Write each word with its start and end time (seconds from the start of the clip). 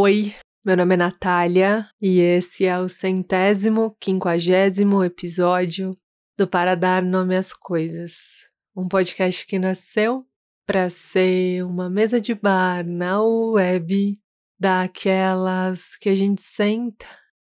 Oi, 0.00 0.32
meu 0.64 0.76
nome 0.76 0.94
é 0.94 0.96
Natália 0.96 1.90
e 2.00 2.20
esse 2.20 2.64
é 2.64 2.78
o 2.78 2.88
centésimo, 2.88 3.96
quinquagésimo 3.98 5.02
episódio 5.02 5.96
do 6.38 6.46
Para 6.46 6.76
Dar 6.76 7.02
Nome 7.02 7.34
às 7.34 7.52
Coisas, 7.52 8.14
um 8.76 8.86
podcast 8.86 9.44
que 9.44 9.58
nasceu 9.58 10.24
para 10.64 10.88
ser 10.88 11.64
uma 11.64 11.90
mesa 11.90 12.20
de 12.20 12.32
bar 12.32 12.86
na 12.86 13.20
web 13.20 14.16
daquelas 14.56 15.96
que 15.96 16.08
a 16.08 16.14
gente 16.14 16.42
senta 16.42 17.06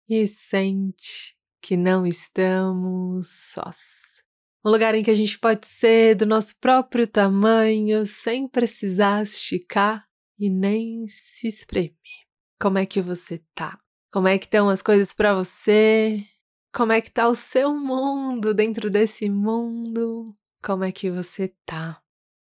e 0.09 0.27
sente 0.27 1.37
que 1.61 1.77
não 1.77 2.07
estamos 2.07 3.29
sós. 3.53 4.23
Um 4.65 4.71
lugar 4.71 4.95
em 4.95 5.03
que 5.03 5.11
a 5.11 5.15
gente 5.15 5.39
pode 5.39 5.67
ser 5.67 6.15
do 6.15 6.25
nosso 6.25 6.59
próprio 6.59 7.07
tamanho 7.07 8.07
sem 8.07 8.49
precisar 8.49 9.23
esticar 9.23 10.09
e 10.39 10.49
nem 10.49 11.07
se 11.09 11.47
espremer. 11.47 12.28
Como 12.61 12.77
é 12.77 12.85
que 12.85 13.01
você 13.01 13.41
tá? 13.55 13.79
Como 14.13 14.27
é 14.27 14.37
que 14.37 14.47
estão 14.47 14.69
as 14.69 14.83
coisas 14.83 15.15
para 15.15 15.33
você? 15.33 16.25
Como 16.75 16.91
é 16.91 17.01
que 17.01 17.09
tá 17.09 17.29
o 17.29 17.35
seu 17.35 17.73
mundo 17.73 18.53
dentro 18.53 18.91
desse 18.91 19.31
mundo? 19.31 20.35
Como 20.61 20.83
é 20.83 20.91
que 20.91 21.09
você 21.09 21.55
tá? 21.65 22.01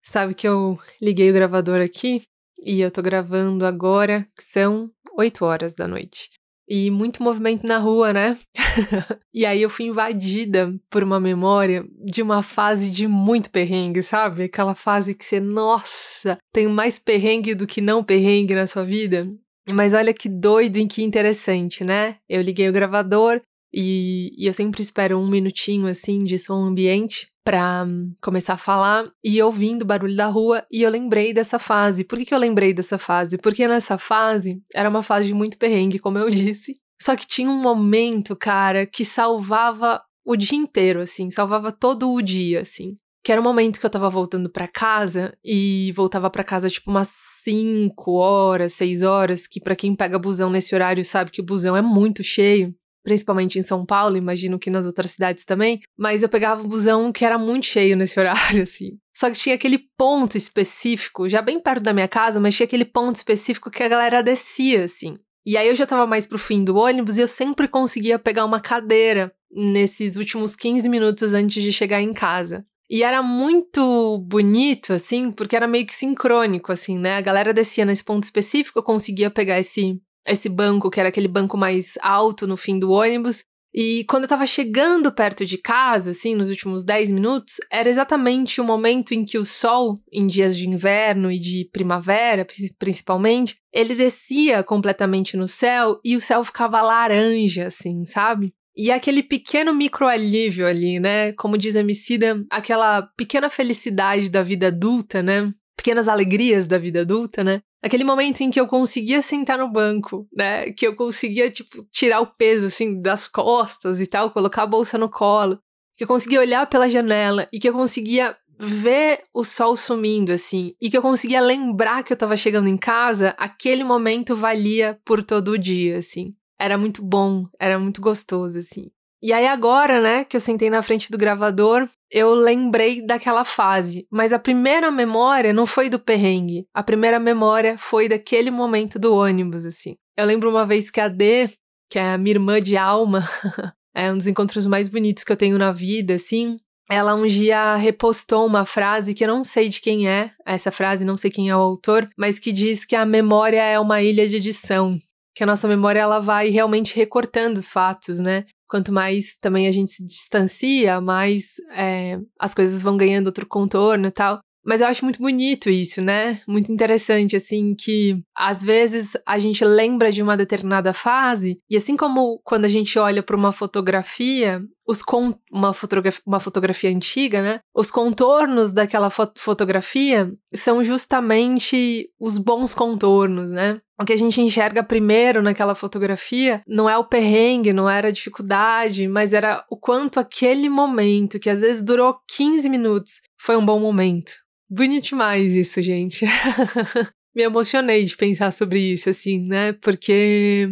Sabe 0.01 0.33
que 0.33 0.47
eu 0.47 0.79
liguei 1.01 1.29
o 1.29 1.33
gravador 1.33 1.81
aqui 1.81 2.21
e 2.63 2.79
eu 2.79 2.89
tô 2.89 3.01
gravando 3.01 3.65
agora, 3.65 4.25
que 4.37 4.43
são 4.43 4.89
8 5.17 5.43
horas 5.43 5.73
da 5.73 5.85
noite. 5.85 6.29
E 6.65 6.89
muito 6.89 7.21
movimento 7.21 7.67
na 7.67 7.77
rua, 7.77 8.13
né? 8.13 8.39
e 9.33 9.45
aí 9.45 9.61
eu 9.61 9.69
fui 9.69 9.87
invadida 9.87 10.73
por 10.89 11.03
uma 11.03 11.19
memória 11.19 11.85
de 11.99 12.21
uma 12.21 12.41
fase 12.41 12.89
de 12.89 13.05
muito 13.05 13.49
perrengue, 13.49 14.01
sabe? 14.01 14.43
Aquela 14.43 14.75
fase 14.75 15.13
que 15.13 15.25
você, 15.25 15.41
nossa, 15.41 16.37
tem 16.53 16.67
mais 16.69 16.97
perrengue 16.97 17.53
do 17.53 17.67
que 17.67 17.81
não 17.81 18.01
perrengue 18.01 18.55
na 18.55 18.65
sua 18.65 18.85
vida. 18.85 19.27
Mas 19.67 19.93
olha 19.93 20.13
que 20.13 20.29
doido 20.29 20.77
e 20.77 20.87
que 20.87 21.03
interessante, 21.03 21.83
né? 21.83 22.17
Eu 22.27 22.41
liguei 22.41 22.67
o 22.69 22.73
gravador 22.73 23.41
e, 23.73 24.33
e 24.37 24.47
eu 24.47 24.53
sempre 24.53 24.81
espero 24.81 25.17
um 25.19 25.27
minutinho 25.27 25.87
assim 25.87 26.23
de 26.23 26.39
som 26.39 26.65
ambiente 26.65 27.29
para 27.43 27.83
um, 27.83 28.13
começar 28.21 28.53
a 28.53 28.57
falar 28.57 29.11
e 29.23 29.41
ouvindo 29.41 29.83
o 29.83 29.85
barulho 29.85 30.15
da 30.15 30.27
rua 30.27 30.65
e 30.71 30.81
eu 30.81 30.89
lembrei 30.89 31.33
dessa 31.33 31.59
fase. 31.59 32.03
Por 32.03 32.17
que, 32.17 32.25
que 32.25 32.33
eu 32.33 32.39
lembrei 32.39 32.73
dessa 32.73 32.97
fase? 32.97 33.37
Porque 33.37 33.67
nessa 33.67 33.97
fase 33.97 34.61
era 34.73 34.89
uma 34.89 35.03
fase 35.03 35.27
de 35.27 35.33
muito 35.33 35.57
perrengue, 35.57 35.99
como 35.99 36.17
eu 36.17 36.29
disse. 36.31 36.79
Só 37.01 37.15
que 37.15 37.25
tinha 37.25 37.49
um 37.49 37.61
momento, 37.61 38.35
cara, 38.35 38.85
que 38.85 39.05
salvava 39.05 40.01
o 40.25 40.35
dia 40.35 40.57
inteiro, 40.57 41.01
assim, 41.01 41.31
salvava 41.31 41.71
todo 41.71 42.11
o 42.11 42.21
dia, 42.21 42.61
assim. 42.61 42.97
Que 43.23 43.31
era 43.31 43.41
o 43.41 43.43
momento 43.43 43.79
que 43.79 43.85
eu 43.85 43.89
tava 43.89 44.09
voltando 44.09 44.49
para 44.49 44.67
casa 44.67 45.37
e 45.43 45.91
voltava 45.95 46.29
para 46.29 46.43
casa 46.43 46.69
tipo 46.69 46.89
umas 46.89 47.11
5 47.43 48.11
horas, 48.13 48.73
6 48.73 49.01
horas, 49.01 49.47
que 49.47 49.59
para 49.59 49.75
quem 49.75 49.95
pega 49.95 50.19
busão 50.19 50.49
nesse 50.49 50.73
horário 50.73 51.03
sabe 51.03 51.31
que 51.31 51.41
o 51.41 51.45
busão 51.45 51.75
é 51.75 51.81
muito 51.81 52.23
cheio, 52.23 52.73
principalmente 53.03 53.57
em 53.57 53.63
São 53.63 53.85
Paulo, 53.85 54.17
imagino 54.17 54.59
que 54.59 54.69
nas 54.69 54.85
outras 54.85 55.11
cidades 55.11 55.45
também, 55.45 55.79
mas 55.97 56.21
eu 56.21 56.29
pegava 56.29 56.61
um 56.61 56.67
busão 56.67 57.11
que 57.11 57.25
era 57.25 57.37
muito 57.37 57.65
cheio 57.65 57.95
nesse 57.95 58.17
horário, 58.19 58.63
assim. 58.63 58.97
Só 59.15 59.29
que 59.29 59.37
tinha 59.37 59.55
aquele 59.55 59.79
ponto 59.97 60.37
específico, 60.37 61.27
já 61.27 61.41
bem 61.41 61.59
perto 61.59 61.83
da 61.83 61.93
minha 61.93 62.07
casa, 62.07 62.39
mas 62.39 62.55
tinha 62.55 62.65
aquele 62.65 62.85
ponto 62.85 63.15
específico 63.15 63.71
que 63.71 63.83
a 63.83 63.87
galera 63.89 64.23
descia, 64.23 64.85
assim. 64.85 65.17
E 65.45 65.57
aí 65.57 65.67
eu 65.67 65.75
já 65.75 65.85
tava 65.85 66.05
mais 66.05 66.25
pro 66.25 66.37
fim 66.37 66.63
do 66.63 66.75
ônibus 66.75 67.17
e 67.17 67.21
eu 67.21 67.27
sempre 67.27 67.67
conseguia 67.67 68.19
pegar 68.19 68.45
uma 68.45 68.61
cadeira 68.61 69.33
nesses 69.51 70.15
últimos 70.15 70.55
15 70.55 70.87
minutos 70.87 71.33
antes 71.33 71.63
de 71.63 71.73
chegar 71.73 72.01
em 72.01 72.13
casa. 72.13 72.65
E 72.89 73.03
era 73.03 73.21
muito 73.21 74.17
bonito, 74.25 74.93
assim, 74.93 75.29
porque 75.29 75.55
era 75.55 75.67
meio 75.67 75.85
que 75.85 75.93
sincrônico, 75.93 76.71
assim, 76.71 76.97
né? 76.97 77.17
A 77.17 77.21
galera 77.21 77.53
descia 77.53 77.85
nesse 77.85 78.03
ponto 78.03 78.23
específico, 78.23 78.79
eu 78.79 78.83
conseguia 78.83 79.29
pegar 79.29 79.59
esse, 79.59 80.01
esse 80.25 80.49
banco, 80.49 80.89
que 80.89 80.99
era 80.99 81.09
aquele 81.09 81.27
banco 81.27 81.55
mais 81.55 81.93
alto 82.01 82.47
no 82.47 82.57
fim 82.57 82.79
do 82.79 82.89
ônibus. 82.89 83.43
E 83.71 84.03
quando 84.05 84.23
eu 84.23 84.29
tava 84.29 84.47
chegando 84.47 85.11
perto 85.11 85.45
de 85.45 85.57
casa, 85.57 86.09
assim, 86.09 86.33
nos 86.33 86.49
últimos 86.49 86.83
10 86.83 87.11
minutos, 87.11 87.57
era 87.71 87.87
exatamente 87.87 88.59
o 88.59 88.63
momento 88.63 89.13
em 89.13 89.23
que 89.23 89.37
o 89.37 89.45
sol, 89.45 89.99
em 90.11 90.25
dias 90.25 90.57
de 90.57 90.67
inverno 90.67 91.31
e 91.31 91.37
de 91.37 91.69
primavera, 91.71 92.47
principalmente, 92.79 93.57
ele 93.71 93.93
descia 93.93 94.63
completamente 94.63 95.37
no 95.37 95.47
céu 95.47 95.99
e 96.03 96.15
o 96.15 96.21
céu 96.21 96.43
ficava 96.43 96.81
laranja, 96.81 97.67
assim, 97.67 98.03
sabe? 98.05 98.51
E 98.81 98.93
aquele 98.93 99.21
pequeno 99.21 99.73
microalívio 99.73 100.65
ali, 100.65 101.01
né? 101.01 101.33
Como 101.33 101.57
diz 101.57 101.75
a 101.75 101.81
Emicida, 101.81 102.45
aquela 102.49 103.01
pequena 103.01 103.49
felicidade 103.49 104.29
da 104.29 104.41
vida 104.41 104.67
adulta, 104.67 105.21
né? 105.21 105.53
Pequenas 105.75 106.07
alegrias 106.07 106.65
da 106.65 106.77
vida 106.77 107.01
adulta, 107.01 107.43
né? 107.43 107.59
Aquele 107.83 108.05
momento 108.05 108.39
em 108.39 108.49
que 108.49 108.57
eu 108.57 108.67
conseguia 108.67 109.21
sentar 109.21 109.57
no 109.57 109.69
banco, 109.69 110.25
né? 110.33 110.71
Que 110.71 110.87
eu 110.87 110.95
conseguia, 110.95 111.49
tipo, 111.49 111.85
tirar 111.91 112.21
o 112.21 112.27
peso, 112.27 112.67
assim, 112.67 113.01
das 113.01 113.27
costas 113.27 113.99
e 113.99 114.07
tal, 114.07 114.31
colocar 114.31 114.63
a 114.63 114.67
bolsa 114.67 114.97
no 114.97 115.09
colo. 115.09 115.59
Que 115.97 116.05
eu 116.05 116.07
conseguia 116.07 116.39
olhar 116.39 116.65
pela 116.65 116.89
janela 116.89 117.49
e 117.51 117.59
que 117.59 117.67
eu 117.67 117.73
conseguia 117.73 118.33
ver 118.57 119.23
o 119.33 119.43
sol 119.43 119.75
sumindo, 119.75 120.31
assim. 120.31 120.73
E 120.81 120.89
que 120.89 120.97
eu 120.97 121.01
conseguia 121.01 121.41
lembrar 121.41 122.01
que 122.01 122.13
eu 122.13 122.17
tava 122.17 122.37
chegando 122.37 122.69
em 122.69 122.77
casa, 122.77 123.35
aquele 123.37 123.83
momento 123.83 124.37
valia 124.37 124.97
por 125.03 125.21
todo 125.21 125.49
o 125.49 125.57
dia, 125.57 125.97
assim 125.97 126.33
era 126.59 126.77
muito 126.77 127.03
bom, 127.03 127.45
era 127.59 127.79
muito 127.79 128.01
gostoso, 128.01 128.57
assim. 128.57 128.91
E 129.21 129.33
aí 129.33 129.47
agora, 129.47 129.99
né, 129.99 130.23
que 130.23 130.37
eu 130.37 130.41
sentei 130.41 130.69
na 130.69 130.81
frente 130.81 131.11
do 131.11 131.17
gravador, 131.17 131.89
eu 132.09 132.33
lembrei 132.33 133.05
daquela 133.05 133.43
fase. 133.43 134.07
Mas 134.09 134.31
a 134.31 134.39
primeira 134.39 134.89
memória 134.89 135.51
não 135.51 135.65
foi 135.65 135.89
do 135.89 135.99
perrengue. 135.99 136.65
A 136.73 136.81
primeira 136.81 137.19
memória 137.19 137.77
foi 137.77 138.07
daquele 138.07 138.49
momento 138.49 138.97
do 138.97 139.13
ônibus, 139.13 139.65
assim. 139.65 139.95
Eu 140.17 140.25
lembro 140.25 140.49
uma 140.49 140.65
vez 140.65 140.89
que 140.89 141.01
a 141.01 141.09
D, 141.09 141.49
que 141.89 141.99
é 141.99 142.13
a 142.13 142.17
minha 142.17 142.35
irmã 142.35 142.61
de 142.61 142.77
alma, 142.77 143.21
é 143.93 144.11
um 144.11 144.17
dos 144.17 144.27
encontros 144.27 144.65
mais 144.65 144.87
bonitos 144.87 145.25
que 145.25 145.31
eu 145.31 145.37
tenho 145.37 145.57
na 145.57 145.73
vida, 145.73 146.15
assim. 146.15 146.57
Ela 146.89 147.13
um 147.13 147.27
dia 147.27 147.75
repostou 147.75 148.47
uma 148.47 148.65
frase 148.65 149.13
que 149.13 149.23
eu 149.23 149.27
não 149.27 149.43
sei 149.43 149.69
de 149.69 149.79
quem 149.79 150.09
é, 150.09 150.31
essa 150.45 150.71
frase, 150.71 151.05
não 151.05 151.17
sei 151.17 151.29
quem 151.29 151.49
é 151.49 151.55
o 151.55 151.59
autor, 151.59 152.07
mas 152.17 152.39
que 152.39 152.51
diz 152.51 152.83
que 152.83 152.95
a 152.95 153.05
memória 153.05 153.61
é 153.61 153.79
uma 153.79 154.01
ilha 154.01 154.27
de 154.27 154.37
edição 154.37 154.99
que 155.39 155.43
a 155.43 155.47
nossa 155.47 155.69
memória 155.69 156.01
ela 156.01 156.19
vai 156.19 156.49
realmente 156.49 156.93
recortando 156.93 157.59
os 157.59 157.69
fatos, 157.69 158.19
né? 158.19 158.43
Quanto 158.67 158.91
mais 158.91 159.37
também 159.39 159.69
a 159.69 159.71
gente 159.71 159.89
se 159.89 160.05
distancia, 160.05 160.99
mais 160.99 161.53
é, 161.71 162.19
as 162.37 162.53
coisas 162.53 162.81
vão 162.81 162.97
ganhando 162.97 163.27
outro 163.27 163.47
contorno 163.47 164.07
e 164.07 164.11
tal. 164.11 164.41
Mas 164.65 164.81
eu 164.81 164.87
acho 164.87 165.03
muito 165.05 165.19
bonito 165.19 165.69
isso, 165.69 166.01
né? 166.01 166.41
Muito 166.47 166.71
interessante, 166.71 167.35
assim, 167.35 167.73
que 167.75 168.21
às 168.35 168.61
vezes 168.61 169.13
a 169.25 169.39
gente 169.39 169.63
lembra 169.63 170.11
de 170.11 170.21
uma 170.21 170.35
determinada 170.35 170.93
fase, 170.93 171.59
e 171.69 171.77
assim 171.77 171.95
como 171.95 172.39
quando 172.43 172.65
a 172.65 172.69
gente 172.69 172.99
olha 172.99 173.23
para 173.23 173.35
uma 173.35 173.51
fotografia, 173.51 174.61
os 174.87 175.01
con 175.01 175.33
uma, 175.51 175.73
fotografia, 175.73 176.21
uma 176.25 176.39
fotografia 176.39 176.89
antiga, 176.89 177.41
né? 177.41 177.59
Os 177.73 177.89
contornos 177.89 178.73
daquela 178.73 179.09
fo 179.09 179.29
fotografia 179.37 180.31
são 180.53 180.83
justamente 180.83 182.09
os 182.19 182.37
bons 182.37 182.73
contornos, 182.73 183.51
né? 183.51 183.79
O 184.01 184.05
que 184.05 184.13
a 184.13 184.17
gente 184.17 184.41
enxerga 184.41 184.81
primeiro 184.81 185.41
naquela 185.41 185.75
fotografia 185.75 186.61
não 186.65 186.89
é 186.89 186.97
o 186.97 187.03
perrengue, 187.03 187.73
não 187.73 187.89
era 187.89 188.07
a 188.07 188.11
dificuldade, 188.11 189.07
mas 189.07 189.33
era 189.33 189.65
o 189.69 189.75
quanto 189.75 190.19
aquele 190.19 190.69
momento, 190.69 191.39
que 191.39 191.49
às 191.49 191.59
vezes 191.59 191.81
durou 191.81 192.17
15 192.35 192.69
minutos, 192.69 193.21
foi 193.37 193.57
um 193.57 193.65
bom 193.65 193.79
momento. 193.79 194.31
Bonito 194.69 195.05
demais 195.05 195.53
isso, 195.53 195.81
gente. 195.81 196.25
Me 197.35 197.43
emocionei 197.43 198.03
de 198.03 198.15
pensar 198.15 198.51
sobre 198.51 198.79
isso, 198.79 199.09
assim, 199.09 199.43
né? 199.43 199.73
Porque 199.73 200.69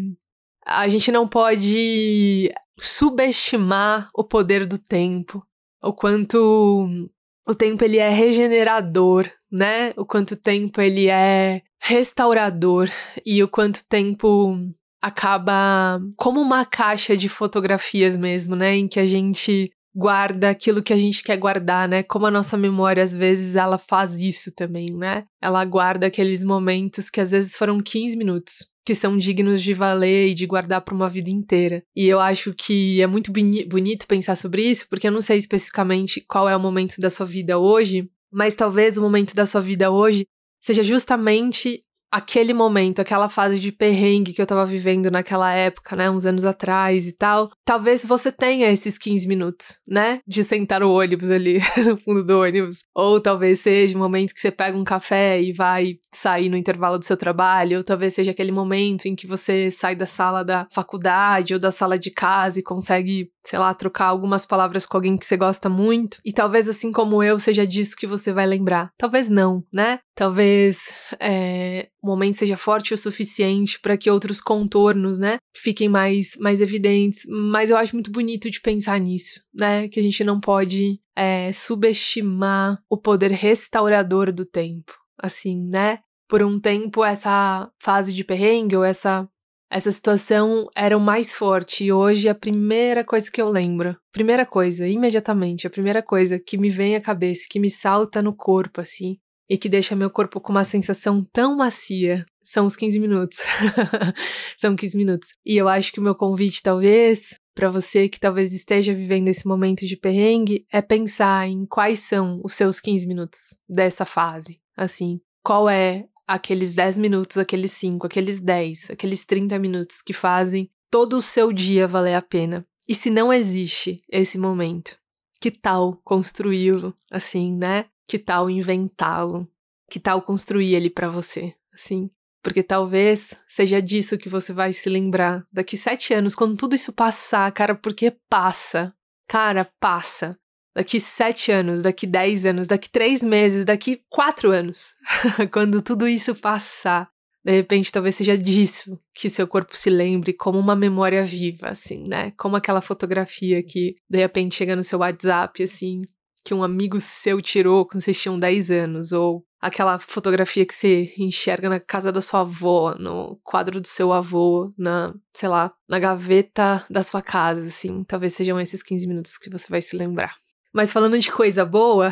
a 0.66 0.88
gente 0.88 1.12
não 1.12 1.28
pode 1.28 2.52
subestimar 2.78 4.10
o 4.14 4.24
poder 4.24 4.66
do 4.66 4.78
tempo, 4.78 5.44
o 5.82 5.94
quanto 5.94 7.10
o 7.48 7.56
tempo 7.56 7.84
ele 7.84 7.98
é 7.98 8.10
regenerador, 8.10 9.30
né? 9.52 9.94
O 9.96 10.06
quanto 10.06 10.34
o 10.34 10.38
tempo 10.38 10.82
ele 10.82 11.08
é 11.08 11.62
restaurador 11.80 12.90
e 13.26 13.42
o 13.42 13.48
quanto 13.48 13.88
tempo 13.88 14.58
acaba 15.02 16.02
como 16.18 16.42
uma 16.42 16.66
caixa 16.66 17.16
de 17.16 17.30
fotografias 17.30 18.18
mesmo, 18.18 18.56
né? 18.56 18.76
Em 18.76 18.88
que 18.88 19.00
a 19.00 19.06
gente 19.06 19.72
guarda 19.98 20.52
aquilo 20.52 20.84
que 20.84 20.94
a 20.94 20.98
gente 20.98 21.24
quer 21.24 21.38
guardar, 21.38 21.90
né? 21.90 22.04
Como 22.04 22.28
a 22.28 22.32
nossa 22.32 22.56
memória 22.56 23.02
às 23.02 23.12
vezes 23.12 23.56
ela 23.56 23.80
faz 23.80 24.20
isso 24.20 24.54
também, 24.54 24.96
né? 24.96 25.26
Ela 25.42 25.66
guarda 25.66 26.06
aqueles 26.06 26.44
momentos 26.44 27.10
que 27.10 27.20
às 27.20 27.32
vezes 27.32 27.58
foram 27.58 27.82
15 27.82 28.16
minutos, 28.16 28.68
que 28.86 28.94
são 28.94 29.18
dignos 29.18 29.60
de 29.60 29.74
valer 29.74 30.28
e 30.30 30.36
de 30.36 30.46
guardar 30.46 30.82
para 30.82 30.94
uma 30.94 31.10
vida 31.10 31.32
inteira. 31.32 31.82
E 31.96 32.06
eu 32.08 32.20
acho 32.20 32.54
que 32.54 33.02
é 33.02 33.08
muito 33.08 33.32
bonito 33.32 34.06
pensar 34.06 34.36
sobre 34.36 34.62
isso, 34.70 34.88
porque 34.88 35.08
eu 35.08 35.12
não 35.12 35.22
sei 35.22 35.40
especificamente 35.40 36.22
qual 36.22 36.48
é 36.48 36.56
o 36.56 36.60
momento 36.60 37.02
da 37.02 37.10
sua 37.10 37.26
vida 37.26 37.58
hoje, 37.58 38.08
mas 38.32 38.54
talvez 38.54 39.00
o 39.00 39.02
momento 39.02 39.34
da 39.34 39.48
sua 39.48 39.62
vida 39.62 39.90
hoje 39.90 40.28
seja 40.62 40.84
justamente 40.84 41.84
aquele 42.12 42.54
momento, 42.54 43.00
aquela 43.00 43.30
fase 43.30 43.60
de 43.60 43.72
perrengue 43.72 44.34
que 44.34 44.42
eu 44.42 44.46
tava 44.46 44.66
vivendo 44.66 45.12
naquela 45.12 45.52
época, 45.52 45.96
né, 45.96 46.10
uns 46.10 46.26
anos 46.26 46.46
atrás 46.46 47.06
e 47.06 47.16
tal, 47.16 47.50
talvez 47.66 48.04
você 48.06 48.32
tenha 48.32 48.72
esses 48.72 48.98
15 48.98 49.28
minutos, 49.28 49.80
né, 49.88 50.20
de 50.28 50.44
sentar 50.44 50.80
no 50.80 50.92
ônibus 50.92 51.30
ali, 51.30 51.60
no 51.86 51.98
fundo 51.98 52.24
do 52.24 52.40
ônibus. 52.40 52.84
Ou 52.96 53.20
talvez 53.20 53.60
seja 53.60 53.96
o 53.96 54.00
momento 54.00 54.34
que 54.34 54.40
você 54.40 54.52
pega 54.52 54.78
um 54.78 54.84
café 54.84 55.42
e 55.42 55.54
vai 55.54 55.96
sair 56.14 56.50
no 56.50 56.58
intervalo 56.58 56.98
do 56.98 57.06
seu 57.06 57.18
trabalho, 57.18 57.78
ou 57.78 57.84
talvez 57.84 58.14
seja 58.14 58.32
aquele 58.32 58.52
momento 58.52 59.06
em 59.06 59.16
que 59.16 59.28
você 59.28 59.70
sai 59.70 59.96
da 59.96 60.06
sala 60.06 60.44
da 60.44 60.68
faculdade 60.72 61.54
ou 61.54 61.60
da 61.60 61.72
sala 61.72 62.00
de 62.00 62.12
casa 62.12 62.60
e 62.60 62.64
consegue, 62.64 63.30
sei 63.48 63.58
lá, 63.58 63.74
trocar 63.74 64.08
algumas 64.08 64.46
palavras 64.46 64.86
com 64.86 64.98
alguém 64.98 65.18
que 65.18 65.26
você 65.26 65.38
gosta 65.38 65.70
muito. 65.70 66.20
E 66.26 66.34
talvez 66.34 66.68
assim 66.68 66.92
como 66.92 67.24
eu, 67.24 67.40
seja 67.40 67.66
disso 67.66 67.96
que 67.96 68.06
você 68.06 68.34
vai 68.34 68.46
lembrar. 68.46 68.92
Talvez 68.98 69.30
não, 69.30 69.64
né? 69.72 70.00
Talvez 70.14 70.82
é, 71.18 71.88
o 72.04 72.08
momento 72.08 72.36
seja 72.36 72.58
forte 72.58 72.94
o 72.94 72.98
suficiente 72.98 73.80
para 73.80 73.96
que 73.96 74.12
outros 74.12 74.42
contornos, 74.42 75.18
né, 75.18 75.38
fiquem 75.56 75.88
mais, 75.88 76.36
mais 76.38 76.60
evidentes. 76.60 77.22
Mas 77.26 77.70
eu 77.70 77.78
acho 77.78 77.96
muito 77.96 78.12
bonito 78.12 78.52
de 78.52 78.60
pensar 78.60 79.00
nisso, 79.00 79.42
né? 79.54 79.88
Que 79.88 80.02
a 80.02 80.04
gente 80.04 80.26
não 80.26 80.42
pode 80.42 81.00
é, 81.16 81.54
subestimar 81.54 82.78
o 82.90 82.98
poder 82.98 83.32
restaurador 83.32 84.30
do 84.34 84.46
tempo. 84.46 84.94
Assim, 85.18 85.64
né? 85.70 86.00
Por 86.28 86.44
um 86.44 86.60
tempo, 86.60 87.02
essa 87.02 87.72
fase 87.82 88.14
de 88.14 88.26
perrengue 88.26 88.76
ou 88.76 88.84
essa 88.84 89.26
essa 89.70 89.92
situação 89.92 90.68
era 90.76 90.98
o 90.98 91.02
mais 91.02 91.34
forte 91.34 91.84
e 91.84 91.92
hoje 91.92 92.28
é 92.28 92.32
a 92.32 92.36
primeira 92.36 93.04
coisa 93.04 93.30
que 93.30 93.42
eu 93.42 93.50
lembro, 93.50 93.98
primeira 94.12 94.46
coisa, 94.46 94.88
imediatamente, 94.88 95.68
a 95.68 95.70
primeira 95.70 96.02
coisa 96.02 96.40
que 96.40 96.58
me 96.58 96.70
vem 96.70 96.96
à 96.96 97.02
cabeça, 97.02 97.48
que 97.50 97.60
me 97.60 97.70
salta 97.70 98.22
no 98.22 98.34
corpo 98.34 98.82
assim, 98.82 99.18
e 99.50 99.58
que 99.58 99.70
deixa 99.70 99.96
meu 99.96 100.10
corpo 100.10 100.42
com 100.42 100.52
uma 100.52 100.64
sensação 100.64 101.26
tão 101.32 101.56
macia, 101.56 102.26
são 102.44 102.66
os 102.66 102.76
15 102.76 103.00
minutos. 103.00 103.38
são 104.58 104.76
15 104.76 104.98
minutos. 104.98 105.30
E 105.46 105.56
eu 105.56 105.68
acho 105.68 105.92
que 105.92 106.00
o 106.00 106.04
meu 106.04 106.16
convite 106.16 106.62
talvez 106.62 107.36
para 107.56 107.72
você 107.72 108.08
que 108.08 108.20
talvez 108.20 108.54
esteja 108.54 108.94
vivendo 108.94 109.30
esse 109.30 109.48
momento 109.48 109.86
de 109.86 109.98
perrengue 109.98 110.66
é 110.72 110.82
pensar 110.82 111.48
em 111.48 111.66
quais 111.66 112.00
são 112.00 112.40
os 112.44 112.54
seus 112.54 112.80
15 112.80 113.08
minutos 113.08 113.40
dessa 113.68 114.06
fase. 114.06 114.60
Assim, 114.76 115.20
qual 115.44 115.68
é 115.68 116.06
aqueles 116.28 116.74
10 116.74 116.98
minutos, 116.98 117.38
aqueles 117.38 117.72
5, 117.72 118.06
aqueles 118.06 118.40
10, 118.40 118.92
aqueles 118.92 119.26
30 119.26 119.58
minutos 119.58 120.02
que 120.02 120.14
fazem 120.14 120.70
todo 120.92 121.18
o 121.18 121.22
seu 121.22 121.54
dia 121.54 121.88
valer 121.88 122.16
a 122.16 122.22
pena. 122.22 122.66
E 122.88 122.94
se 122.94 123.10
não 123.10 123.32
existe 123.32 124.04
esse 124.10 124.38
momento, 124.38 124.98
que 125.40 125.52
tal 125.52 126.00
construí-lo 126.04 126.94
assim, 127.10 127.56
né? 127.56 127.86
Que 128.08 128.20
tal 128.20 128.50
inventá-lo? 128.50 129.48
Que 129.90 130.00
tal 130.00 130.22
construir 130.22 130.76
ele 130.76 130.90
para 130.90 131.10
você, 131.10 131.54
assim? 131.74 132.10
Porque 132.42 132.64
talvez 132.64 133.34
seja 133.48 133.82
disso 133.82 134.18
que 134.18 134.30
você 134.30 134.54
vai 134.54 134.72
se 134.72 134.90
lembrar 134.90 135.46
daqui 135.52 135.76
sete 135.76 136.14
anos, 136.14 136.36
quando 136.36 136.58
tudo 136.58 136.76
isso 136.76 136.94
passar, 136.94 137.52
cara, 137.52 137.76
porque 137.76 138.16
passa. 138.30 138.94
Cara, 139.28 139.70
passa 139.80 140.38
daqui 140.78 141.00
sete 141.00 141.52
anos, 141.52 141.82
daqui 141.82 142.06
dez 142.06 142.46
anos, 142.46 142.68
daqui 142.68 142.88
três 142.88 143.24
meses, 143.24 143.66
daqui 143.66 144.00
quatro 144.12 144.52
anos, 144.52 144.90
quando 145.52 145.82
tudo 145.82 146.08
isso 146.08 146.36
passar, 146.36 147.10
de 147.44 147.52
repente 147.52 147.92
talvez 147.92 148.14
seja 148.14 148.38
disso 148.38 149.00
que 149.12 149.28
seu 149.28 149.48
corpo 149.48 149.76
se 149.76 149.90
lembre 149.90 150.34
como 150.34 150.60
uma 150.60 150.76
memória 150.76 151.26
viva, 151.26 151.70
assim, 151.70 152.04
né? 152.08 152.32
Como 152.38 152.56
aquela 152.56 152.80
fotografia 152.80 153.64
que 153.64 153.96
de 154.08 154.20
repente 154.20 154.54
chega 154.54 154.76
no 154.76 154.84
seu 154.84 155.00
WhatsApp, 155.00 155.64
assim, 155.64 156.04
que 156.46 156.54
um 156.54 156.62
amigo 156.62 157.02
seu 157.02 157.42
tirou 157.42 157.84
quando 157.84 158.04
vocês 158.04 158.22
tinham 158.22 158.38
10 158.38 158.70
anos, 158.70 159.12
ou 159.12 159.44
aquela 159.60 159.98
fotografia 159.98 160.64
que 160.64 160.76
você 160.76 161.12
enxerga 161.18 161.70
na 161.70 161.80
casa 161.80 162.12
da 162.12 162.22
sua 162.22 162.42
avó, 162.42 162.94
no 162.94 163.40
quadro 163.44 163.82
do 163.82 163.88
seu 163.88 164.14
avô, 164.14 164.72
na, 164.78 165.12
sei 165.34 165.50
lá, 165.50 165.74
na 165.90 165.98
gaveta 165.98 166.86
da 166.88 167.02
sua 167.02 167.24
casa, 167.24 167.66
assim. 167.66 168.04
Talvez 168.04 168.36
sejam 168.36 168.60
esses 168.60 168.84
15 168.84 169.08
minutos 169.08 169.40
que 169.40 169.50
você 169.50 169.68
vai 169.70 169.82
se 169.82 169.98
lembrar. 169.98 170.36
Mas 170.78 170.92
falando 170.92 171.18
de 171.18 171.32
coisa 171.32 171.66
boa, 171.66 172.12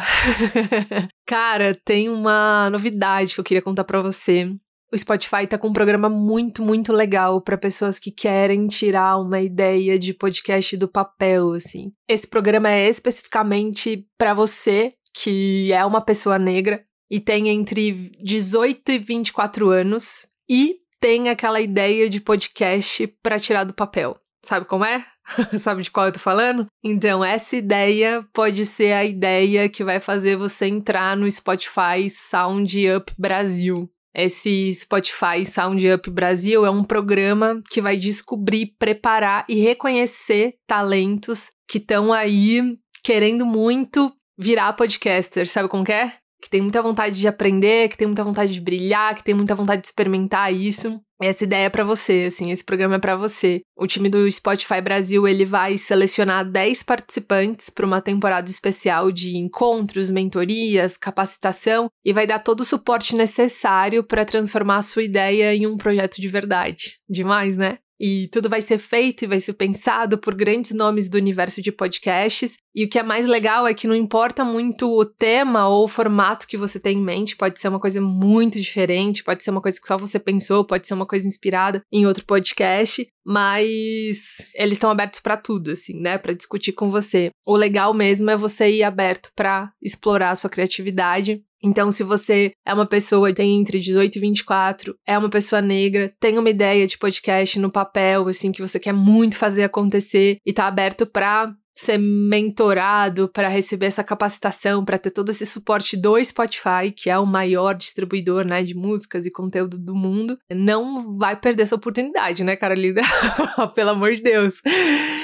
cara, 1.23 1.79
tem 1.85 2.09
uma 2.09 2.67
novidade 2.71 3.35
que 3.35 3.39
eu 3.39 3.43
queria 3.43 3.61
contar 3.61 3.83
para 3.83 4.01
você. 4.01 4.51
O 4.91 4.97
Spotify 4.97 5.45
tá 5.47 5.55
com 5.55 5.67
um 5.67 5.73
programa 5.73 6.09
muito, 6.09 6.63
muito 6.63 6.91
legal 6.91 7.39
para 7.39 7.59
pessoas 7.59 7.99
que 7.99 8.09
querem 8.09 8.65
tirar 8.65 9.19
uma 9.19 9.39
ideia 9.39 9.99
de 9.99 10.15
podcast 10.15 10.75
do 10.77 10.87
papel, 10.87 11.53
assim. 11.53 11.91
Esse 12.09 12.25
programa 12.25 12.71
é 12.71 12.89
especificamente 12.89 14.07
para 14.17 14.33
você 14.33 14.93
que 15.13 15.71
é 15.71 15.85
uma 15.85 16.01
pessoa 16.01 16.39
negra 16.39 16.83
e 17.07 17.19
tem 17.19 17.49
entre 17.49 18.13
18 18.19 18.93
e 18.93 18.97
24 18.97 19.69
anos 19.69 20.25
e 20.49 20.77
tem 20.99 21.29
aquela 21.29 21.61
ideia 21.61 22.09
de 22.09 22.19
podcast 22.19 23.05
para 23.21 23.37
tirar 23.37 23.63
do 23.63 23.75
papel. 23.75 24.19
Sabe 24.43 24.65
como 24.65 24.83
é? 24.83 25.05
Sabe 25.57 25.83
de 25.83 25.91
qual 25.91 26.07
eu 26.07 26.11
tô 26.11 26.19
falando? 26.19 26.67
Então, 26.83 27.23
essa 27.23 27.55
ideia 27.55 28.25
pode 28.33 28.65
ser 28.65 28.93
a 28.93 29.03
ideia 29.03 29.67
que 29.67 29.83
vai 29.83 29.99
fazer 29.99 30.35
você 30.35 30.67
entrar 30.67 31.17
no 31.17 31.29
Spotify 31.29 32.09
Sound 32.09 32.89
Up 32.91 33.11
Brasil. 33.17 33.89
Esse 34.13 34.71
Spotify 34.71 35.45
Sound 35.45 35.85
Up 35.91 36.09
Brasil 36.09 36.65
é 36.65 36.69
um 36.69 36.85
programa 36.85 37.61
que 37.69 37.81
vai 37.81 37.97
descobrir, 37.97 38.73
preparar 38.79 39.43
e 39.49 39.55
reconhecer 39.55 40.55
talentos 40.65 41.49
que 41.67 41.79
estão 41.79 42.13
aí 42.13 42.77
querendo 43.03 43.45
muito 43.45 44.13
virar 44.37 44.71
podcaster. 44.73 45.47
Sabe 45.49 45.67
como 45.67 45.83
é? 45.91 46.13
Que 46.41 46.49
tem 46.49 46.61
muita 46.61 46.81
vontade 46.81 47.19
de 47.19 47.27
aprender, 47.27 47.89
que 47.89 47.97
tem 47.97 48.07
muita 48.07 48.23
vontade 48.23 48.53
de 48.53 48.61
brilhar, 48.61 49.15
que 49.15 49.23
tem 49.23 49.35
muita 49.35 49.55
vontade 49.55 49.81
de 49.81 49.87
experimentar 49.87 50.53
isso. 50.53 51.01
Essa 51.21 51.45
ideia 51.45 51.65
é 51.65 51.69
para 51.69 51.83
você, 51.83 52.25
assim, 52.27 52.51
esse 52.51 52.63
programa 52.63 52.95
é 52.95 52.99
para 52.99 53.15
você. 53.15 53.61
O 53.77 53.87
time 53.87 54.09
do 54.09 54.29
Spotify 54.29 54.81
Brasil, 54.81 55.27
ele 55.27 55.45
vai 55.45 55.77
selecionar 55.77 56.49
10 56.49 56.83
participantes 56.83 57.69
para 57.69 57.85
uma 57.85 58.01
temporada 58.01 58.49
especial 58.49 59.11
de 59.11 59.37
encontros, 59.37 60.09
mentorias, 60.09 60.97
capacitação 60.97 61.89
e 62.03 62.11
vai 62.11 62.27
dar 62.27 62.39
todo 62.39 62.61
o 62.61 62.65
suporte 62.65 63.15
necessário 63.15 64.03
para 64.03 64.25
transformar 64.25 64.77
a 64.77 64.81
sua 64.81 65.03
ideia 65.03 65.55
em 65.55 65.65
um 65.65 65.77
projeto 65.77 66.19
de 66.19 66.27
verdade. 66.27 66.99
Demais, 67.09 67.57
né? 67.57 67.77
E 67.99 68.27
tudo 68.27 68.49
vai 68.49 68.61
ser 68.61 68.77
feito 68.77 69.23
e 69.23 69.27
vai 69.27 69.39
ser 69.39 69.53
pensado 69.53 70.17
por 70.17 70.35
grandes 70.35 70.71
nomes 70.71 71.09
do 71.09 71.17
universo 71.17 71.61
de 71.61 71.71
podcasts. 71.71 72.57
E 72.75 72.83
o 72.83 72.89
que 72.89 72.99
é 72.99 73.03
mais 73.03 73.25
legal 73.25 73.65
é 73.65 73.73
que 73.73 73.87
não 73.87 73.95
importa 73.95 74.43
muito 74.43 74.87
o 74.87 75.05
tema 75.05 75.67
ou 75.69 75.85
o 75.85 75.87
formato 75.87 76.47
que 76.47 76.57
você 76.57 76.77
tem 76.77 76.97
em 76.97 77.01
mente, 77.01 77.37
pode 77.37 77.59
ser 77.59 77.69
uma 77.69 77.79
coisa 77.79 78.01
muito 78.01 78.59
diferente, 78.59 79.23
pode 79.23 79.43
ser 79.43 79.51
uma 79.51 79.61
coisa 79.61 79.79
que 79.79 79.87
só 79.87 79.97
você 79.97 80.19
pensou, 80.19 80.65
pode 80.65 80.85
ser 80.85 80.93
uma 80.93 81.05
coisa 81.05 81.25
inspirada 81.25 81.81
em 81.91 82.05
outro 82.05 82.25
podcast, 82.25 83.07
mas 83.25 84.17
eles 84.55 84.73
estão 84.73 84.89
abertos 84.89 85.19
para 85.19 85.37
tudo, 85.37 85.71
assim, 85.71 85.99
né, 85.99 86.17
para 86.17 86.33
discutir 86.33 86.73
com 86.73 86.89
você. 86.89 87.29
O 87.45 87.55
legal 87.55 87.93
mesmo 87.93 88.29
é 88.29 88.37
você 88.37 88.69
ir 88.69 88.83
aberto 88.83 89.29
para 89.35 89.71
explorar 89.81 90.29
a 90.29 90.35
sua 90.35 90.49
criatividade 90.49 91.41
então, 91.65 91.89
se 91.91 92.03
você 92.03 92.51
é 92.63 92.73
uma 92.75 92.85
pessoa 92.85 93.29
que 93.29 93.37
tem 93.37 93.59
entre 93.59 93.79
18 93.79 94.17
e 94.17 94.19
24, 94.19 94.95
é 95.03 95.17
uma 95.17 95.31
pessoa 95.31 95.63
negra, 95.63 96.13
tem 96.19 96.37
uma 96.37 96.51
ideia 96.51 96.85
de 96.85 96.95
podcast 96.95 97.57
no 97.57 97.71
papel, 97.71 98.27
assim, 98.27 98.51
que 98.51 98.61
você 98.61 98.79
quer 98.79 98.93
muito 98.93 99.35
fazer 99.35 99.63
acontecer 99.63 100.37
e 100.45 100.53
tá 100.53 100.67
aberto 100.67 101.07
para 101.07 101.51
ser 101.75 101.97
mentorado 101.97 103.27
para 103.27 103.49
receber 103.49 103.87
essa 103.87 104.03
capacitação, 104.03 104.83
para 104.83 104.97
ter 104.97 105.11
todo 105.11 105.29
esse 105.29 105.45
suporte 105.45 105.97
do 105.97 106.23
Spotify, 106.23 106.91
que 106.95 107.09
é 107.09 107.19
o 107.19 107.25
maior 107.25 107.73
distribuidor, 107.73 108.45
né, 108.45 108.63
de 108.63 108.73
músicas 108.73 109.25
e 109.25 109.31
conteúdo 109.31 109.77
do 109.77 109.93
mundo, 109.93 110.37
não 110.49 111.17
vai 111.17 111.35
perder 111.35 111.63
essa 111.63 111.75
oportunidade, 111.75 112.43
né, 112.43 112.55
Carolina? 112.55 113.01
Pelo 113.75 113.89
amor 113.91 114.15
de 114.15 114.23
Deus. 114.23 114.61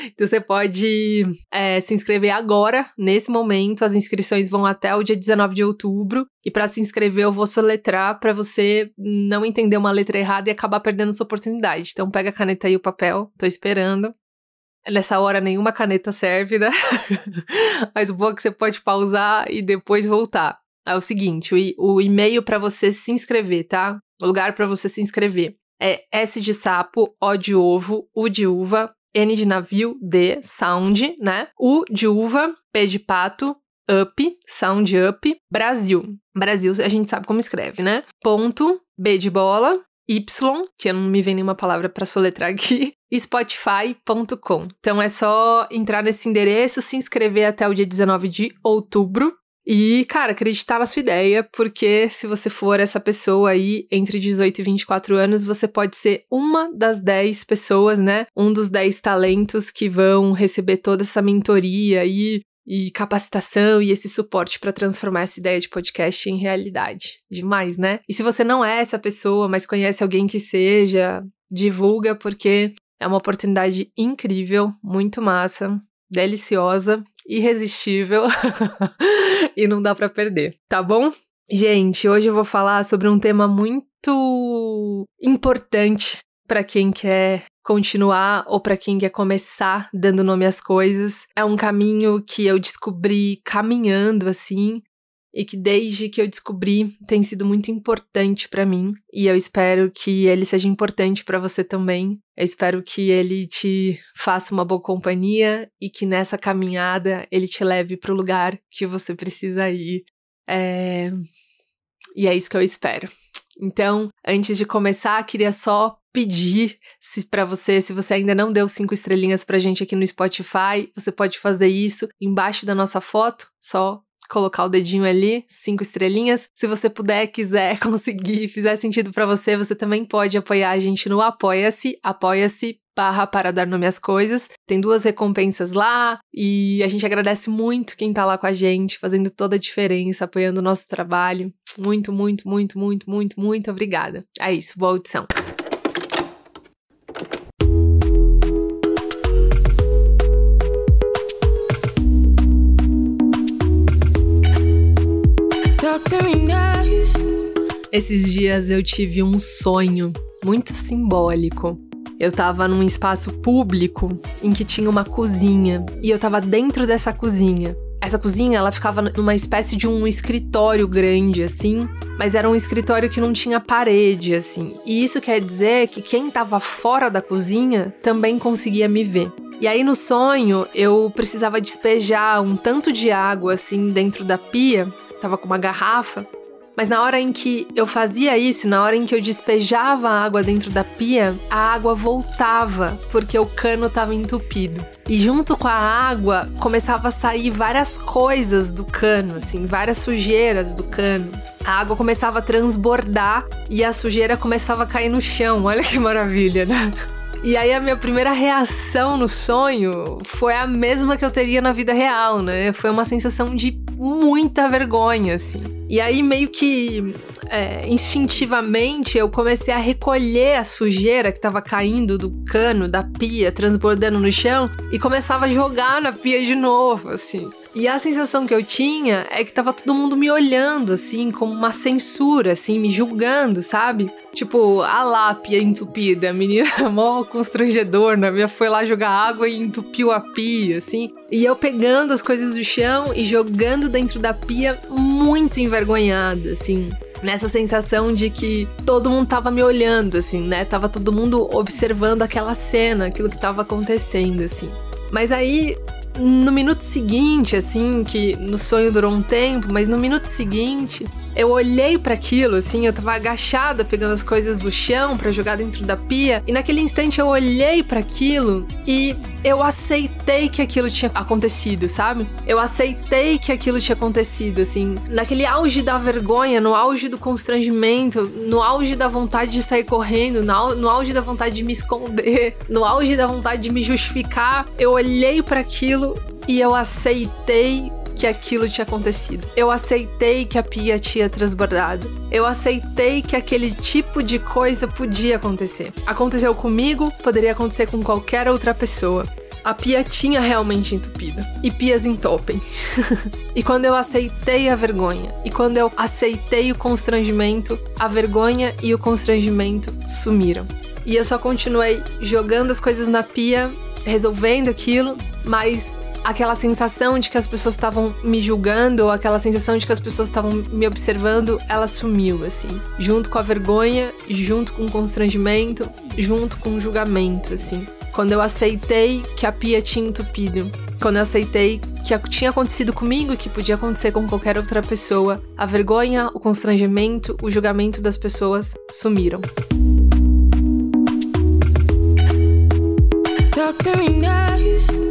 Então 0.05 0.27
você 0.27 0.41
pode 0.41 1.23
é, 1.51 1.79
se 1.79 1.93
inscrever 1.93 2.31
agora, 2.31 2.89
nesse 2.97 3.29
momento. 3.29 3.85
As 3.85 3.93
inscrições 3.93 4.49
vão 4.49 4.65
até 4.65 4.93
o 4.95 5.03
dia 5.03 5.15
19 5.15 5.55
de 5.55 5.63
outubro. 5.63 6.25
E 6.43 6.51
para 6.51 6.67
se 6.67 6.81
inscrever, 6.81 7.23
eu 7.25 7.31
vou 7.31 7.45
soletrar 7.45 8.19
para 8.19 8.33
você 8.33 8.91
não 8.97 9.45
entender 9.45 9.77
uma 9.77 9.91
letra 9.91 10.17
errada 10.17 10.49
e 10.49 10.51
acabar 10.51 10.79
perdendo 10.79 11.11
essa 11.11 11.23
oportunidade. 11.23 11.91
Então 11.91 12.09
pega 12.09 12.29
a 12.29 12.33
caneta 12.33 12.67
e 12.67 12.75
o 12.75 12.79
papel, 12.79 13.31
tô 13.37 13.45
esperando. 13.45 14.13
Nessa 14.89 15.19
hora 15.19 15.39
nenhuma 15.39 15.71
caneta 15.71 16.11
serve, 16.11 16.57
né? 16.57 16.69
Mas 17.93 18.09
o 18.09 18.15
bom 18.15 18.31
é 18.31 18.35
que 18.35 18.41
você 18.41 18.51
pode 18.51 18.81
pausar 18.81 19.45
e 19.51 19.61
depois 19.61 20.05
voltar. 20.05 20.59
É 20.87 20.95
o 20.95 21.01
seguinte, 21.01 21.53
o, 21.77 22.01
e-mail 22.01 22.41
para 22.41 22.57
você 22.57 22.91
se 22.91 23.11
inscrever, 23.11 23.67
tá? 23.67 23.99
O 24.21 24.25
lugar 24.25 24.55
para 24.55 24.65
você 24.65 24.89
se 24.89 25.01
inscrever 25.01 25.55
é 25.79 26.03
S 26.11 26.41
de 26.41 26.53
sapo, 26.53 27.11
O 27.21 27.37
de 27.37 27.53
ovo, 27.53 28.07
U 28.15 28.27
de 28.27 28.47
uva, 28.47 28.91
N 29.13 29.35
de 29.35 29.45
navio, 29.45 29.97
D, 30.01 30.41
sound, 30.41 31.15
né? 31.19 31.49
U 31.59 31.83
de 31.89 32.07
uva, 32.07 32.53
P 32.71 32.87
de 32.87 32.97
pato, 32.97 33.55
up, 33.89 34.39
sound 34.47 34.95
up, 34.97 35.37
Brasil. 35.51 36.15
Brasil 36.35 36.71
a 36.83 36.89
gente 36.89 37.09
sabe 37.09 37.27
como 37.27 37.39
escreve, 37.39 37.83
né? 37.83 38.03
Ponto, 38.21 38.79
B 38.97 39.17
de 39.17 39.29
bola, 39.29 39.83
Y, 40.11 40.65
que 40.77 40.91
não 40.91 41.01
me 41.01 41.21
vem 41.21 41.35
nenhuma 41.35 41.55
palavra 41.55 41.87
para 41.87 42.05
soletrar 42.05 42.51
aqui, 42.51 42.93
spotify.com. 43.13 44.67
Então 44.79 45.01
é 45.01 45.07
só 45.07 45.67
entrar 45.71 46.03
nesse 46.03 46.27
endereço, 46.27 46.81
se 46.81 46.95
inscrever 46.95 47.45
até 47.45 47.67
o 47.67 47.73
dia 47.73 47.85
19 47.85 48.27
de 48.27 48.53
outubro 48.63 49.33
E, 49.65 50.05
cara, 50.05 50.31
acreditar 50.31 50.79
na 50.79 50.85
sua 50.87 51.01
ideia, 51.01 51.47
porque 51.55 52.09
se 52.09 52.25
você 52.25 52.49
for 52.49 52.79
essa 52.79 52.99
pessoa 52.99 53.51
aí 53.51 53.85
entre 53.91 54.19
18 54.19 54.59
e 54.59 54.63
24 54.63 55.15
anos, 55.15 55.45
você 55.45 55.67
pode 55.67 55.95
ser 55.95 56.23
uma 56.31 56.71
das 56.75 56.99
10 56.99 57.43
pessoas, 57.43 57.99
né? 57.99 58.25
Um 58.35 58.51
dos 58.51 58.69
10 58.69 58.99
talentos 58.99 59.69
que 59.69 59.87
vão 59.87 60.31
receber 60.31 60.77
toda 60.77 61.03
essa 61.03 61.21
mentoria 61.21 62.03
e, 62.05 62.41
e 62.73 62.89
capacitação 62.89 63.81
e 63.81 63.91
esse 63.91 64.07
suporte 64.07 64.57
para 64.57 64.71
transformar 64.71 65.23
essa 65.23 65.37
ideia 65.41 65.59
de 65.59 65.67
podcast 65.67 66.29
em 66.29 66.37
realidade. 66.37 67.19
Demais, 67.29 67.75
né? 67.75 67.99
E 68.07 68.13
se 68.13 68.23
você 68.23 68.45
não 68.45 68.63
é 68.63 68.79
essa 68.79 68.97
pessoa, 68.97 69.49
mas 69.49 69.65
conhece 69.65 70.01
alguém 70.01 70.25
que 70.25 70.39
seja, 70.39 71.21
divulga, 71.51 72.15
porque 72.15 72.73
é 72.97 73.05
uma 73.05 73.17
oportunidade 73.17 73.91
incrível, 73.97 74.73
muito 74.81 75.21
massa, 75.21 75.81
deliciosa, 76.09 77.03
irresistível 77.27 78.23
e 79.57 79.67
não 79.67 79.81
dá 79.81 79.93
para 79.93 80.07
perder, 80.07 80.55
tá 80.69 80.81
bom? 80.81 81.11
Gente, 81.51 82.07
hoje 82.07 82.27
eu 82.27 82.33
vou 82.33 82.45
falar 82.45 82.85
sobre 82.85 83.09
um 83.09 83.19
tema 83.19 83.49
muito 83.49 85.05
importante 85.21 86.19
para 86.47 86.63
quem 86.63 86.89
quer 86.89 87.43
continuar 87.63 88.45
ou 88.47 88.59
para 88.59 88.77
quem 88.77 88.97
quer 88.97 89.09
começar 89.09 89.89
dando 89.93 90.23
nome 90.23 90.45
às 90.45 90.59
coisas. 90.59 91.25
É 91.35 91.43
um 91.43 91.55
caminho 91.55 92.21
que 92.23 92.45
eu 92.45 92.59
descobri 92.59 93.41
caminhando 93.43 94.27
assim 94.27 94.81
e 95.33 95.45
que 95.45 95.55
desde 95.55 96.09
que 96.09 96.21
eu 96.21 96.27
descobri 96.27 96.97
tem 97.07 97.23
sido 97.23 97.45
muito 97.45 97.71
importante 97.71 98.49
para 98.49 98.65
mim 98.65 98.93
e 99.13 99.27
eu 99.27 99.35
espero 99.35 99.89
que 99.89 100.25
ele 100.25 100.43
seja 100.43 100.67
importante 100.67 101.23
para 101.23 101.39
você 101.39 101.63
também. 101.63 102.19
Eu 102.35 102.43
espero 102.43 102.83
que 102.83 103.09
ele 103.09 103.47
te 103.47 103.99
faça 104.15 104.53
uma 104.53 104.65
boa 104.65 104.81
companhia 104.81 105.69
e 105.79 105.89
que 105.89 106.05
nessa 106.05 106.37
caminhada 106.37 107.25
ele 107.31 107.47
te 107.47 107.63
leve 107.63 107.95
para 107.95 108.11
o 108.11 108.15
lugar 108.15 108.59
que 108.69 108.85
você 108.85 109.15
precisa 109.15 109.69
ir. 109.69 110.03
É... 110.47 111.11
E 112.15 112.27
é 112.27 112.35
isso 112.35 112.49
que 112.49 112.57
eu 112.57 112.61
espero. 112.61 113.09
Então, 113.61 114.09
antes 114.25 114.57
de 114.57 114.65
começar, 114.65 115.23
queria 115.23 115.51
só 115.51 115.95
pedir 116.13 116.77
se 116.99 117.25
para 117.25 117.45
você, 117.45 117.81
se 117.81 117.93
você 117.93 118.15
ainda 118.15 118.35
não 118.35 118.51
deu 118.51 118.67
cinco 118.67 118.93
estrelinhas 118.93 119.43
pra 119.43 119.59
gente 119.59 119.83
aqui 119.83 119.95
no 119.95 120.05
Spotify, 120.05 120.91
você 120.95 121.11
pode 121.11 121.39
fazer 121.39 121.67
isso 121.67 122.07
embaixo 122.19 122.65
da 122.65 122.75
nossa 122.75 123.01
foto, 123.01 123.47
só 123.59 124.01
colocar 124.29 124.63
o 124.63 124.69
dedinho 124.69 125.03
ali, 125.03 125.43
cinco 125.47 125.83
estrelinhas. 125.83 126.47
Se 126.55 126.65
você 126.65 126.89
puder, 126.89 127.27
quiser, 127.27 127.77
conseguir, 127.81 128.47
fizer 128.47 128.75
sentido 128.77 129.11
para 129.11 129.25
você, 129.25 129.57
você 129.57 129.75
também 129.75 130.05
pode 130.05 130.37
apoiar 130.37 130.71
a 130.71 130.79
gente 130.79 131.09
no 131.09 131.19
Apoia-se, 131.21 131.99
apoia-se 132.01 132.79
barra 132.95 133.25
para 133.25 133.51
dar 133.51 133.67
nome 133.67 133.85
às 133.85 133.99
coisas. 133.99 134.49
Tem 134.65 134.79
duas 134.79 135.03
recompensas 135.03 135.71
lá 135.71 136.19
e 136.33 136.81
a 136.83 136.87
gente 136.87 137.05
agradece 137.05 137.49
muito 137.49 137.97
quem 137.97 138.13
tá 138.13 138.25
lá 138.25 138.37
com 138.37 138.47
a 138.47 138.53
gente, 138.53 138.97
fazendo 138.97 139.29
toda 139.29 139.55
a 139.55 139.59
diferença, 139.59 140.25
apoiando 140.25 140.59
o 140.59 140.63
nosso 140.63 140.87
trabalho. 140.87 141.53
Muito, 141.77 142.11
muito, 142.11 142.47
muito, 142.47 142.77
muito, 142.77 143.09
muito, 143.09 143.39
muito 143.39 143.71
obrigada. 143.71 144.23
É 144.39 144.53
isso, 144.53 144.77
boa 144.77 144.93
audição. 144.93 145.25
Esses 157.91 158.23
dias 158.23 158.69
eu 158.69 158.81
tive 158.81 159.21
um 159.21 159.37
sonho 159.37 160.13
muito 160.45 160.73
simbólico. 160.73 161.77
Eu 162.17 162.31
tava 162.31 162.65
num 162.65 162.81
espaço 162.81 163.33
público 163.33 164.17
em 164.41 164.53
que 164.53 164.63
tinha 164.63 164.89
uma 164.89 165.03
cozinha 165.03 165.85
e 166.01 166.09
eu 166.09 166.17
tava 166.17 166.39
dentro 166.39 166.87
dessa 166.87 167.11
cozinha. 167.11 167.75
Essa 167.99 168.17
cozinha, 168.17 168.59
ela 168.59 168.71
ficava 168.71 169.01
numa 169.01 169.35
espécie 169.35 169.75
de 169.75 169.89
um 169.89 170.07
escritório 170.07 170.87
grande 170.87 171.43
assim, 171.43 171.85
mas 172.17 172.33
era 172.33 172.49
um 172.49 172.55
escritório 172.55 173.09
que 173.09 173.19
não 173.19 173.33
tinha 173.33 173.59
parede 173.59 174.35
assim. 174.35 174.73
E 174.85 175.03
isso 175.03 175.19
quer 175.19 175.41
dizer 175.41 175.89
que 175.89 176.01
quem 176.01 176.31
tava 176.31 176.61
fora 176.61 177.09
da 177.09 177.21
cozinha 177.21 177.93
também 178.01 178.39
conseguia 178.39 178.87
me 178.87 179.03
ver. 179.03 179.29
E 179.59 179.67
aí 179.67 179.83
no 179.83 179.95
sonho 179.95 180.65
eu 180.73 181.11
precisava 181.13 181.59
despejar 181.59 182.41
um 182.41 182.55
tanto 182.55 182.89
de 182.93 183.11
água 183.11 183.55
assim 183.55 183.91
dentro 183.91 184.23
da 184.23 184.37
pia, 184.37 184.87
tava 185.19 185.37
com 185.37 185.45
uma 185.45 185.57
garrafa, 185.57 186.25
mas 186.75 186.89
na 186.89 187.01
hora 187.01 187.19
em 187.19 187.31
que 187.31 187.67
eu 187.75 187.85
fazia 187.85 188.37
isso, 188.37 188.67
na 188.67 188.83
hora 188.83 188.95
em 188.95 189.05
que 189.05 189.13
eu 189.13 189.21
despejava 189.21 190.09
a 190.09 190.23
água 190.23 190.41
dentro 190.41 190.71
da 190.71 190.83
pia, 190.83 191.35
a 191.49 191.73
água 191.73 191.93
voltava 191.93 192.99
porque 193.11 193.37
o 193.37 193.45
cano 193.45 193.87
estava 193.87 194.15
entupido. 194.15 194.83
E 195.07 195.19
junto 195.19 195.57
com 195.57 195.67
a 195.67 195.73
água 195.73 196.49
começava 196.59 197.09
a 197.09 197.11
sair 197.11 197.49
várias 197.49 197.97
coisas 197.97 198.69
do 198.69 198.85
cano, 198.85 199.35
assim, 199.35 199.65
várias 199.65 199.97
sujeiras 199.97 200.73
do 200.73 200.83
cano. 200.83 201.29
A 201.65 201.73
água 201.79 201.95
começava 201.95 202.39
a 202.39 202.41
transbordar 202.41 203.45
e 203.69 203.83
a 203.83 203.93
sujeira 203.93 204.37
começava 204.37 204.83
a 204.83 204.87
cair 204.87 205.09
no 205.09 205.21
chão. 205.21 205.65
Olha 205.65 205.83
que 205.83 205.99
maravilha, 205.99 206.65
né? 206.65 206.91
E 207.43 207.57
aí 207.57 207.73
a 207.73 207.79
minha 207.79 207.97
primeira 207.97 208.31
reação 208.31 209.17
no 209.17 209.27
sonho 209.27 210.19
foi 210.25 210.53
a 210.53 210.67
mesma 210.67 211.17
que 211.17 211.25
eu 211.25 211.31
teria 211.31 211.59
na 211.59 211.73
vida 211.73 211.91
real, 211.91 212.39
né? 212.41 212.71
Foi 212.71 212.89
uma 212.89 213.03
sensação 213.03 213.55
de 213.55 213.75
muita 213.97 214.69
vergonha, 214.69 215.33
assim. 215.33 215.80
E 215.91 215.99
aí 215.99 216.23
meio 216.23 216.47
que 216.47 217.13
é, 217.49 217.85
instintivamente 217.85 219.17
eu 219.17 219.29
comecei 219.29 219.73
a 219.73 219.77
recolher 219.77 220.55
a 220.55 220.63
sujeira 220.63 221.33
que 221.33 221.37
estava 221.37 221.61
caindo 221.61 222.17
do 222.17 222.31
cano, 222.45 222.87
da 222.87 223.03
pia, 223.03 223.51
transbordando 223.51 224.17
no 224.17 224.31
chão 224.31 224.71
e 224.89 224.97
começava 224.97 225.47
a 225.47 225.49
jogar 225.49 226.01
na 226.01 226.13
pia 226.13 226.41
de 226.45 226.55
novo, 226.55 227.09
assim. 227.09 227.49
E 227.75 227.89
a 227.89 227.99
sensação 227.99 228.47
que 228.47 228.53
eu 228.53 228.63
tinha 228.63 229.27
é 229.29 229.43
que 229.43 229.51
tava 229.51 229.73
todo 229.73 229.93
mundo 229.93 230.15
me 230.15 230.31
olhando, 230.31 230.93
assim, 230.93 231.29
como 231.29 231.51
uma 231.51 231.73
censura, 231.73 232.53
assim, 232.53 232.79
me 232.79 232.89
julgando, 232.89 233.61
sabe? 233.61 234.09
Tipo, 234.33 234.81
a 234.81 235.03
lápia 235.03 235.61
entupida, 235.61 236.29
a 236.29 236.33
menina 236.33 236.69
mó 236.89 237.25
constrangedor, 237.25 238.15
né? 238.15 238.31
Minha 238.31 238.47
foi 238.47 238.69
lá 238.69 238.85
jogar 238.85 239.09
água 239.09 239.47
e 239.47 239.57
entupiu 239.57 240.09
a 240.09 240.21
pia, 240.21 240.77
assim. 240.77 241.13
E 241.31 241.45
eu 241.45 241.55
pegando 241.55 242.11
as 242.13 242.21
coisas 242.21 242.55
do 242.55 242.63
chão 242.63 243.13
e 243.15 243.25
jogando 243.25 243.87
dentro 243.87 244.19
da 244.19 244.33
pia, 244.33 244.77
muito 244.89 245.59
envergonhada, 245.59 246.51
assim 246.51 246.89
nessa 247.23 247.47
sensação 247.47 248.13
de 248.13 248.29
que 248.29 248.67
todo 248.85 249.09
mundo 249.09 249.27
tava 249.27 249.51
me 249.51 249.61
olhando, 249.61 250.17
assim, 250.17 250.41
né? 250.41 250.65
Tava 250.65 250.89
todo 250.89 251.11
mundo 251.11 251.47
observando 251.53 252.23
aquela 252.23 252.55
cena, 252.55 253.05
aquilo 253.05 253.29
que 253.29 253.37
tava 253.37 253.61
acontecendo, 253.61 254.43
assim. 254.43 254.69
Mas 255.11 255.31
aí 255.31 255.77
no 256.17 256.51
minuto 256.51 256.81
seguinte, 256.81 257.55
assim, 257.55 258.03
que 258.03 258.35
no 258.35 258.57
sonho 258.57 258.91
durou 258.91 259.11
um 259.11 259.21
tempo, 259.21 259.67
mas 259.71 259.87
no 259.87 259.97
minuto 259.97 260.25
seguinte, 260.25 261.05
eu 261.35 261.49
olhei 261.49 261.97
para 261.97 262.13
aquilo, 262.13 262.55
assim, 262.57 262.85
eu 262.85 262.93
tava 262.93 263.13
agachada 263.13 263.85
pegando 263.85 264.11
as 264.11 264.23
coisas 264.23 264.57
do 264.57 264.71
chão 264.71 265.17
para 265.17 265.31
jogar 265.31 265.57
dentro 265.57 265.85
da 265.85 265.95
pia, 265.95 266.43
e 266.45 266.51
naquele 266.51 266.81
instante 266.81 267.19
eu 267.19 267.27
olhei 267.27 267.83
para 267.83 267.99
aquilo 267.99 268.67
e 268.85 269.15
eu 269.43 269.61
aceitei 269.61 270.49
que 270.49 270.61
aquilo 270.61 270.89
tinha 270.89 271.11
acontecido, 271.13 271.87
sabe? 271.87 272.27
Eu 272.45 272.59
aceitei 272.59 273.39
que 273.39 273.51
aquilo 273.51 273.79
tinha 273.79 273.95
acontecido, 273.95 274.61
assim, 274.61 274.95
naquele 275.09 275.45
auge 275.45 275.81
da 275.81 275.97
vergonha, 275.97 276.61
no 276.61 276.75
auge 276.75 277.09
do 277.09 277.17
constrangimento, 277.17 278.21
no 278.21 278.61
auge 278.61 278.95
da 278.95 279.07
vontade 279.07 279.51
de 279.51 279.63
sair 279.63 279.83
correndo, 279.83 280.43
no, 280.43 280.89
auge 280.89 281.13
da 281.13 281.21
vontade 281.21 281.55
de 281.55 281.63
me 281.63 281.73
esconder, 281.73 282.57
no 282.69 282.85
auge 282.85 283.15
da 283.15 283.25
vontade 283.25 283.61
de 283.63 283.71
me 283.71 283.81
justificar, 283.81 284.67
eu 284.77 284.91
olhei 284.91 285.41
para 285.41 285.59
aquilo 285.59 286.15
e 286.47 286.59
eu 286.59 286.75
aceitei 286.75 287.91
que 288.21 288.27
aquilo 288.27 288.69
tinha 288.69 288.85
acontecido. 288.85 289.47
Eu 289.55 289.71
aceitei 289.71 290.45
que 290.45 290.55
a 290.55 290.61
pia 290.61 290.99
tinha 290.99 291.27
transbordado. 291.27 292.07
Eu 292.29 292.45
aceitei 292.45 293.19
que 293.19 293.35
aquele 293.35 293.71
tipo 293.71 294.21
de 294.21 294.37
coisa 294.37 294.87
podia 294.87 295.37
acontecer. 295.37 295.91
Aconteceu 296.05 296.53
comigo, 296.53 297.11
poderia 297.23 297.53
acontecer 297.53 297.87
com 297.87 298.03
qualquer 298.03 298.47
outra 298.47 298.75
pessoa. 298.75 299.27
A 299.63 299.73
pia 299.73 300.03
tinha 300.03 300.39
realmente 300.39 300.93
entupida. 300.93 301.43
E 301.63 301.71
pias 301.71 302.05
entopem. 302.05 302.61
e 303.55 303.63
quando 303.63 303.85
eu 303.85 303.95
aceitei 303.95 304.69
a 304.69 304.75
vergonha, 304.75 305.33
e 305.43 305.49
quando 305.49 305.77
eu 305.77 305.91
aceitei 305.97 306.71
o 306.71 306.77
constrangimento, 306.77 307.79
a 307.97 308.07
vergonha 308.07 308.75
e 308.83 308.93
o 308.93 308.99
constrangimento 308.99 309.91
sumiram. 310.07 310.67
E 311.07 311.15
eu 311.15 311.25
só 311.25 311.39
continuei 311.39 312.03
jogando 312.21 312.69
as 312.69 312.79
coisas 312.79 313.07
na 313.07 313.23
pia, 313.23 313.71
resolvendo 314.05 314.69
aquilo, 314.69 315.17
mas 315.43 315.87
aquela 316.23 316.55
sensação 316.55 317.19
de 317.19 317.29
que 317.29 317.37
as 317.37 317.47
pessoas 317.47 317.75
estavam 317.75 318.13
me 318.23 318.41
julgando, 318.41 319.03
ou 319.03 319.11
aquela 319.11 319.39
sensação 319.39 319.77
de 319.77 319.85
que 319.85 319.93
as 319.93 319.99
pessoas 319.99 320.29
estavam 320.29 320.51
me 320.51 320.87
observando, 320.87 321.59
ela 321.67 321.87
sumiu, 321.87 322.45
assim. 322.45 322.81
Junto 322.99 323.29
com 323.29 323.37
a 323.37 323.41
vergonha, 323.41 324.13
junto 324.29 324.73
com 324.73 324.85
o 324.85 324.91
constrangimento, 324.91 325.89
junto 326.17 326.57
com 326.57 326.75
o 326.75 326.81
julgamento, 326.81 327.53
assim. 327.53 327.87
Quando 328.13 328.33
eu 328.33 328.41
aceitei 328.41 329.21
que 329.37 329.45
a 329.45 329.51
pia 329.51 329.81
tinha 329.81 330.07
entupido, 330.07 330.69
quando 331.01 331.15
eu 331.15 331.21
aceitei 331.21 331.79
que 332.03 332.29
tinha 332.29 332.49
acontecido 332.49 332.91
comigo 332.91 333.33
e 333.33 333.37
que 333.37 333.49
podia 333.49 333.75
acontecer 333.75 334.11
com 334.11 334.27
qualquer 334.27 334.57
outra 334.57 334.81
pessoa, 334.81 335.41
a 335.57 335.65
vergonha, 335.65 336.29
o 336.33 336.39
constrangimento, 336.39 337.37
o 337.41 337.49
julgamento 337.49 338.01
das 338.01 338.17
pessoas 338.17 338.75
sumiram. 338.89 339.39
Talk 343.51 343.77
to 343.83 343.97
me 343.97 344.09
nice 344.09 345.10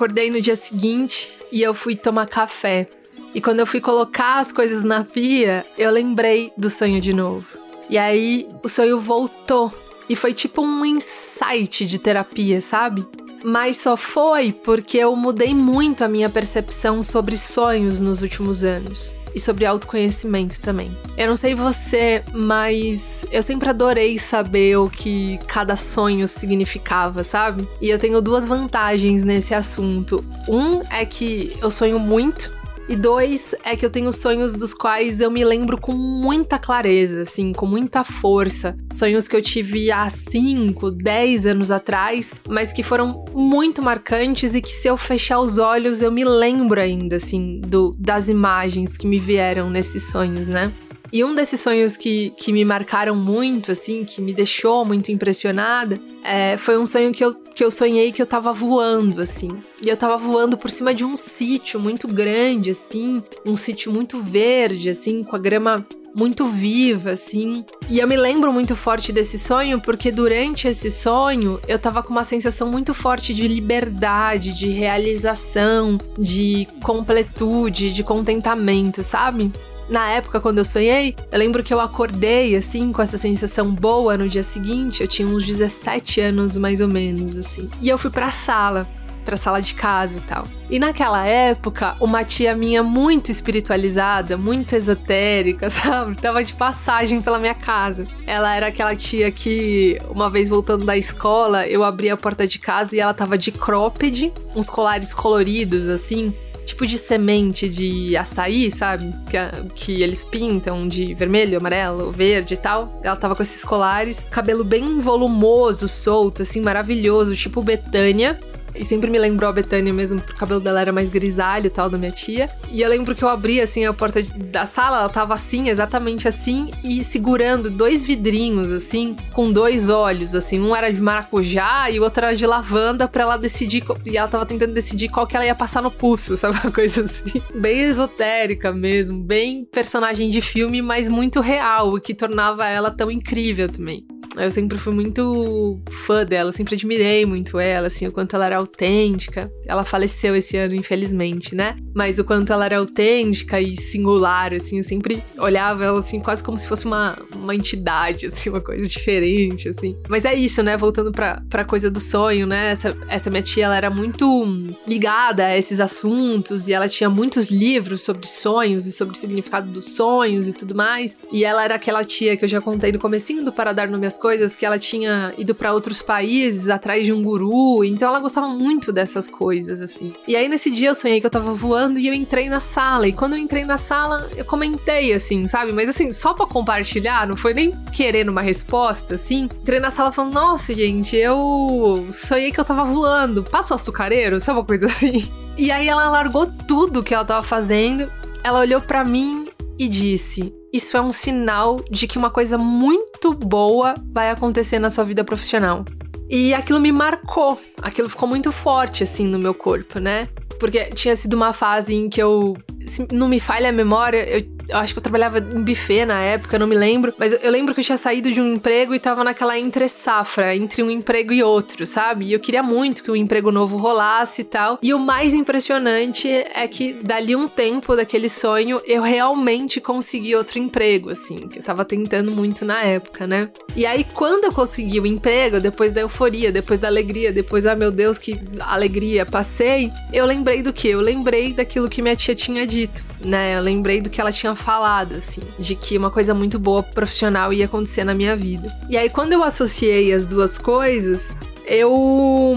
acordei 0.00 0.30
no 0.30 0.40
dia 0.40 0.56
seguinte 0.56 1.30
e 1.52 1.60
eu 1.60 1.74
fui 1.74 1.94
tomar 1.94 2.26
café. 2.26 2.88
E 3.34 3.40
quando 3.40 3.60
eu 3.60 3.66
fui 3.66 3.82
colocar 3.82 4.38
as 4.38 4.50
coisas 4.50 4.82
na 4.82 5.04
pia, 5.04 5.62
eu 5.76 5.90
lembrei 5.90 6.50
do 6.56 6.70
sonho 6.70 7.02
de 7.02 7.12
novo. 7.12 7.46
E 7.88 7.98
aí 7.98 8.48
o 8.62 8.68
sonho 8.68 8.98
voltou. 8.98 9.70
E 10.08 10.16
foi 10.16 10.32
tipo 10.32 10.62
um 10.62 10.86
insight 10.86 11.86
de 11.86 11.98
terapia, 11.98 12.62
sabe? 12.62 13.06
Mas 13.44 13.78
só 13.78 13.96
foi 13.96 14.52
porque 14.52 14.98
eu 14.98 15.14
mudei 15.16 15.54
muito 15.54 16.04
a 16.04 16.08
minha 16.08 16.28
percepção 16.28 17.02
sobre 17.02 17.36
sonhos 17.36 18.00
nos 18.00 18.22
últimos 18.22 18.62
anos 18.62 19.14
e 19.34 19.40
sobre 19.40 19.64
autoconhecimento 19.64 20.60
também. 20.60 20.96
Eu 21.16 21.28
não 21.28 21.36
sei 21.36 21.54
você, 21.54 22.22
mas 22.32 23.24
eu 23.30 23.42
sempre 23.42 23.68
adorei 23.68 24.18
saber 24.18 24.76
o 24.76 24.90
que 24.90 25.38
cada 25.46 25.76
sonho 25.76 26.26
significava, 26.26 27.22
sabe? 27.22 27.66
E 27.80 27.88
eu 27.88 27.98
tenho 27.98 28.20
duas 28.20 28.46
vantagens 28.46 29.22
nesse 29.22 29.54
assunto. 29.54 30.24
Um 30.48 30.80
é 30.90 31.04
que 31.04 31.56
eu 31.62 31.70
sonho 31.70 31.98
muito 31.98 32.59
e 32.88 32.96
dois, 32.96 33.54
é 33.64 33.76
que 33.76 33.84
eu 33.84 33.90
tenho 33.90 34.12
sonhos 34.12 34.54
dos 34.54 34.74
quais 34.74 35.20
eu 35.20 35.30
me 35.30 35.44
lembro 35.44 35.80
com 35.80 35.92
muita 35.92 36.58
clareza, 36.58 37.22
assim, 37.22 37.52
com 37.52 37.66
muita 37.66 38.02
força. 38.02 38.76
Sonhos 38.92 39.28
que 39.28 39.36
eu 39.36 39.42
tive 39.42 39.92
há 39.92 40.08
5, 40.10 40.90
10 40.90 41.46
anos 41.46 41.70
atrás, 41.70 42.32
mas 42.48 42.72
que 42.72 42.82
foram 42.82 43.24
muito 43.32 43.80
marcantes 43.80 44.54
e 44.54 44.60
que 44.60 44.72
se 44.72 44.88
eu 44.88 44.96
fechar 44.96 45.40
os 45.40 45.58
olhos 45.58 46.02
eu 46.02 46.10
me 46.10 46.24
lembro 46.24 46.80
ainda, 46.80 47.16
assim, 47.16 47.60
do, 47.60 47.92
das 47.98 48.28
imagens 48.28 48.96
que 48.96 49.06
me 49.06 49.18
vieram 49.18 49.70
nesses 49.70 50.10
sonhos, 50.10 50.48
né? 50.48 50.72
E 51.12 51.24
um 51.24 51.34
desses 51.34 51.60
sonhos 51.60 51.96
que, 51.96 52.30
que 52.36 52.52
me 52.52 52.64
marcaram 52.64 53.16
muito, 53.16 53.72
assim, 53.72 54.04
que 54.04 54.20
me 54.20 54.32
deixou 54.32 54.84
muito 54.84 55.10
impressionada, 55.10 56.00
é, 56.22 56.56
foi 56.56 56.78
um 56.78 56.86
sonho 56.86 57.12
que 57.12 57.24
eu, 57.24 57.34
que 57.34 57.64
eu 57.64 57.70
sonhei 57.70 58.12
que 58.12 58.22
eu 58.22 58.26
tava 58.26 58.52
voando, 58.52 59.20
assim. 59.20 59.50
E 59.84 59.88
eu 59.88 59.96
tava 59.96 60.16
voando 60.16 60.56
por 60.56 60.70
cima 60.70 60.94
de 60.94 61.04
um 61.04 61.16
sítio 61.16 61.80
muito 61.80 62.06
grande, 62.06 62.70
assim, 62.70 63.22
um 63.44 63.56
sítio 63.56 63.92
muito 63.92 64.20
verde, 64.22 64.88
assim, 64.88 65.24
com 65.24 65.34
a 65.34 65.38
grama 65.38 65.84
muito 66.14 66.46
viva, 66.46 67.12
assim. 67.12 67.64
E 67.88 67.98
eu 67.98 68.08
me 68.08 68.16
lembro 68.16 68.52
muito 68.52 68.74
forte 68.74 69.12
desse 69.12 69.38
sonho 69.38 69.80
porque 69.80 70.10
durante 70.10 70.66
esse 70.66 70.90
sonho 70.90 71.60
eu 71.68 71.78
tava 71.78 72.02
com 72.02 72.10
uma 72.10 72.24
sensação 72.24 72.68
muito 72.68 72.92
forte 72.92 73.32
de 73.32 73.46
liberdade, 73.46 74.52
de 74.52 74.68
realização, 74.68 75.98
de 76.18 76.66
completude, 76.82 77.92
de 77.92 78.02
contentamento, 78.02 79.02
sabe? 79.02 79.52
Na 79.90 80.08
época, 80.10 80.40
quando 80.40 80.58
eu 80.58 80.64
sonhei, 80.64 81.16
eu 81.30 81.38
lembro 81.38 81.62
que 81.62 81.74
eu 81.74 81.80
acordei, 81.80 82.54
assim, 82.54 82.92
com 82.92 83.02
essa 83.02 83.18
sensação 83.18 83.74
boa 83.74 84.16
no 84.16 84.28
dia 84.28 84.44
seguinte. 84.44 85.02
Eu 85.02 85.08
tinha 85.08 85.26
uns 85.26 85.44
17 85.44 86.20
anos, 86.20 86.56
mais 86.56 86.80
ou 86.80 86.88
menos, 86.88 87.36
assim. 87.36 87.68
E 87.82 87.88
eu 87.88 87.98
fui 87.98 88.10
pra 88.10 88.30
sala 88.30 88.86
pra 89.24 89.36
sala 89.36 89.60
de 89.60 89.74
casa 89.74 90.16
e 90.16 90.20
tal. 90.22 90.46
E 90.68 90.78
naquela 90.78 91.26
época, 91.26 91.94
uma 92.00 92.24
tia 92.24 92.54
minha 92.56 92.82
muito 92.82 93.30
espiritualizada, 93.30 94.36
muito 94.36 94.74
esotérica, 94.74 95.68
sabe? 95.70 96.16
Tava 96.16 96.42
de 96.42 96.54
passagem 96.54 97.20
pela 97.20 97.38
minha 97.38 97.54
casa. 97.54 98.06
Ela 98.26 98.54
era 98.54 98.68
aquela 98.68 98.96
tia 98.96 99.30
que, 99.30 99.98
uma 100.08 100.30
vez 100.30 100.48
voltando 100.48 100.84
da 100.84 100.96
escola, 100.96 101.66
eu 101.66 101.84
abri 101.84 102.10
a 102.10 102.16
porta 102.16 102.46
de 102.46 102.58
casa 102.58 102.96
e 102.96 103.00
ela 103.00 103.14
tava 103.14 103.36
de 103.36 103.52
cropped, 103.52 104.32
uns 104.56 104.68
colares 104.68 105.12
coloridos 105.12 105.88
assim, 105.88 106.34
tipo 106.70 106.86
de 106.86 106.98
semente 106.98 107.68
de 107.68 108.16
açaí, 108.16 108.70
sabe? 108.70 109.12
Que, 109.28 109.68
que 109.74 110.02
eles 110.02 110.24
pintam 110.24 110.88
de 110.88 111.14
vermelho, 111.14 111.58
amarelo, 111.58 112.10
verde 112.10 112.54
e 112.54 112.56
tal. 112.56 113.00
Ela 113.02 113.16
tava 113.16 113.36
com 113.36 113.42
esses 113.42 113.64
colares, 113.64 114.24
cabelo 114.30 114.64
bem 114.64 115.00
volumoso, 115.00 115.88
solto, 115.88 116.42
assim, 116.42 116.60
maravilhoso, 116.60 117.36
tipo 117.36 117.62
Betânia. 117.62 118.38
E 118.74 118.84
sempre 118.84 119.10
me 119.10 119.18
lembrou 119.18 119.48
a 119.48 119.52
Betânia 119.52 119.92
mesmo, 119.92 120.20
porque 120.20 120.32
o 120.32 120.36
cabelo 120.36 120.60
dela 120.60 120.80
era 120.80 120.92
mais 120.92 121.08
grisalho 121.08 121.66
e 121.66 121.70
tal, 121.70 121.90
da 121.90 121.98
minha 121.98 122.10
tia. 122.10 122.48
E 122.70 122.82
eu 122.82 122.88
lembro 122.88 123.14
que 123.14 123.22
eu 123.22 123.28
abri, 123.28 123.60
assim, 123.60 123.84
a 123.84 123.92
porta 123.92 124.22
da 124.22 124.66
sala, 124.66 124.98
ela 124.98 125.08
tava 125.08 125.34
assim, 125.34 125.68
exatamente 125.68 126.28
assim, 126.28 126.70
e 126.82 127.02
segurando 127.04 127.70
dois 127.70 128.02
vidrinhos, 128.02 128.70
assim, 128.70 129.16
com 129.32 129.50
dois 129.50 129.88
olhos, 129.88 130.34
assim. 130.34 130.60
Um 130.60 130.74
era 130.74 130.92
de 130.92 131.00
maracujá 131.00 131.90
e 131.90 131.98
o 131.98 132.02
outro 132.02 132.24
era 132.24 132.36
de 132.36 132.46
lavanda, 132.46 133.08
pra 133.08 133.22
ela 133.22 133.36
decidir. 133.36 133.84
E 134.04 134.16
ela 134.16 134.28
tava 134.28 134.46
tentando 134.46 134.72
decidir 134.72 135.08
qual 135.08 135.26
que 135.26 135.36
ela 135.36 135.46
ia 135.46 135.54
passar 135.54 135.82
no 135.82 135.90
pulso, 135.90 136.36
sabe? 136.38 136.58
Uma 136.62 136.72
coisa 136.72 137.04
assim. 137.04 137.42
Bem 137.54 137.80
esotérica 137.80 138.72
mesmo, 138.72 139.22
bem 139.22 139.64
personagem 139.64 140.30
de 140.30 140.40
filme, 140.40 140.82
mas 140.82 141.08
muito 141.08 141.40
real, 141.40 141.94
o 141.94 142.00
que 142.00 142.14
tornava 142.14 142.66
ela 142.66 142.90
tão 142.90 143.10
incrível 143.10 143.68
também. 143.68 144.06
Eu 144.36 144.50
sempre 144.50 144.78
fui 144.78 144.94
muito 144.94 145.80
fã 145.90 146.24
dela, 146.24 146.52
sempre 146.52 146.74
admirei 146.74 147.26
muito 147.26 147.58
ela, 147.58 147.88
assim, 147.88 148.06
o 148.06 148.12
quanto 148.12 148.36
ela 148.36 148.46
era 148.46 148.56
autêntica. 148.56 149.50
Ela 149.66 149.84
faleceu 149.84 150.36
esse 150.36 150.56
ano, 150.56 150.74
infelizmente, 150.74 151.54
né? 151.54 151.76
Mas 151.94 152.18
o 152.18 152.24
quanto 152.24 152.52
ela 152.52 152.64
era 152.64 152.78
autêntica 152.78 153.60
e 153.60 153.76
singular, 153.76 154.54
assim, 154.54 154.78
eu 154.78 154.84
sempre 154.84 155.22
olhava 155.38 155.84
ela, 155.84 155.98
assim, 155.98 156.20
quase 156.20 156.42
como 156.42 156.56
se 156.56 156.66
fosse 156.66 156.84
uma, 156.84 157.18
uma 157.34 157.54
entidade, 157.54 158.26
assim, 158.26 158.50
uma 158.50 158.60
coisa 158.60 158.88
diferente, 158.88 159.68
assim. 159.68 159.96
Mas 160.08 160.24
é 160.24 160.34
isso, 160.34 160.62
né? 160.62 160.76
Voltando 160.76 161.10
pra, 161.10 161.42
pra 161.48 161.64
coisa 161.64 161.90
do 161.90 162.00
sonho, 162.00 162.46
né? 162.46 162.70
Essa, 162.70 162.96
essa 163.08 163.30
minha 163.30 163.42
tia, 163.42 163.64
ela 163.64 163.76
era 163.76 163.90
muito 163.90 164.46
ligada 164.86 165.46
a 165.46 165.56
esses 165.56 165.80
assuntos 165.80 166.68
e 166.68 166.72
ela 166.72 166.88
tinha 166.88 167.10
muitos 167.10 167.50
livros 167.50 168.02
sobre 168.02 168.26
sonhos 168.26 168.86
e 168.86 168.92
sobre 168.92 169.16
o 169.16 169.18
significado 169.18 169.70
dos 169.70 169.86
sonhos 169.86 170.46
e 170.46 170.52
tudo 170.52 170.74
mais. 170.74 171.16
E 171.32 171.44
ela 171.44 171.64
era 171.64 171.74
aquela 171.74 172.04
tia 172.04 172.36
que 172.36 172.44
eu 172.44 172.48
já 172.48 172.60
contei 172.60 172.92
no 172.92 172.98
comecinho 172.98 173.44
do 173.44 173.52
Para 173.52 173.72
Dar 173.72 173.88
Nome 173.88 174.06
às 174.06 174.19
coisas 174.20 174.54
que 174.54 174.66
ela 174.66 174.78
tinha 174.78 175.32
ido 175.38 175.54
para 175.54 175.72
outros 175.72 176.02
países 176.02 176.68
atrás 176.68 177.04
de 177.04 177.12
um 177.12 177.22
guru, 177.22 177.82
então 177.82 178.08
ela 178.08 178.20
gostava 178.20 178.48
muito 178.48 178.92
dessas 178.92 179.26
coisas 179.26 179.80
assim. 179.80 180.14
E 180.28 180.36
aí 180.36 180.48
nesse 180.48 180.70
dia 180.70 180.90
eu 180.90 180.94
sonhei 180.94 181.20
que 181.20 181.26
eu 181.26 181.30
tava 181.30 181.52
voando 181.54 181.98
e 181.98 182.06
eu 182.06 182.12
entrei 182.14 182.48
na 182.48 182.60
sala, 182.60 183.08
e 183.08 183.12
quando 183.12 183.32
eu 183.32 183.38
entrei 183.38 183.64
na 183.64 183.78
sala, 183.78 184.30
eu 184.36 184.44
comentei 184.44 185.12
assim, 185.12 185.46
sabe? 185.46 185.72
Mas 185.72 185.88
assim, 185.88 186.12
só 186.12 186.34
para 186.34 186.46
compartilhar, 186.46 187.26
não 187.26 187.36
foi 187.36 187.54
nem 187.54 187.72
querendo 187.92 188.28
uma 188.28 188.42
resposta 188.42 189.14
assim. 189.14 189.44
Entrei 189.44 189.80
na 189.80 189.90
sala 189.90 190.12
falando: 190.12 190.34
"Nossa, 190.34 190.74
gente, 190.74 191.16
eu 191.16 192.06
sonhei 192.12 192.52
que 192.52 192.60
eu 192.60 192.64
tava 192.64 192.84
voando. 192.84 193.42
Passa 193.42 193.72
o 193.72 193.76
açucareiro?", 193.76 194.40
sabe 194.40 194.58
uma 194.58 194.64
coisa 194.64 194.86
assim. 194.86 195.28
E 195.56 195.70
aí 195.70 195.88
ela 195.88 196.08
largou 196.10 196.46
tudo 196.46 197.02
que 197.02 197.14
ela 197.14 197.24
tava 197.24 197.42
fazendo. 197.42 198.10
Ela 198.44 198.60
olhou 198.60 198.80
para 198.80 199.04
mim 199.04 199.48
e 199.78 199.88
disse: 199.88 200.54
isso 200.72 200.96
é 200.96 201.00
um 201.00 201.10
sinal 201.10 201.80
de 201.90 202.06
que 202.06 202.16
uma 202.16 202.30
coisa 202.30 202.56
muito 202.56 203.09
boa 203.34 203.94
vai 204.12 204.30
acontecer 204.30 204.78
na 204.78 204.90
sua 204.90 205.04
vida 205.04 205.22
profissional. 205.24 205.84
E 206.28 206.54
aquilo 206.54 206.78
me 206.78 206.92
marcou, 206.92 207.58
aquilo 207.82 208.08
ficou 208.08 208.28
muito 208.28 208.52
forte 208.52 209.02
assim 209.02 209.26
no 209.26 209.38
meu 209.38 209.52
corpo, 209.52 209.98
né? 209.98 210.28
Porque 210.60 210.84
tinha 210.90 211.16
sido 211.16 211.34
uma 211.34 211.52
fase 211.52 211.94
em 211.94 212.08
que 212.08 212.22
eu, 212.22 212.56
se 212.86 213.08
não 213.10 213.28
me 213.28 213.40
falha 213.40 213.70
a 213.70 213.72
memória, 213.72 214.28
eu 214.28 214.46
eu 214.70 214.78
acho 214.78 214.94
que 214.94 214.98
eu 214.98 215.02
trabalhava 215.02 215.38
em 215.38 215.62
buffet 215.62 216.04
na 216.06 216.22
época, 216.22 216.58
não 216.58 216.66
me 216.66 216.76
lembro. 216.76 217.12
Mas 217.18 217.32
eu 217.42 217.50
lembro 217.50 217.74
que 217.74 217.80
eu 217.80 217.84
tinha 217.84 217.98
saído 217.98 218.32
de 218.32 218.40
um 218.40 218.54
emprego 218.54 218.94
e 218.94 218.98
tava 218.98 219.24
naquela 219.24 219.58
entre 219.58 219.88
safra, 219.88 220.54
entre 220.54 220.82
um 220.82 220.90
emprego 220.90 221.32
e 221.32 221.42
outro, 221.42 221.86
sabe? 221.86 222.26
E 222.26 222.32
eu 222.32 222.40
queria 222.40 222.62
muito 222.62 223.02
que 223.02 223.10
o 223.10 223.14
um 223.14 223.16
emprego 223.16 223.50
novo 223.50 223.76
rolasse 223.76 224.42
e 224.42 224.44
tal. 224.44 224.78
E 224.82 224.94
o 224.94 224.98
mais 224.98 225.34
impressionante 225.34 226.28
é 226.28 226.66
que 226.68 226.92
dali 226.92 227.34
um 227.34 227.48
tempo 227.48 227.96
daquele 227.96 228.28
sonho, 228.28 228.80
eu 228.86 229.02
realmente 229.02 229.80
consegui 229.80 230.34
outro 230.34 230.58
emprego, 230.58 231.10
assim, 231.10 231.48
que 231.48 231.58
eu 231.58 231.62
tava 231.62 231.84
tentando 231.84 232.30
muito 232.30 232.64
na 232.64 232.82
época, 232.82 233.26
né? 233.26 233.48
E 233.74 233.86
aí, 233.86 234.04
quando 234.14 234.44
eu 234.44 234.52
consegui 234.52 235.00
o 235.00 235.06
emprego, 235.06 235.60
depois 235.60 235.92
da 235.92 236.00
euforia, 236.00 236.52
depois 236.52 236.78
da 236.78 236.88
alegria, 236.88 237.32
depois, 237.32 237.66
ah, 237.66 237.76
meu 237.76 237.90
Deus, 237.90 238.18
que 238.18 238.38
alegria, 238.60 239.26
passei, 239.26 239.90
eu 240.12 240.26
lembrei 240.26 240.62
do 240.62 240.72
que? 240.72 240.88
Eu 240.88 241.00
lembrei 241.00 241.52
daquilo 241.52 241.88
que 241.88 242.02
minha 242.02 242.16
tia 242.16 242.34
tinha 242.34 242.66
dito, 242.66 243.04
né? 243.20 243.56
Eu 243.56 243.62
lembrei 243.62 244.00
do 244.00 244.10
que 244.10 244.20
ela 244.20 244.32
tinha 244.32 244.54
falado, 244.60 245.14
assim, 245.14 245.42
de 245.58 245.74
que 245.74 245.96
uma 245.96 246.10
coisa 246.10 246.32
muito 246.34 246.58
boa 246.58 246.82
profissional 246.82 247.52
ia 247.52 247.64
acontecer 247.64 248.04
na 248.04 248.14
minha 248.14 248.36
vida. 248.36 248.74
E 248.88 248.96
aí, 248.96 249.10
quando 249.10 249.32
eu 249.32 249.42
associei 249.42 250.12
as 250.12 250.26
duas 250.26 250.58
coisas, 250.58 251.32
eu. 251.66 252.56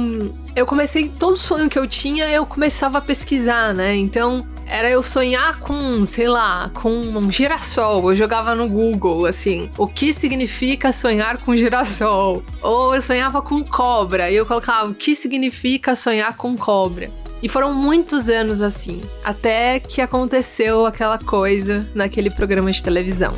Eu 0.55 0.67
comecei, 0.67 1.09
todo 1.09 1.35
sonho 1.35 1.67
que 1.67 1.79
eu 1.79 1.87
tinha, 1.87 2.29
eu 2.29 2.45
começava 2.45 2.99
a 2.99 3.01
pesquisar, 3.01 3.73
né? 3.73 3.95
Então, 3.95 4.45
era 4.67 4.89
eu 4.89 5.01
sonhar 5.01 5.59
com, 5.59 6.05
sei 6.05 6.27
lá, 6.27 6.69
com 6.73 6.89
um 6.89 7.31
girassol. 7.31 8.09
Eu 8.09 8.15
jogava 8.15 8.53
no 8.53 8.67
Google, 8.67 9.25
assim, 9.25 9.69
o 9.77 9.87
que 9.87 10.13
significa 10.13 10.93
sonhar 10.93 11.37
com 11.37 11.55
girassol? 11.55 12.43
Ou 12.61 12.93
eu 12.93 13.01
sonhava 13.01 13.41
com 13.41 13.63
cobra, 13.63 14.29
e 14.29 14.35
eu 14.35 14.45
colocava 14.45 14.89
o 14.89 14.93
que 14.93 15.15
significa 15.15 15.95
sonhar 15.95 16.37
com 16.37 16.55
cobra. 16.55 17.09
E 17.43 17.49
foram 17.49 17.73
muitos 17.73 18.29
anos 18.29 18.61
assim, 18.61 19.01
até 19.21 19.77
que 19.77 19.99
aconteceu 19.99 20.85
aquela 20.85 21.19
coisa 21.19 21.85
naquele 21.93 22.31
programa 22.31 22.71
de 22.71 22.81
televisão. 22.81 23.35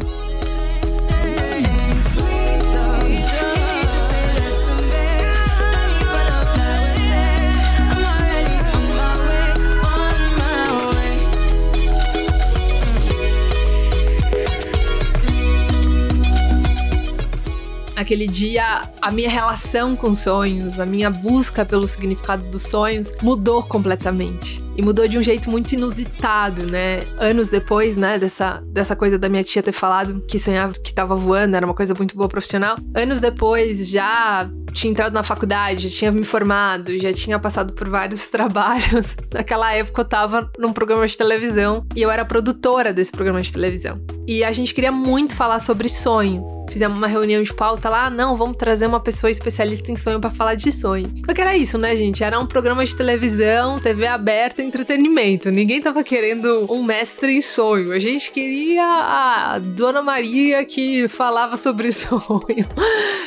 Naquele 18.05 18.27
dia, 18.27 18.83
a 19.01 19.09
minha 19.09 19.27
relação 19.27 19.95
com 19.95 20.13
sonhos, 20.13 20.79
a 20.79 20.85
minha 20.85 21.09
busca 21.09 21.65
pelo 21.65 21.87
significado 21.87 22.47
dos 22.49 22.61
sonhos 22.61 23.11
mudou 23.19 23.63
completamente. 23.63 24.63
E 24.77 24.81
mudou 24.83 25.07
de 25.07 25.17
um 25.17 25.23
jeito 25.23 25.49
muito 25.49 25.73
inusitado, 25.73 26.67
né? 26.67 26.99
Anos 27.17 27.49
depois, 27.49 27.97
né, 27.97 28.19
dessa, 28.19 28.61
dessa 28.67 28.95
coisa 28.95 29.17
da 29.17 29.27
minha 29.27 29.43
tia 29.43 29.63
ter 29.63 29.71
falado 29.71 30.23
que 30.27 30.37
sonhava 30.37 30.73
que 30.73 30.93
tava 30.93 31.15
voando, 31.15 31.55
era 31.55 31.65
uma 31.65 31.73
coisa 31.73 31.95
muito 31.95 32.15
boa 32.15 32.29
profissional. 32.29 32.77
Anos 32.93 33.19
depois, 33.19 33.89
já 33.89 34.47
tinha 34.71 34.91
entrado 34.91 35.13
na 35.13 35.23
faculdade, 35.23 35.87
já 35.87 35.97
tinha 35.97 36.11
me 36.11 36.23
formado, 36.23 36.95
já 36.99 37.11
tinha 37.11 37.39
passado 37.39 37.73
por 37.73 37.89
vários 37.89 38.27
trabalhos. 38.29 39.15
Naquela 39.33 39.73
época 39.73 40.01
eu 40.01 40.05
tava 40.05 40.51
num 40.59 40.71
programa 40.71 41.07
de 41.07 41.17
televisão 41.17 41.83
e 41.95 42.03
eu 42.03 42.11
era 42.11 42.23
produtora 42.23 42.93
desse 42.93 43.11
programa 43.11 43.41
de 43.41 43.51
televisão. 43.51 43.99
E 44.27 44.43
a 44.43 44.51
gente 44.51 44.75
queria 44.75 44.91
muito 44.91 45.33
falar 45.33 45.59
sobre 45.59 45.89
sonho 45.89 46.54
fizemos 46.69 46.97
uma 46.97 47.07
reunião 47.07 47.41
de 47.41 47.53
pauta 47.53 47.89
lá, 47.89 48.09
não, 48.09 48.35
vamos 48.35 48.57
trazer 48.57 48.87
uma 48.87 48.99
pessoa 48.99 49.31
especialista 49.31 49.91
em 49.91 49.95
sonho 49.95 50.19
para 50.19 50.29
falar 50.29 50.55
de 50.55 50.71
sonho. 50.71 51.05
Só 51.25 51.33
que 51.33 51.41
era 51.41 51.55
isso, 51.55 51.77
né, 51.77 51.95
gente? 51.95 52.23
Era 52.23 52.39
um 52.39 52.45
programa 52.45 52.85
de 52.85 52.95
televisão, 52.95 53.79
TV 53.79 54.07
aberta, 54.07 54.61
entretenimento. 54.61 55.49
Ninguém 55.51 55.81
tava 55.81 56.03
querendo 56.03 56.65
um 56.71 56.83
mestre 56.83 57.35
em 57.35 57.41
sonho. 57.41 57.91
A 57.91 57.99
gente 57.99 58.31
queria 58.31 58.83
a 58.83 59.59
Dona 59.59 60.01
Maria 60.01 60.65
que 60.65 61.07
falava 61.07 61.57
sobre 61.57 61.91
sonho 61.93 62.67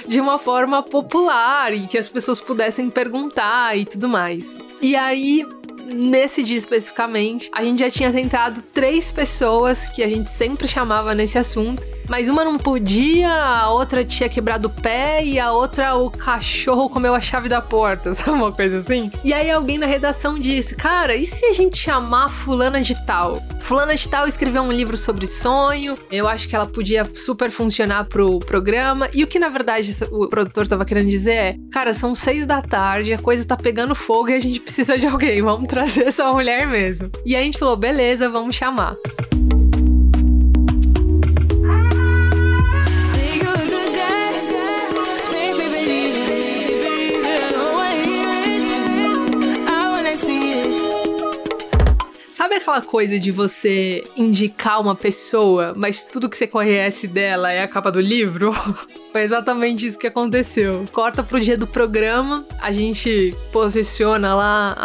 de 0.07 0.21
uma 0.21 0.39
forma 0.39 0.83
popular 0.83 1.73
e 1.73 1.87
que 1.87 1.99
as 1.99 2.09
pessoas 2.09 2.41
pudessem 2.41 2.91
perguntar 2.91 3.77
e 3.77 3.85
tudo 3.85 4.09
mais. 4.09 4.57
E 4.81 4.95
aí, 4.95 5.45
nesse 5.87 6.43
dia 6.43 6.57
especificamente, 6.57 7.51
a 7.53 7.63
gente 7.65 7.81
já 7.81 7.91
tinha 7.91 8.13
tentado 8.13 8.63
três 8.63 9.11
pessoas 9.11 9.89
que 9.89 10.03
a 10.03 10.09
gente 10.09 10.31
sempre 10.31 10.69
chamava 10.69 11.15
nesse 11.15 11.39
assunto 11.39 11.98
mas 12.09 12.29
uma 12.29 12.45
não 12.45 12.57
podia, 12.57 13.31
a 13.31 13.71
outra 13.71 14.05
tinha 14.05 14.29
quebrado 14.29 14.69
o 14.69 14.71
pé 14.71 15.25
e 15.25 15.39
a 15.39 15.53
outra 15.53 15.95
o 15.97 16.11
cachorro 16.11 16.89
comeu 16.89 17.15
a 17.15 17.21
chave 17.21 17.49
da 17.49 17.61
porta, 17.61 18.13
sabe 18.15 18.31
uma 18.31 18.53
coisa 18.53 18.79
assim? 18.79 19.11
E 19.23 19.33
aí 19.33 19.51
alguém 19.51 19.79
na 19.79 19.87
redação 19.87 20.39
disse: 20.39 20.75
Cara, 20.75 21.15
e 21.15 21.25
se 21.25 21.45
a 21.47 21.53
gente 21.53 21.77
chamar 21.77 22.29
Fulana 22.29 22.81
de 22.81 22.95
Tal? 23.05 23.43
Fulana 23.61 23.95
de 23.95 24.09
Tal 24.09 24.27
escreveu 24.27 24.63
um 24.63 24.73
livro 24.73 24.97
sobre 24.97 25.27
sonho, 25.27 25.95
eu 26.11 26.27
acho 26.27 26.49
que 26.49 26.57
ela 26.57 26.67
podia 26.67 27.05
super 27.15 27.51
funcionar 27.51 28.05
pro 28.05 28.39
programa. 28.39 29.09
E 29.13 29.23
o 29.23 29.27
que 29.27 29.39
na 29.39 29.49
verdade 29.49 29.95
o 30.11 30.29
produtor 30.29 30.67
tava 30.67 30.85
querendo 30.85 31.09
dizer 31.09 31.33
é: 31.33 31.57
Cara, 31.71 31.93
são 31.93 32.15
seis 32.15 32.47
da 32.47 32.63
tarde, 32.63 33.13
a 33.13 33.19
coisa 33.19 33.45
tá 33.45 33.57
pegando 33.57 33.95
fogo 33.95 34.31
e 34.31 34.35
a 34.35 34.39
gente 34.39 34.61
precisa 34.61 34.99
de 34.99 35.07
alguém, 35.07 35.43
vamos 35.43 35.69
trazer 35.69 36.07
essa 36.07 36.31
mulher 36.33 36.67
mesmo. 36.67 37.11
E 37.25 37.37
a 37.37 37.41
gente 37.41 37.59
falou: 37.59 37.77
Beleza, 37.77 38.29
vamos 38.29 38.55
chamar. 38.55 38.97
Aquela 52.69 52.83
coisa 52.83 53.19
de 53.19 53.33
você 53.33 54.05
indicar 54.15 54.79
uma 54.81 54.95
pessoa, 54.95 55.73
mas 55.75 56.05
tudo 56.05 56.29
que 56.29 56.37
você 56.37 56.47
conhece 56.47 57.07
dela 57.07 57.51
é 57.51 57.63
a 57.63 57.69
capa 57.69 57.91
do 57.91 57.99
livro? 57.99 58.53
Foi 59.11 59.23
exatamente 59.23 59.87
isso 59.87 59.99
que 59.99 60.07
aconteceu. 60.07 60.85
Corta 60.93 61.23
pro 61.23 61.41
dia 61.41 61.57
do 61.57 61.67
programa, 61.67 62.45
a 62.61 62.71
gente 62.71 63.35
posiciona 63.51 64.35
lá 64.35 64.77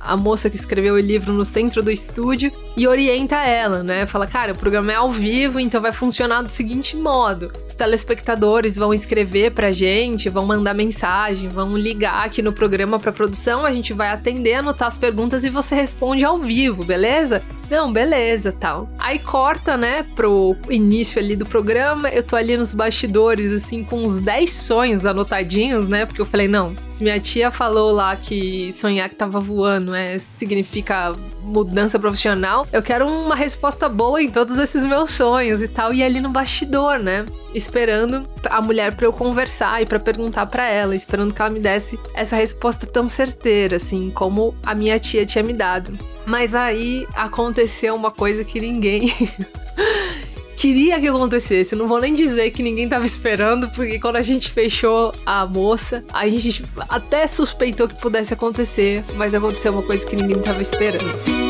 a, 0.00 0.12
a 0.14 0.16
moça 0.16 0.48
que 0.48 0.56
escreveu 0.56 0.94
o 0.94 0.98
livro 0.98 1.30
no 1.30 1.44
centro 1.44 1.82
do 1.82 1.90
estúdio 1.90 2.50
e 2.76 2.86
orienta 2.86 3.36
ela, 3.36 3.82
né? 3.82 4.06
Fala, 4.06 4.26
cara, 4.26 4.52
o 4.52 4.56
programa 4.56 4.92
é 4.92 4.96
ao 4.96 5.10
vivo, 5.10 5.58
então 5.58 5.80
vai 5.80 5.92
funcionar 5.92 6.42
do 6.42 6.50
seguinte 6.50 6.96
modo: 6.96 7.50
os 7.66 7.74
telespectadores 7.74 8.76
vão 8.76 8.92
escrever 8.92 9.52
pra 9.52 9.72
gente, 9.72 10.28
vão 10.28 10.44
mandar 10.44 10.74
mensagem, 10.74 11.48
vão 11.48 11.76
ligar 11.76 12.26
aqui 12.26 12.42
no 12.42 12.52
programa 12.52 12.98
pra 12.98 13.12
produção, 13.12 13.64
a 13.64 13.72
gente 13.72 13.92
vai 13.92 14.08
atender, 14.08 14.54
anotar 14.54 14.88
as 14.88 14.98
perguntas 14.98 15.42
e 15.44 15.50
você 15.50 15.74
responde 15.74 16.24
ao 16.24 16.38
vivo, 16.38 16.84
beleza? 16.84 17.42
Não, 17.70 17.92
beleza, 17.92 18.52
tal. 18.52 18.88
Aí 18.98 19.18
corta, 19.18 19.76
né, 19.76 20.04
pro 20.14 20.56
início 20.70 21.18
ali 21.18 21.34
do 21.34 21.44
programa. 21.44 22.08
Eu 22.08 22.22
tô 22.22 22.36
ali 22.36 22.56
nos 22.56 22.72
bastidores, 22.72 23.52
assim, 23.52 23.82
com 23.84 24.04
uns 24.04 24.18
10 24.18 24.50
sonhos 24.50 25.04
anotadinhos, 25.04 25.88
né? 25.88 26.06
Porque 26.06 26.20
eu 26.20 26.26
falei, 26.26 26.46
não, 26.48 26.74
se 26.90 27.02
minha 27.02 27.18
tia 27.18 27.50
falou 27.50 27.90
lá 27.90 28.14
que 28.16 28.72
sonhar 28.72 29.08
que 29.08 29.16
tava 29.16 29.40
voando, 29.40 29.90
né, 29.90 30.18
significa 30.18 31.14
mudança 31.42 31.98
profissional, 31.98 32.66
eu 32.72 32.82
quero 32.82 33.06
uma 33.06 33.36
resposta 33.36 33.88
boa 33.88 34.20
em 34.20 34.28
todos 34.28 34.58
esses 34.58 34.82
meus 34.82 35.12
sonhos 35.12 35.62
e 35.62 35.68
tal. 35.68 35.92
E 35.92 36.02
ali 36.02 36.20
no 36.20 36.28
bastidor, 36.28 36.98
né? 36.98 37.26
Esperando 37.54 38.28
a 38.44 38.60
mulher 38.60 38.94
para 38.94 39.06
eu 39.06 39.12
conversar 39.12 39.82
e 39.82 39.86
para 39.86 39.98
perguntar 39.98 40.46
para 40.46 40.68
ela, 40.68 40.94
esperando 40.94 41.32
que 41.32 41.40
ela 41.40 41.50
me 41.50 41.60
desse 41.60 41.98
essa 42.14 42.36
resposta 42.36 42.86
tão 42.86 43.08
certeira, 43.08 43.76
assim, 43.76 44.10
como 44.10 44.54
a 44.64 44.74
minha 44.74 44.98
tia 44.98 45.24
tinha 45.24 45.42
me 45.42 45.52
dado. 45.52 45.96
Mas 46.26 46.54
aí 46.54 47.06
aconteceu 47.14 47.94
uma 47.94 48.10
coisa 48.10 48.44
que 48.44 48.60
ninguém 48.60 49.12
queria 50.56 50.98
que 51.00 51.06
acontecesse. 51.06 51.76
Não 51.76 51.86
vou 51.86 52.00
nem 52.00 52.14
dizer 52.14 52.50
que 52.50 52.62
ninguém 52.62 52.88
tava 52.88 53.06
esperando, 53.06 53.68
porque 53.70 54.00
quando 54.00 54.16
a 54.16 54.22
gente 54.22 54.50
fechou 54.50 55.12
a 55.24 55.46
moça, 55.46 56.04
a 56.12 56.28
gente 56.28 56.64
até 56.88 57.26
suspeitou 57.26 57.88
que 57.88 57.94
pudesse 58.00 58.34
acontecer, 58.34 59.04
mas 59.14 59.34
aconteceu 59.34 59.72
uma 59.72 59.82
coisa 59.82 60.04
que 60.04 60.16
ninguém 60.16 60.40
tava 60.42 60.60
esperando. 60.60 61.45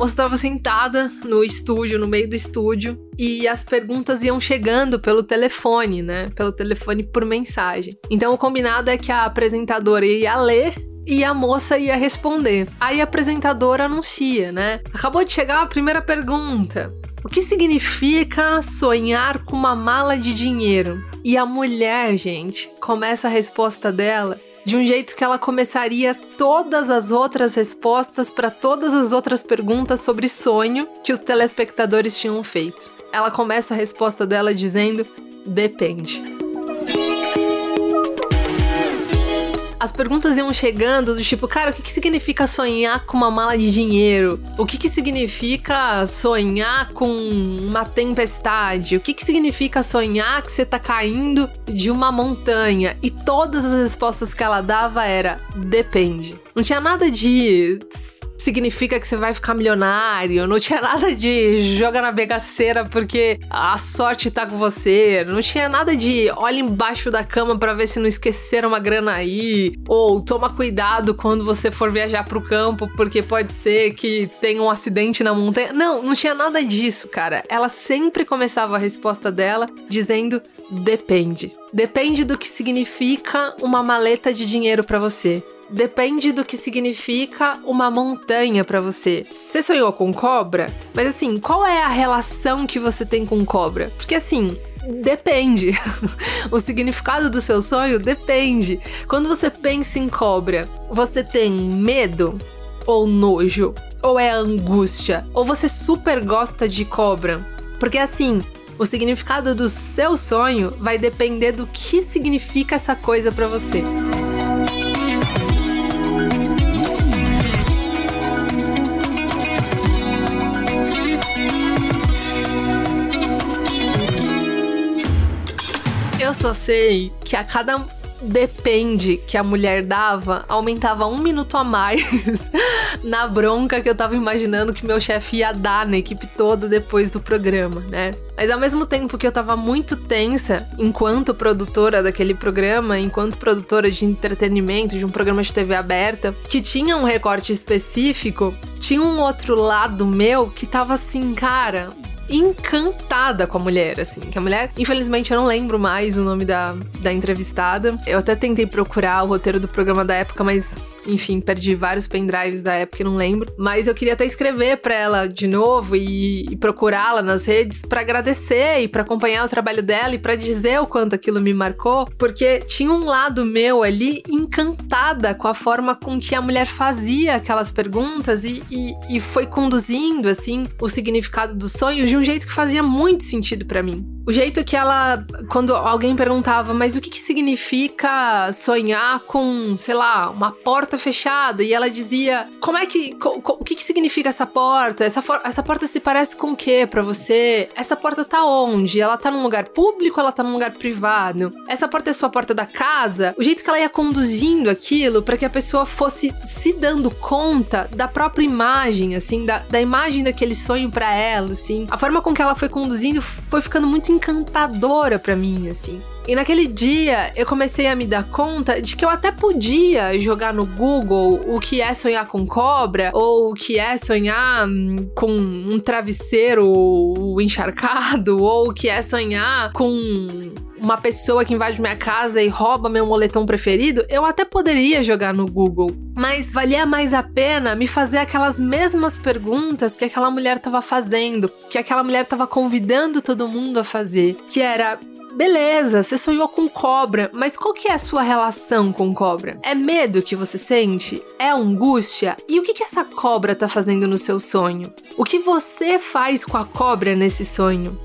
Moça 0.00 0.12
estava 0.12 0.38
sentada 0.38 1.12
no 1.26 1.44
estúdio, 1.44 1.98
no 1.98 2.08
meio 2.08 2.26
do 2.26 2.34
estúdio, 2.34 2.98
e 3.18 3.46
as 3.46 3.62
perguntas 3.62 4.22
iam 4.22 4.40
chegando 4.40 4.98
pelo 4.98 5.22
telefone, 5.22 6.00
né? 6.00 6.30
Pelo 6.34 6.52
telefone 6.52 7.02
por 7.02 7.22
mensagem. 7.26 7.92
Então 8.10 8.32
o 8.32 8.38
combinado 8.38 8.88
é 8.88 8.96
que 8.96 9.12
a 9.12 9.26
apresentadora 9.26 10.06
ia 10.06 10.40
ler 10.40 10.72
e 11.06 11.22
a 11.22 11.34
moça 11.34 11.76
ia 11.76 11.96
responder. 11.96 12.66
Aí 12.80 12.98
a 12.98 13.04
apresentadora 13.04 13.84
anuncia, 13.84 14.50
né? 14.50 14.80
Acabou 14.94 15.22
de 15.22 15.32
chegar 15.32 15.60
a 15.60 15.66
primeira 15.66 16.00
pergunta. 16.00 16.90
O 17.22 17.28
que 17.28 17.42
significa 17.42 18.62
sonhar 18.62 19.44
com 19.44 19.54
uma 19.54 19.76
mala 19.76 20.16
de 20.16 20.32
dinheiro? 20.32 21.04
E 21.22 21.36
a 21.36 21.44
mulher, 21.44 22.16
gente, 22.16 22.70
começa 22.80 23.28
a 23.28 23.30
resposta 23.30 23.92
dela 23.92 24.40
de 24.64 24.76
um 24.76 24.84
jeito 24.84 25.16
que 25.16 25.24
ela 25.24 25.38
começaria 25.38 26.14
todas 26.14 26.90
as 26.90 27.10
outras 27.10 27.54
respostas 27.54 28.30
para 28.30 28.50
todas 28.50 28.92
as 28.94 29.12
outras 29.12 29.42
perguntas 29.42 30.00
sobre 30.00 30.28
sonho 30.28 30.88
que 31.02 31.12
os 31.12 31.20
telespectadores 31.20 32.18
tinham 32.18 32.42
feito. 32.42 32.90
Ela 33.12 33.30
começa 33.30 33.74
a 33.74 33.76
resposta 33.76 34.26
dela 34.26 34.54
dizendo: 34.54 35.06
depende. 35.46 36.39
As 39.80 39.90
perguntas 39.90 40.36
iam 40.36 40.52
chegando 40.52 41.14
do 41.14 41.24
tipo, 41.24 41.48
cara, 41.48 41.70
o 41.70 41.72
que, 41.72 41.80
que 41.80 41.90
significa 41.90 42.46
sonhar 42.46 43.06
com 43.06 43.16
uma 43.16 43.30
mala 43.30 43.56
de 43.56 43.72
dinheiro? 43.72 44.38
O 44.58 44.66
que, 44.66 44.76
que 44.76 44.90
significa 44.90 46.06
sonhar 46.06 46.92
com 46.92 47.08
uma 47.08 47.86
tempestade? 47.86 48.96
O 48.96 49.00
que, 49.00 49.14
que 49.14 49.24
significa 49.24 49.82
sonhar 49.82 50.42
que 50.42 50.52
você 50.52 50.66
tá 50.66 50.78
caindo 50.78 51.48
de 51.64 51.90
uma 51.90 52.12
montanha? 52.12 52.94
E 53.02 53.10
todas 53.10 53.64
as 53.64 53.82
respostas 53.82 54.34
que 54.34 54.42
ela 54.42 54.60
dava 54.60 55.06
era 55.06 55.40
depende. 55.56 56.36
Não 56.54 56.62
tinha 56.62 56.80
nada 56.80 57.10
de 57.10 57.80
significa 58.40 58.98
que 58.98 59.06
você 59.06 59.16
vai 59.16 59.34
ficar 59.34 59.54
milionário. 59.54 60.46
Não 60.46 60.58
tinha 60.58 60.80
nada 60.80 61.14
de 61.14 61.76
joga 61.76 62.00
na 62.00 62.12
begaceira 62.12 62.84
porque 62.84 63.38
a 63.48 63.76
sorte 63.78 64.30
tá 64.30 64.46
com 64.46 64.56
você. 64.56 65.24
Não 65.26 65.40
tinha 65.40 65.68
nada 65.68 65.96
de 65.96 66.30
olha 66.36 66.58
embaixo 66.58 67.10
da 67.10 67.24
cama 67.24 67.58
para 67.58 67.74
ver 67.74 67.86
se 67.86 67.98
não 67.98 68.06
esqueceram 68.06 68.68
uma 68.68 68.78
grana 68.78 69.12
aí. 69.12 69.74
Ou 69.88 70.20
toma 70.20 70.50
cuidado 70.50 71.14
quando 71.14 71.44
você 71.44 71.70
for 71.70 71.90
viajar 71.90 72.24
pro 72.24 72.42
campo 72.42 72.88
porque 72.96 73.22
pode 73.22 73.52
ser 73.52 73.94
que 73.94 74.28
tenha 74.40 74.62
um 74.62 74.70
acidente 74.70 75.22
na 75.22 75.34
montanha. 75.34 75.72
Não, 75.72 76.02
não 76.02 76.14
tinha 76.14 76.34
nada 76.34 76.62
disso, 76.62 77.08
cara. 77.08 77.42
Ela 77.48 77.68
sempre 77.68 78.24
começava 78.24 78.76
a 78.76 78.78
resposta 78.78 79.30
dela 79.30 79.68
dizendo 79.88 80.42
depende. 80.70 81.52
Depende 81.72 82.24
do 82.24 82.38
que 82.38 82.48
significa 82.48 83.54
uma 83.60 83.82
maleta 83.82 84.32
de 84.32 84.44
dinheiro 84.46 84.82
para 84.82 84.98
você 84.98 85.42
depende 85.72 86.32
do 86.32 86.44
que 86.44 86.56
significa 86.56 87.58
uma 87.64 87.90
montanha 87.90 88.64
para 88.64 88.80
você. 88.80 89.26
Você 89.30 89.62
sonhou 89.62 89.92
com 89.92 90.12
cobra? 90.12 90.66
Mas 90.94 91.06
assim, 91.06 91.38
qual 91.38 91.66
é 91.66 91.82
a 91.82 91.88
relação 91.88 92.66
que 92.66 92.78
você 92.78 93.04
tem 93.04 93.24
com 93.24 93.44
cobra? 93.44 93.92
Porque 93.96 94.14
assim, 94.14 94.56
Depende. 95.02 95.72
o 96.50 96.58
significado 96.58 97.28
do 97.28 97.40
seu 97.40 97.60
sonho 97.60 97.98
depende. 97.98 98.80
Quando 99.06 99.28
você 99.28 99.50
pensa 99.50 99.98
em 99.98 100.08
cobra, 100.08 100.66
você 100.90 101.22
tem 101.22 101.52
medo 101.52 102.38
ou 102.86 103.06
nojo? 103.06 103.74
Ou 104.02 104.18
é 104.18 104.30
angústia? 104.30 105.26
Ou 105.34 105.44
você 105.44 105.68
super 105.68 106.24
gosta 106.24 106.66
de 106.66 106.84
cobra? 106.84 107.46
Porque 107.78 107.98
assim, 107.98 108.40
o 108.78 108.86
significado 108.86 109.54
do 109.54 109.68
seu 109.68 110.16
sonho 110.16 110.72
vai 110.78 110.98
depender 110.98 111.52
do 111.52 111.66
que 111.66 112.00
significa 112.00 112.76
essa 112.76 112.96
coisa 112.96 113.30
para 113.30 113.46
você. 113.46 113.84
Só 126.40 126.54
sei 126.54 127.12
que 127.22 127.36
a 127.36 127.44
cada 127.44 127.84
depende 128.22 129.18
que 129.26 129.36
a 129.36 129.42
mulher 129.42 129.82
dava, 129.82 130.44
aumentava 130.48 131.06
um 131.06 131.18
minuto 131.18 131.56
a 131.56 131.64
mais 131.64 132.02
na 133.04 133.26
bronca 133.26 133.80
que 133.80 133.88
eu 133.88 133.94
tava 133.94 134.14
imaginando 134.14 134.72
que 134.72 134.86
meu 134.86 135.00
chefe 135.00 135.38
ia 135.38 135.52
dar 135.52 135.86
na 135.86 135.98
equipe 135.98 136.26
toda 136.26 136.66
depois 136.68 137.10
do 137.10 137.20
programa, 137.20 137.80
né? 137.88 138.12
Mas 138.36 138.50
ao 138.50 138.58
mesmo 138.58 138.86
tempo 138.86 139.18
que 139.18 139.26
eu 139.26 139.32
tava 139.32 139.54
muito 139.54 139.96
tensa 139.96 140.66
enquanto 140.78 141.34
produtora 141.34 142.02
daquele 142.02 142.34
programa, 142.34 142.98
enquanto 142.98 143.38
produtora 143.38 143.90
de 143.90 144.04
entretenimento 144.04 144.98
de 144.98 145.04
um 145.04 145.10
programa 145.10 145.42
de 145.42 145.52
TV 145.52 145.74
aberta, 145.74 146.34
que 146.48 146.62
tinha 146.62 146.96
um 146.96 147.04
recorte 147.04 147.52
específico, 147.52 148.54
tinha 148.78 149.02
um 149.02 149.20
outro 149.20 149.54
lado 149.54 150.06
meu 150.06 150.50
que 150.50 150.66
tava 150.66 150.94
assim, 150.94 151.34
cara, 151.34 151.90
encantada 152.30 153.46
com 153.46 153.58
a 153.58 153.60
mulher, 153.60 154.00
assim. 154.00 154.20
Que 154.20 154.38
a 154.38 154.40
mulher, 154.40 154.72
infelizmente, 154.78 155.32
eu 155.32 155.40
não 155.40 155.46
lembro 155.46 155.78
mais 155.78 156.16
o 156.16 156.20
nome 156.20 156.44
da, 156.44 156.74
da 157.00 157.12
entrevistada. 157.12 157.98
Eu 158.06 158.18
até 158.18 158.34
tentei 158.36 158.66
procurar 158.66 159.24
o 159.24 159.28
roteiro 159.28 159.58
do 159.58 159.68
programa 159.68 160.04
da 160.04 160.14
época, 160.14 160.44
mas 160.44 160.74
enfim, 161.06 161.40
perdi 161.40 161.74
vários 161.74 162.06
pendrives 162.06 162.62
da 162.62 162.74
época, 162.74 163.04
não 163.04 163.16
lembro. 163.16 163.52
Mas 163.58 163.86
eu 163.86 163.94
queria 163.94 164.14
até 164.14 164.24
escrever 164.24 164.78
para 164.78 164.94
ela 164.94 165.26
de 165.26 165.46
novo 165.46 165.96
e, 165.96 166.46
e 166.50 166.56
procurá-la 166.56 167.22
nas 167.22 167.44
redes 167.44 167.80
para 167.80 168.00
agradecer 168.00 168.80
e 168.80 168.88
para 168.88 169.02
acompanhar 169.02 169.44
o 169.44 169.48
trabalho 169.48 169.82
dela 169.82 170.14
e 170.14 170.18
para 170.18 170.36
dizer 170.36 170.80
o 170.80 170.86
quanto 170.86 171.14
aquilo 171.14 171.40
me 171.40 171.52
marcou, 171.52 172.06
porque 172.18 172.60
tinha 172.60 172.90
um 172.90 173.04
lado 173.04 173.44
meu 173.44 173.82
ali 173.82 174.22
encantada 174.28 175.34
com 175.34 175.48
a 175.48 175.54
forma 175.54 175.94
com 175.94 176.18
que 176.18 176.34
a 176.34 176.42
mulher 176.42 176.66
fazia 176.66 177.34
aquelas 177.36 177.70
perguntas 177.70 178.44
e, 178.44 178.62
e, 178.70 178.94
e 179.08 179.20
foi 179.20 179.46
conduzindo, 179.46 180.28
assim, 180.28 180.68
o 180.80 180.88
significado 180.88 181.54
dos 181.54 181.72
sonhos 181.72 182.08
de 182.08 182.16
um 182.16 182.24
jeito 182.24 182.46
que 182.46 182.52
fazia 182.52 182.82
muito 182.82 183.24
sentido 183.24 183.64
para 183.64 183.82
mim. 183.82 184.19
O 184.30 184.32
jeito 184.32 184.62
que 184.62 184.76
ela, 184.76 185.26
quando 185.48 185.74
alguém 185.74 186.14
perguntava, 186.14 186.72
mas 186.72 186.94
o 186.94 187.00
que, 187.00 187.10
que 187.10 187.20
significa 187.20 188.52
sonhar 188.52 189.18
com, 189.26 189.76
sei 189.76 189.92
lá, 189.92 190.30
uma 190.30 190.52
porta 190.52 190.96
fechada? 190.96 191.64
E 191.64 191.74
ela 191.74 191.90
dizia, 191.90 192.48
como 192.60 192.78
é 192.78 192.86
que, 192.86 193.12
co, 193.16 193.42
co, 193.42 193.54
o 193.54 193.64
que, 193.64 193.74
que 193.74 193.82
significa 193.82 194.28
essa 194.28 194.46
porta? 194.46 195.04
Essa, 195.04 195.20
essa 195.42 195.64
porta 195.64 195.84
se 195.84 195.98
parece 195.98 196.36
com 196.36 196.52
o 196.52 196.56
que 196.56 196.86
para 196.86 197.02
você? 197.02 197.70
Essa 197.74 197.96
porta 197.96 198.24
tá 198.24 198.44
onde? 198.44 199.00
Ela 199.00 199.16
tá 199.16 199.32
num 199.32 199.42
lugar 199.42 199.64
público 199.70 200.20
ela 200.20 200.30
tá 200.30 200.44
num 200.44 200.52
lugar 200.52 200.70
privado? 200.74 201.52
Essa 201.66 201.88
porta 201.88 202.10
é 202.10 202.12
sua 202.12 202.30
porta 202.30 202.54
da 202.54 202.66
casa? 202.66 203.34
O 203.36 203.42
jeito 203.42 203.64
que 203.64 203.68
ela 203.68 203.80
ia 203.80 203.88
conduzindo 203.88 204.70
aquilo 204.70 205.22
para 205.24 205.36
que 205.36 205.44
a 205.44 205.50
pessoa 205.50 205.84
fosse 205.84 206.32
se 206.44 206.72
dando 206.72 207.10
conta 207.10 207.90
da 207.96 208.06
própria 208.06 208.44
imagem, 208.44 209.16
assim, 209.16 209.44
da, 209.44 209.58
da 209.68 209.80
imagem 209.80 210.22
daquele 210.22 210.54
sonho 210.54 210.88
para 210.88 211.12
ela, 211.12 211.54
assim. 211.54 211.88
A 211.90 211.98
forma 211.98 212.22
com 212.22 212.32
que 212.32 212.40
ela 212.40 212.54
foi 212.54 212.68
conduzindo 212.68 213.20
foi 213.20 213.60
ficando 213.60 213.88
muito 213.88 214.19
encantadora 214.20 215.18
para 215.18 215.34
mim, 215.34 215.70
assim. 215.70 216.02
E 216.30 216.34
naquele 216.36 216.68
dia 216.68 217.32
eu 217.34 217.44
comecei 217.44 217.88
a 217.88 217.96
me 217.96 218.06
dar 218.06 218.22
conta 218.22 218.80
de 218.80 218.94
que 218.94 219.04
eu 219.04 219.08
até 219.08 219.32
podia 219.32 220.16
jogar 220.16 220.54
no 220.54 220.64
Google 220.64 221.40
o 221.52 221.58
que 221.58 221.80
é 221.80 221.92
sonhar 221.92 222.24
com 222.28 222.46
cobra 222.46 223.10
ou 223.12 223.50
o 223.50 223.54
que 223.54 223.80
é 223.80 223.96
sonhar 223.96 224.64
hum, 224.68 225.10
com 225.12 225.26
um 225.28 225.80
travesseiro 225.80 226.72
encharcado 227.40 228.38
ou 228.40 228.68
o 228.68 228.72
que 228.72 228.88
é 228.88 229.02
sonhar 229.02 229.72
com 229.72 229.90
uma 230.78 230.96
pessoa 230.96 231.44
que 231.44 231.52
invade 231.52 231.80
minha 231.80 231.96
casa 231.96 232.40
e 232.40 232.46
rouba 232.46 232.88
meu 232.88 233.04
moletom 233.04 233.44
preferido, 233.44 234.06
eu 234.08 234.24
até 234.24 234.44
poderia 234.44 235.02
jogar 235.02 235.34
no 235.34 235.46
Google. 235.46 235.90
Mas 236.16 236.50
valia 236.50 236.86
mais 236.86 237.12
a 237.12 237.24
pena 237.24 237.74
me 237.74 237.88
fazer 237.88 238.18
aquelas 238.18 238.58
mesmas 238.58 239.18
perguntas 239.18 239.96
que 239.96 240.04
aquela 240.04 240.30
mulher 240.30 240.58
estava 240.58 240.80
fazendo, 240.80 241.50
que 241.68 241.76
aquela 241.76 242.04
mulher 242.04 242.22
estava 242.22 242.46
convidando 242.46 243.20
todo 243.20 243.48
mundo 243.48 243.80
a 243.80 243.84
fazer, 243.84 244.36
que 244.48 244.60
era 244.60 244.98
Beleza, 245.32 246.02
você 246.02 246.18
sonhou 246.18 246.48
com 246.48 246.68
cobra, 246.68 247.30
mas 247.32 247.56
qual 247.56 247.72
que 247.72 247.88
é 247.88 247.92
a 247.92 247.98
sua 247.98 248.22
relação 248.22 248.92
com 248.92 249.14
cobra? 249.14 249.58
É 249.62 249.74
medo 249.74 250.22
que 250.22 250.34
você 250.34 250.58
sente? 250.58 251.22
É 251.38 251.50
angústia? 251.50 252.36
E 252.48 252.58
o 252.58 252.62
que, 252.62 252.74
que 252.74 252.82
essa 252.82 253.04
cobra 253.04 253.54
tá 253.54 253.68
fazendo 253.68 254.08
no 254.08 254.18
seu 254.18 254.40
sonho? 254.40 254.92
O 255.16 255.24
que 255.24 255.38
você 255.38 255.98
faz 255.98 256.44
com 256.44 256.56
a 256.56 256.64
cobra 256.64 257.14
nesse 257.14 257.44
sonho? 257.44 257.96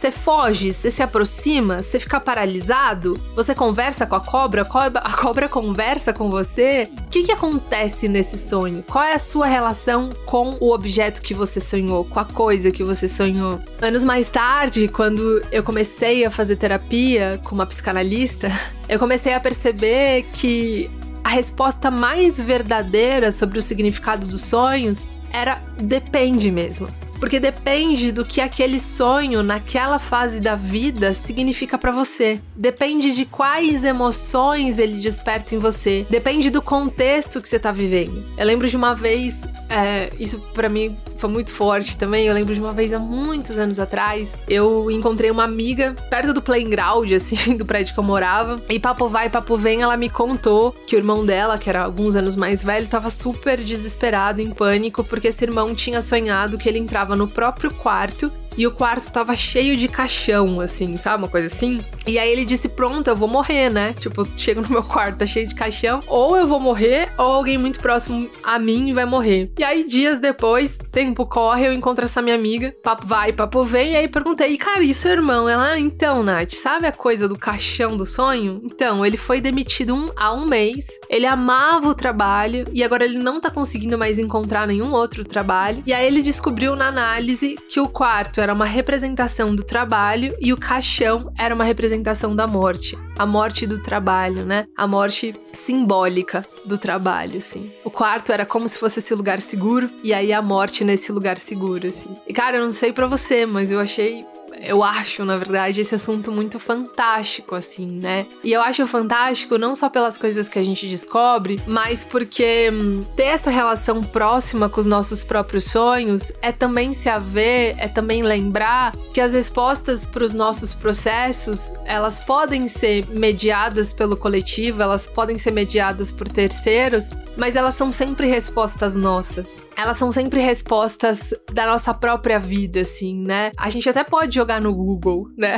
Você 0.00 0.10
foge, 0.10 0.72
você 0.72 0.90
se 0.90 1.02
aproxima, 1.02 1.82
você 1.82 2.00
fica 2.00 2.18
paralisado, 2.18 3.20
você 3.36 3.54
conversa 3.54 4.06
com 4.06 4.14
a 4.14 4.20
cobra, 4.20 4.62
a 4.62 5.12
cobra 5.12 5.44
conversa 5.46 6.10
com 6.10 6.30
você. 6.30 6.88
O 7.00 7.10
que, 7.10 7.24
que 7.24 7.30
acontece 7.30 8.08
nesse 8.08 8.38
sonho? 8.38 8.82
Qual 8.90 9.04
é 9.04 9.12
a 9.12 9.18
sua 9.18 9.44
relação 9.44 10.08
com 10.24 10.56
o 10.58 10.72
objeto 10.72 11.20
que 11.20 11.34
você 11.34 11.60
sonhou, 11.60 12.06
com 12.06 12.18
a 12.18 12.24
coisa 12.24 12.70
que 12.70 12.82
você 12.82 13.06
sonhou? 13.06 13.60
Anos 13.82 14.02
mais 14.02 14.30
tarde, 14.30 14.88
quando 14.88 15.42
eu 15.52 15.62
comecei 15.62 16.24
a 16.24 16.30
fazer 16.30 16.56
terapia 16.56 17.38
com 17.44 17.54
uma 17.54 17.66
psicanalista, 17.66 18.50
eu 18.88 18.98
comecei 18.98 19.34
a 19.34 19.38
perceber 19.38 20.28
que 20.32 20.88
a 21.22 21.28
resposta 21.28 21.90
mais 21.90 22.40
verdadeira 22.40 23.30
sobre 23.30 23.58
o 23.58 23.62
significado 23.62 24.26
dos 24.26 24.40
sonhos 24.40 25.06
era 25.30 25.60
depende 25.76 26.50
mesmo. 26.50 26.88
Porque 27.20 27.38
depende 27.38 28.10
do 28.10 28.24
que 28.24 28.40
aquele 28.40 28.78
sonho 28.78 29.42
naquela 29.42 29.98
fase 29.98 30.40
da 30.40 30.56
vida 30.56 31.12
significa 31.12 31.76
para 31.76 31.92
você. 31.92 32.40
Depende 32.56 33.14
de 33.14 33.26
quais 33.26 33.84
emoções 33.84 34.78
ele 34.78 35.00
desperta 35.00 35.54
em 35.54 35.58
você. 35.58 36.06
Depende 36.08 36.50
do 36.50 36.62
contexto 36.62 37.40
que 37.40 37.48
você 37.48 37.58
tá 37.58 37.70
vivendo. 37.70 38.24
Eu 38.36 38.46
lembro 38.46 38.68
de 38.68 38.76
uma 38.76 38.94
vez 38.94 39.38
é, 39.70 40.10
isso 40.18 40.40
para 40.52 40.68
mim 40.68 40.96
foi 41.16 41.30
muito 41.30 41.50
forte 41.50 41.96
também. 41.96 42.26
Eu 42.26 42.34
lembro 42.34 42.52
de 42.52 42.60
uma 42.60 42.72
vez 42.72 42.92
há 42.92 42.98
muitos 42.98 43.56
anos 43.56 43.78
atrás, 43.78 44.34
eu 44.48 44.90
encontrei 44.90 45.30
uma 45.30 45.44
amiga 45.44 45.94
perto 46.10 46.34
do 46.34 46.42
playground, 46.42 47.10
assim, 47.14 47.56
do 47.56 47.64
prédio 47.64 47.94
que 47.94 48.00
eu 48.00 48.04
morava. 48.04 48.60
E 48.68 48.78
papo 48.78 49.08
vai, 49.08 49.30
papo 49.30 49.56
vem, 49.56 49.82
ela 49.82 49.96
me 49.96 50.10
contou 50.10 50.72
que 50.86 50.96
o 50.96 50.98
irmão 50.98 51.24
dela, 51.24 51.56
que 51.56 51.70
era 51.70 51.84
alguns 51.84 52.16
anos 52.16 52.34
mais 52.34 52.62
velho, 52.62 52.88
tava 52.88 53.10
super 53.10 53.62
desesperado, 53.62 54.40
em 54.42 54.50
pânico, 54.50 55.04
porque 55.04 55.28
esse 55.28 55.44
irmão 55.44 55.74
tinha 55.74 56.02
sonhado 56.02 56.58
que 56.58 56.68
ele 56.68 56.78
entrava 56.78 57.09
no 57.16 57.28
próprio 57.28 57.70
quarto 57.74 58.32
e 58.56 58.66
o 58.66 58.72
quarto 58.72 59.10
tava 59.10 59.34
cheio 59.34 59.76
de 59.76 59.88
caixão, 59.88 60.60
assim, 60.60 60.96
sabe? 60.96 61.24
Uma 61.24 61.28
coisa 61.28 61.46
assim. 61.46 61.80
E 62.06 62.18
aí 62.18 62.30
ele 62.30 62.44
disse: 62.44 62.68
Pronto, 62.68 63.08
eu 63.08 63.16
vou 63.16 63.28
morrer, 63.28 63.70
né? 63.70 63.94
Tipo, 63.94 64.22
eu 64.22 64.28
chego 64.36 64.60
no 64.60 64.68
meu 64.68 64.82
quarto, 64.84 65.18
tá 65.18 65.26
cheio 65.26 65.46
de 65.46 65.54
caixão. 65.54 66.02
Ou 66.06 66.36
eu 66.36 66.46
vou 66.46 66.60
morrer, 66.60 67.12
ou 67.16 67.26
alguém 67.26 67.58
muito 67.58 67.80
próximo 67.80 68.30
a 68.42 68.58
mim 68.58 68.92
vai 68.92 69.04
morrer. 69.04 69.50
E 69.58 69.64
aí, 69.64 69.84
dias 69.84 70.20
depois, 70.20 70.78
tempo 70.90 71.26
corre, 71.26 71.66
eu 71.66 71.72
encontro 71.72 72.04
essa 72.04 72.22
minha 72.22 72.34
amiga. 72.34 72.74
Papo 72.82 73.06
vai, 73.06 73.32
papo 73.32 73.64
vem. 73.64 73.92
E 73.92 73.96
aí 73.96 74.08
perguntei: 74.08 74.56
Cara, 74.56 74.82
e 74.82 74.92
seu 74.94 75.12
irmão? 75.12 75.48
Ela, 75.48 75.72
ah, 75.72 75.78
então, 75.78 76.22
Nath, 76.22 76.52
sabe 76.54 76.86
a 76.86 76.92
coisa 76.92 77.28
do 77.28 77.38
caixão 77.38 77.96
do 77.96 78.06
sonho? 78.06 78.60
Então, 78.64 79.04
ele 79.04 79.16
foi 79.16 79.40
demitido 79.40 79.94
um, 79.94 80.10
há 80.16 80.32
um 80.32 80.46
mês. 80.46 80.86
Ele 81.08 81.26
amava 81.26 81.88
o 81.88 81.94
trabalho 81.94 82.64
e 82.72 82.82
agora 82.82 83.04
ele 83.04 83.18
não 83.18 83.40
tá 83.40 83.50
conseguindo 83.50 83.96
mais 83.96 84.18
encontrar 84.18 84.66
nenhum 84.66 84.92
outro 84.92 85.24
trabalho. 85.24 85.82
E 85.86 85.92
aí 85.92 86.06
ele 86.06 86.22
descobriu 86.22 86.74
na 86.74 86.88
análise 86.88 87.56
que 87.68 87.80
o 87.80 87.88
quarto 87.88 88.39
era 88.40 88.52
uma 88.52 88.64
representação 88.64 89.54
do 89.54 89.62
trabalho 89.62 90.34
e 90.40 90.52
o 90.52 90.56
caixão 90.56 91.32
era 91.38 91.54
uma 91.54 91.64
representação 91.64 92.34
da 92.34 92.46
morte. 92.46 92.98
A 93.18 93.26
morte 93.26 93.66
do 93.66 93.80
trabalho, 93.80 94.44
né? 94.44 94.66
A 94.76 94.86
morte 94.86 95.34
simbólica 95.52 96.46
do 96.64 96.78
trabalho, 96.78 97.38
assim. 97.38 97.70
O 97.84 97.90
quarto 97.90 98.32
era 98.32 98.46
como 98.46 98.68
se 98.68 98.78
fosse 98.78 98.98
esse 98.98 99.14
lugar 99.14 99.40
seguro 99.40 99.90
e 100.02 100.12
aí 100.12 100.32
a 100.32 100.40
morte 100.42 100.84
nesse 100.84 101.12
lugar 101.12 101.38
seguro, 101.38 101.86
assim. 101.86 102.16
E 102.26 102.32
cara, 102.32 102.56
eu 102.58 102.62
não 102.62 102.70
sei 102.70 102.92
para 102.92 103.06
você, 103.06 103.44
mas 103.46 103.70
eu 103.70 103.78
achei 103.78 104.24
eu 104.60 104.82
acho, 104.82 105.24
na 105.24 105.36
verdade, 105.36 105.80
esse 105.80 105.94
assunto 105.94 106.30
muito 106.30 106.58
fantástico, 106.58 107.54
assim, 107.54 107.86
né? 107.86 108.26
E 108.44 108.52
eu 108.52 108.60
acho 108.60 108.86
fantástico 108.86 109.56
não 109.56 109.74
só 109.74 109.88
pelas 109.88 110.18
coisas 110.18 110.48
que 110.48 110.58
a 110.58 110.64
gente 110.64 110.88
descobre, 110.88 111.58
mas 111.66 112.04
porque 112.04 112.70
hum, 112.72 113.04
ter 113.16 113.24
essa 113.24 113.50
relação 113.50 114.02
próxima 114.02 114.68
com 114.68 114.80
os 114.80 114.86
nossos 114.86 115.24
próprios 115.24 115.64
sonhos 115.64 116.30
é 116.42 116.52
também 116.52 116.92
se 116.92 117.08
haver, 117.08 117.74
é 117.78 117.88
também 117.88 118.22
lembrar 118.22 118.94
que 119.14 119.20
as 119.20 119.32
respostas 119.32 120.04
para 120.04 120.24
os 120.24 120.34
nossos 120.34 120.74
processos, 120.74 121.72
elas 121.84 122.20
podem 122.20 122.68
ser 122.68 123.06
mediadas 123.08 123.92
pelo 123.92 124.16
coletivo, 124.16 124.82
elas 124.82 125.06
podem 125.06 125.38
ser 125.38 125.52
mediadas 125.52 126.10
por 126.12 126.28
terceiros, 126.28 127.10
mas 127.36 127.56
elas 127.56 127.74
são 127.74 127.90
sempre 127.90 128.26
respostas 128.26 128.94
nossas. 128.94 129.66
Elas 129.76 129.96
são 129.96 130.12
sempre 130.12 130.40
respostas 130.40 131.32
da 131.52 131.66
nossa 131.66 131.94
própria 131.94 132.38
vida, 132.38 132.80
assim, 132.80 133.18
né? 133.18 133.50
A 133.56 133.70
gente 133.70 133.88
até 133.88 134.04
pode 134.04 134.34
jogar 134.34 134.49
jogar 134.50 134.60
no 134.60 134.74
Google, 134.74 135.30
né? 135.36 135.54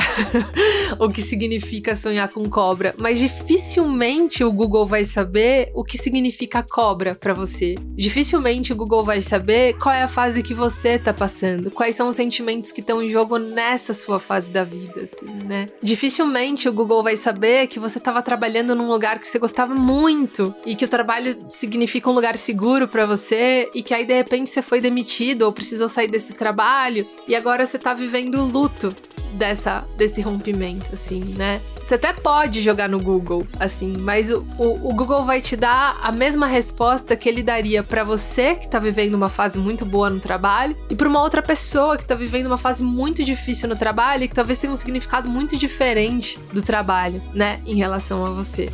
o 1.00 1.08
que 1.08 1.22
significa 1.22 1.96
sonhar 1.96 2.28
com 2.28 2.44
cobra, 2.44 2.94
mas 2.98 3.18
dificilmente 3.18 4.44
o 4.44 4.52
Google 4.52 4.86
vai 4.86 5.04
saber 5.04 5.70
o 5.74 5.82
que 5.82 5.96
significa 5.96 6.62
cobra 6.62 7.14
para 7.14 7.32
você. 7.32 7.74
Dificilmente 7.96 8.72
o 8.72 8.76
Google 8.76 9.02
vai 9.02 9.22
saber 9.22 9.78
qual 9.78 9.94
é 9.94 10.02
a 10.02 10.08
fase 10.08 10.42
que 10.42 10.52
você 10.52 10.98
tá 10.98 11.14
passando, 11.14 11.70
quais 11.70 11.96
são 11.96 12.08
os 12.08 12.16
sentimentos 12.16 12.70
que 12.70 12.80
estão 12.80 13.02
em 13.02 13.08
jogo 13.08 13.38
nessa 13.38 13.94
sua 13.94 14.18
fase 14.18 14.50
da 14.50 14.64
vida, 14.64 15.04
assim, 15.04 15.32
né? 15.46 15.68
Dificilmente 15.82 16.68
o 16.68 16.72
Google 16.72 17.02
vai 17.02 17.16
saber 17.16 17.68
que 17.68 17.78
você 17.78 17.96
estava 17.96 18.20
trabalhando 18.20 18.74
num 18.74 18.88
lugar 18.88 19.18
que 19.18 19.26
você 19.26 19.38
gostava 19.38 19.74
muito 19.74 20.54
e 20.66 20.76
que 20.76 20.84
o 20.84 20.88
trabalho 20.88 21.34
significa 21.48 22.10
um 22.10 22.12
lugar 22.12 22.36
seguro 22.36 22.86
para 22.86 23.06
você 23.06 23.70
e 23.74 23.82
que 23.82 23.94
aí 23.94 24.04
de 24.04 24.14
repente 24.14 24.50
você 24.50 24.60
foi 24.60 24.80
demitido 24.80 25.42
ou 25.42 25.52
precisou 25.52 25.88
sair 25.88 26.08
desse 26.08 26.34
trabalho 26.34 27.06
e 27.26 27.34
agora 27.34 27.64
você 27.64 27.78
tá 27.78 27.94
vivendo 27.94 28.44
luto 28.44 28.81
dessa 29.32 29.84
desse 29.96 30.20
rompimento, 30.20 30.90
assim, 30.92 31.20
né? 31.36 31.60
Você 31.86 31.96
até 31.96 32.12
pode 32.12 32.62
jogar 32.62 32.88
no 32.88 33.00
Google, 33.00 33.46
assim, 33.58 33.92
mas 33.98 34.30
o, 34.30 34.46
o, 34.58 34.88
o 34.88 34.94
Google 34.94 35.24
vai 35.24 35.40
te 35.40 35.56
dar 35.56 35.98
a 36.00 36.12
mesma 36.12 36.46
resposta 36.46 37.16
que 37.16 37.28
ele 37.28 37.42
daria 37.42 37.82
para 37.82 38.04
você 38.04 38.54
que 38.54 38.68
tá 38.68 38.78
vivendo 38.78 39.14
uma 39.14 39.28
fase 39.28 39.58
muito 39.58 39.84
boa 39.84 40.08
no 40.08 40.20
trabalho 40.20 40.76
e 40.88 40.94
para 40.94 41.08
uma 41.08 41.20
outra 41.20 41.42
pessoa 41.42 41.98
que 41.98 42.06
tá 42.06 42.14
vivendo 42.14 42.46
uma 42.46 42.58
fase 42.58 42.82
muito 42.82 43.24
difícil 43.24 43.68
no 43.68 43.76
trabalho 43.76 44.24
e 44.24 44.28
que 44.28 44.34
talvez 44.34 44.58
tenha 44.58 44.72
um 44.72 44.76
significado 44.76 45.28
muito 45.28 45.56
diferente 45.56 46.38
do 46.52 46.62
trabalho, 46.62 47.20
né, 47.34 47.60
em 47.66 47.74
relação 47.74 48.24
a 48.24 48.30
você. 48.30 48.70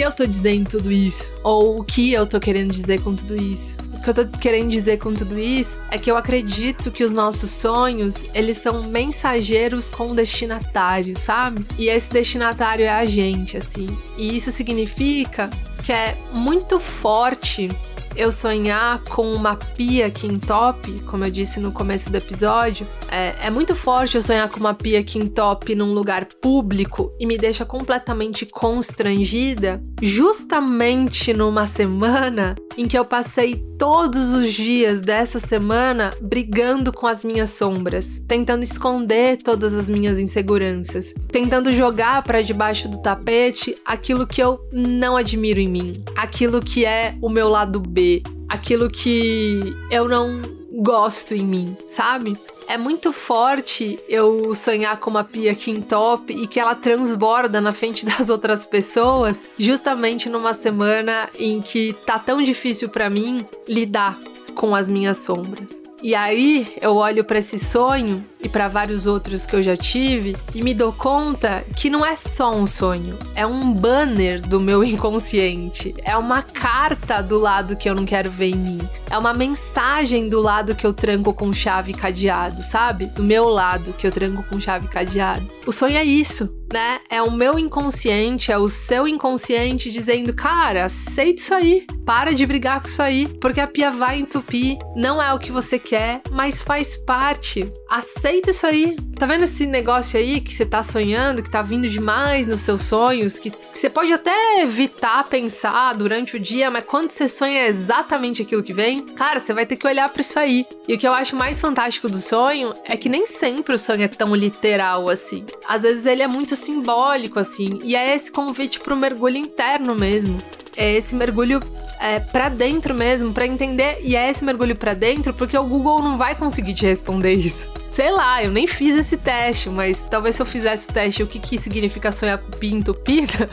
Eu 0.00 0.12
tô 0.12 0.26
dizendo 0.26 0.70
tudo 0.70 0.90
isso? 0.90 1.30
Ou 1.42 1.80
o 1.80 1.84
que 1.84 2.12
eu 2.12 2.26
tô 2.26 2.40
querendo 2.40 2.72
dizer 2.72 3.00
com 3.00 3.14
tudo 3.14 3.36
isso? 3.36 3.76
O 3.94 4.00
que 4.02 4.10
eu 4.10 4.14
tô 4.14 4.38
querendo 4.38 4.68
dizer 4.68 4.98
com 4.98 5.14
tudo 5.14 5.38
isso 5.38 5.80
é 5.90 5.96
que 5.96 6.10
eu 6.10 6.16
acredito 6.16 6.90
que 6.90 7.04
os 7.04 7.12
nossos 7.12 7.50
sonhos, 7.50 8.24
eles 8.34 8.56
são 8.56 8.82
mensageiros 8.82 9.88
com 9.88 10.14
destinatário, 10.14 11.16
sabe? 11.16 11.64
E 11.78 11.88
esse 11.88 12.10
destinatário 12.10 12.84
é 12.84 12.90
a 12.90 13.04
gente, 13.04 13.56
assim. 13.56 13.96
E 14.18 14.36
isso 14.36 14.50
significa 14.50 15.48
que 15.84 15.92
é 15.92 16.18
muito 16.32 16.80
forte 16.80 17.68
eu 18.16 18.30
sonhar 18.30 19.02
com 19.04 19.32
uma 19.34 19.56
pia 19.56 20.10
que 20.10 20.26
entope, 20.26 21.00
como 21.06 21.24
eu 21.24 21.30
disse 21.30 21.60
no 21.60 21.72
começo 21.72 22.10
do 22.10 22.16
episódio, 22.16 22.86
é, 23.12 23.46
é, 23.46 23.50
muito 23.50 23.74
forte 23.74 24.16
eu 24.16 24.22
sonhar 24.22 24.48
com 24.48 24.58
uma 24.58 24.72
pia 24.72 25.04
que 25.04 25.18
entope 25.18 25.74
num 25.74 25.92
lugar 25.92 26.24
público 26.24 27.12
e 27.20 27.26
me 27.26 27.36
deixa 27.36 27.62
completamente 27.62 28.46
constrangida, 28.46 29.82
justamente 30.00 31.34
numa 31.34 31.66
semana 31.66 32.56
em 32.74 32.88
que 32.88 32.96
eu 32.96 33.04
passei 33.04 33.56
todos 33.78 34.30
os 34.30 34.54
dias 34.54 35.02
dessa 35.02 35.38
semana 35.38 36.10
brigando 36.22 36.90
com 36.90 37.06
as 37.06 37.22
minhas 37.22 37.50
sombras, 37.50 38.18
tentando 38.26 38.62
esconder 38.62 39.36
todas 39.36 39.74
as 39.74 39.90
minhas 39.90 40.18
inseguranças, 40.18 41.12
tentando 41.30 41.70
jogar 41.70 42.22
para 42.22 42.40
debaixo 42.40 42.88
do 42.88 43.02
tapete 43.02 43.74
aquilo 43.84 44.26
que 44.26 44.42
eu 44.42 44.58
não 44.72 45.18
admiro 45.18 45.60
em 45.60 45.68
mim, 45.68 45.92
aquilo 46.16 46.62
que 46.62 46.86
é 46.86 47.14
o 47.20 47.28
meu 47.28 47.50
lado 47.50 47.78
B, 47.78 48.22
aquilo 48.48 48.88
que 48.88 49.60
eu 49.90 50.08
não 50.08 50.40
gosto 50.80 51.34
em 51.34 51.44
mim, 51.44 51.76
sabe? 51.86 52.38
É 52.68 52.78
muito 52.78 53.12
forte 53.12 53.98
eu 54.08 54.54
sonhar 54.54 54.98
com 54.98 55.10
uma 55.10 55.24
pia 55.24 55.56
top 55.88 56.32
e 56.32 56.46
que 56.46 56.60
ela 56.60 56.74
transborda 56.74 57.60
na 57.60 57.72
frente 57.72 58.04
das 58.06 58.28
outras 58.28 58.64
pessoas, 58.64 59.42
justamente 59.58 60.28
numa 60.28 60.54
semana 60.54 61.28
em 61.38 61.60
que 61.60 61.92
tá 62.06 62.18
tão 62.18 62.42
difícil 62.42 62.88
para 62.88 63.10
mim 63.10 63.44
lidar 63.68 64.18
com 64.54 64.74
as 64.74 64.88
minhas 64.88 65.18
sombras. 65.18 65.81
E 66.02 66.16
aí 66.16 66.74
eu 66.80 66.96
olho 66.96 67.22
para 67.22 67.38
esse 67.38 67.60
sonho 67.60 68.24
e 68.42 68.48
para 68.48 68.66
vários 68.66 69.06
outros 69.06 69.46
que 69.46 69.54
eu 69.54 69.62
já 69.62 69.76
tive 69.76 70.36
e 70.52 70.60
me 70.60 70.74
dou 70.74 70.92
conta 70.92 71.64
que 71.76 71.88
não 71.88 72.04
é 72.04 72.16
só 72.16 72.52
um 72.52 72.66
sonho, 72.66 73.16
é 73.36 73.46
um 73.46 73.72
banner 73.72 74.40
do 74.40 74.58
meu 74.58 74.82
inconsciente, 74.84 75.94
é 76.02 76.16
uma 76.16 76.42
carta 76.42 77.22
do 77.22 77.38
lado 77.38 77.76
que 77.76 77.88
eu 77.88 77.94
não 77.94 78.04
quero 78.04 78.28
ver 78.28 78.50
em 78.50 78.56
mim, 78.56 78.78
é 79.08 79.16
uma 79.16 79.32
mensagem 79.32 80.28
do 80.28 80.40
lado 80.40 80.74
que 80.74 80.84
eu 80.84 80.92
tranco 80.92 81.32
com 81.32 81.52
chave 81.52 81.92
e 81.92 81.94
cadeado, 81.94 82.64
sabe? 82.64 83.06
Do 83.06 83.22
meu 83.22 83.48
lado 83.48 83.92
que 83.92 84.04
eu 84.04 84.10
tranco 84.10 84.44
com 84.50 84.60
chave 84.60 84.86
e 84.86 84.90
cadeado. 84.90 85.48
O 85.64 85.70
sonho 85.70 85.96
é 85.96 86.04
isso 86.04 86.62
né? 86.72 87.00
É 87.10 87.22
o 87.22 87.30
meu 87.30 87.58
inconsciente, 87.58 88.50
é 88.50 88.58
o 88.58 88.66
seu 88.66 89.06
inconsciente 89.06 89.92
dizendo, 89.92 90.34
cara, 90.34 90.86
aceita 90.86 91.40
isso 91.40 91.54
aí, 91.54 91.86
para 92.04 92.32
de 92.32 92.46
brigar 92.46 92.80
com 92.80 92.88
isso 92.88 93.02
aí, 93.02 93.28
porque 93.40 93.60
a 93.60 93.66
pia 93.66 93.90
vai 93.90 94.18
entupir, 94.18 94.78
não 94.96 95.22
é 95.22 95.32
o 95.34 95.38
que 95.38 95.52
você 95.52 95.78
quer, 95.78 95.91
mas 96.30 96.60
faz 96.60 96.96
parte. 96.96 97.72
Aceita 97.88 98.50
isso 98.50 98.66
aí. 98.66 98.96
Tá 99.16 99.26
vendo 99.26 99.44
esse 99.44 99.66
negócio 99.66 100.18
aí 100.18 100.40
que 100.40 100.52
você 100.52 100.64
tá 100.64 100.82
sonhando, 100.82 101.42
que 101.42 101.50
tá 101.50 101.62
vindo 101.62 101.88
demais 101.88 102.46
nos 102.46 102.60
seus 102.62 102.82
sonhos, 102.82 103.38
que, 103.38 103.50
que 103.50 103.78
você 103.78 103.88
pode 103.90 104.12
até 104.12 104.60
evitar 104.60 105.24
pensar 105.24 105.94
durante 105.94 106.36
o 106.36 106.40
dia, 106.40 106.70
mas 106.70 106.84
quando 106.84 107.10
você 107.10 107.28
sonha 107.28 107.60
é 107.60 107.68
exatamente 107.68 108.42
aquilo 108.42 108.62
que 108.62 108.72
vem, 108.72 109.02
cara, 109.02 109.38
você 109.38 109.52
vai 109.52 109.66
ter 109.66 109.76
que 109.76 109.86
olhar 109.86 110.08
para 110.08 110.20
isso 110.20 110.38
aí. 110.38 110.66
E 110.88 110.94
o 110.94 110.98
que 110.98 111.06
eu 111.06 111.12
acho 111.12 111.36
mais 111.36 111.60
fantástico 111.60 112.08
do 112.08 112.18
sonho 112.18 112.74
é 112.84 112.96
que 112.96 113.08
nem 113.08 113.26
sempre 113.26 113.74
o 113.74 113.78
sonho 113.78 114.02
é 114.02 114.08
tão 114.08 114.34
literal 114.34 115.08
assim. 115.08 115.44
Às 115.68 115.82
vezes 115.82 116.06
ele 116.06 116.22
é 116.22 116.26
muito 116.26 116.56
simbólico 116.56 117.38
assim, 117.38 117.78
e 117.84 117.94
é 117.94 118.14
esse 118.14 118.32
convite 118.32 118.80
pro 118.80 118.96
mergulho 118.96 119.36
interno 119.36 119.94
mesmo. 119.94 120.38
É 120.76 120.94
esse 120.94 121.14
mergulho 121.14 121.60
é, 122.02 122.18
para 122.18 122.48
dentro 122.48 122.92
mesmo, 122.92 123.32
para 123.32 123.46
entender, 123.46 123.98
e 124.02 124.16
é 124.16 124.28
esse 124.28 124.44
mergulho 124.44 124.74
para 124.74 124.92
dentro, 124.92 125.32
porque 125.32 125.56
o 125.56 125.62
Google 125.62 126.02
não 126.02 126.18
vai 126.18 126.34
conseguir 126.34 126.74
te 126.74 126.84
responder 126.84 127.34
isso. 127.34 127.70
Sei 127.92 128.10
lá, 128.10 128.42
eu 128.42 128.50
nem 128.50 128.66
fiz 128.66 128.96
esse 128.96 129.16
teste, 129.16 129.68
mas 129.68 130.00
talvez 130.10 130.34
se 130.34 130.42
eu 130.42 130.46
fizesse 130.46 130.88
o 130.88 130.92
teste, 130.92 131.22
o 131.22 131.26
que, 131.26 131.38
que 131.38 131.56
significa 131.56 132.10
sonhar 132.10 132.38
com 132.38 132.50
pia 132.58 132.74
entupida, 132.74 133.48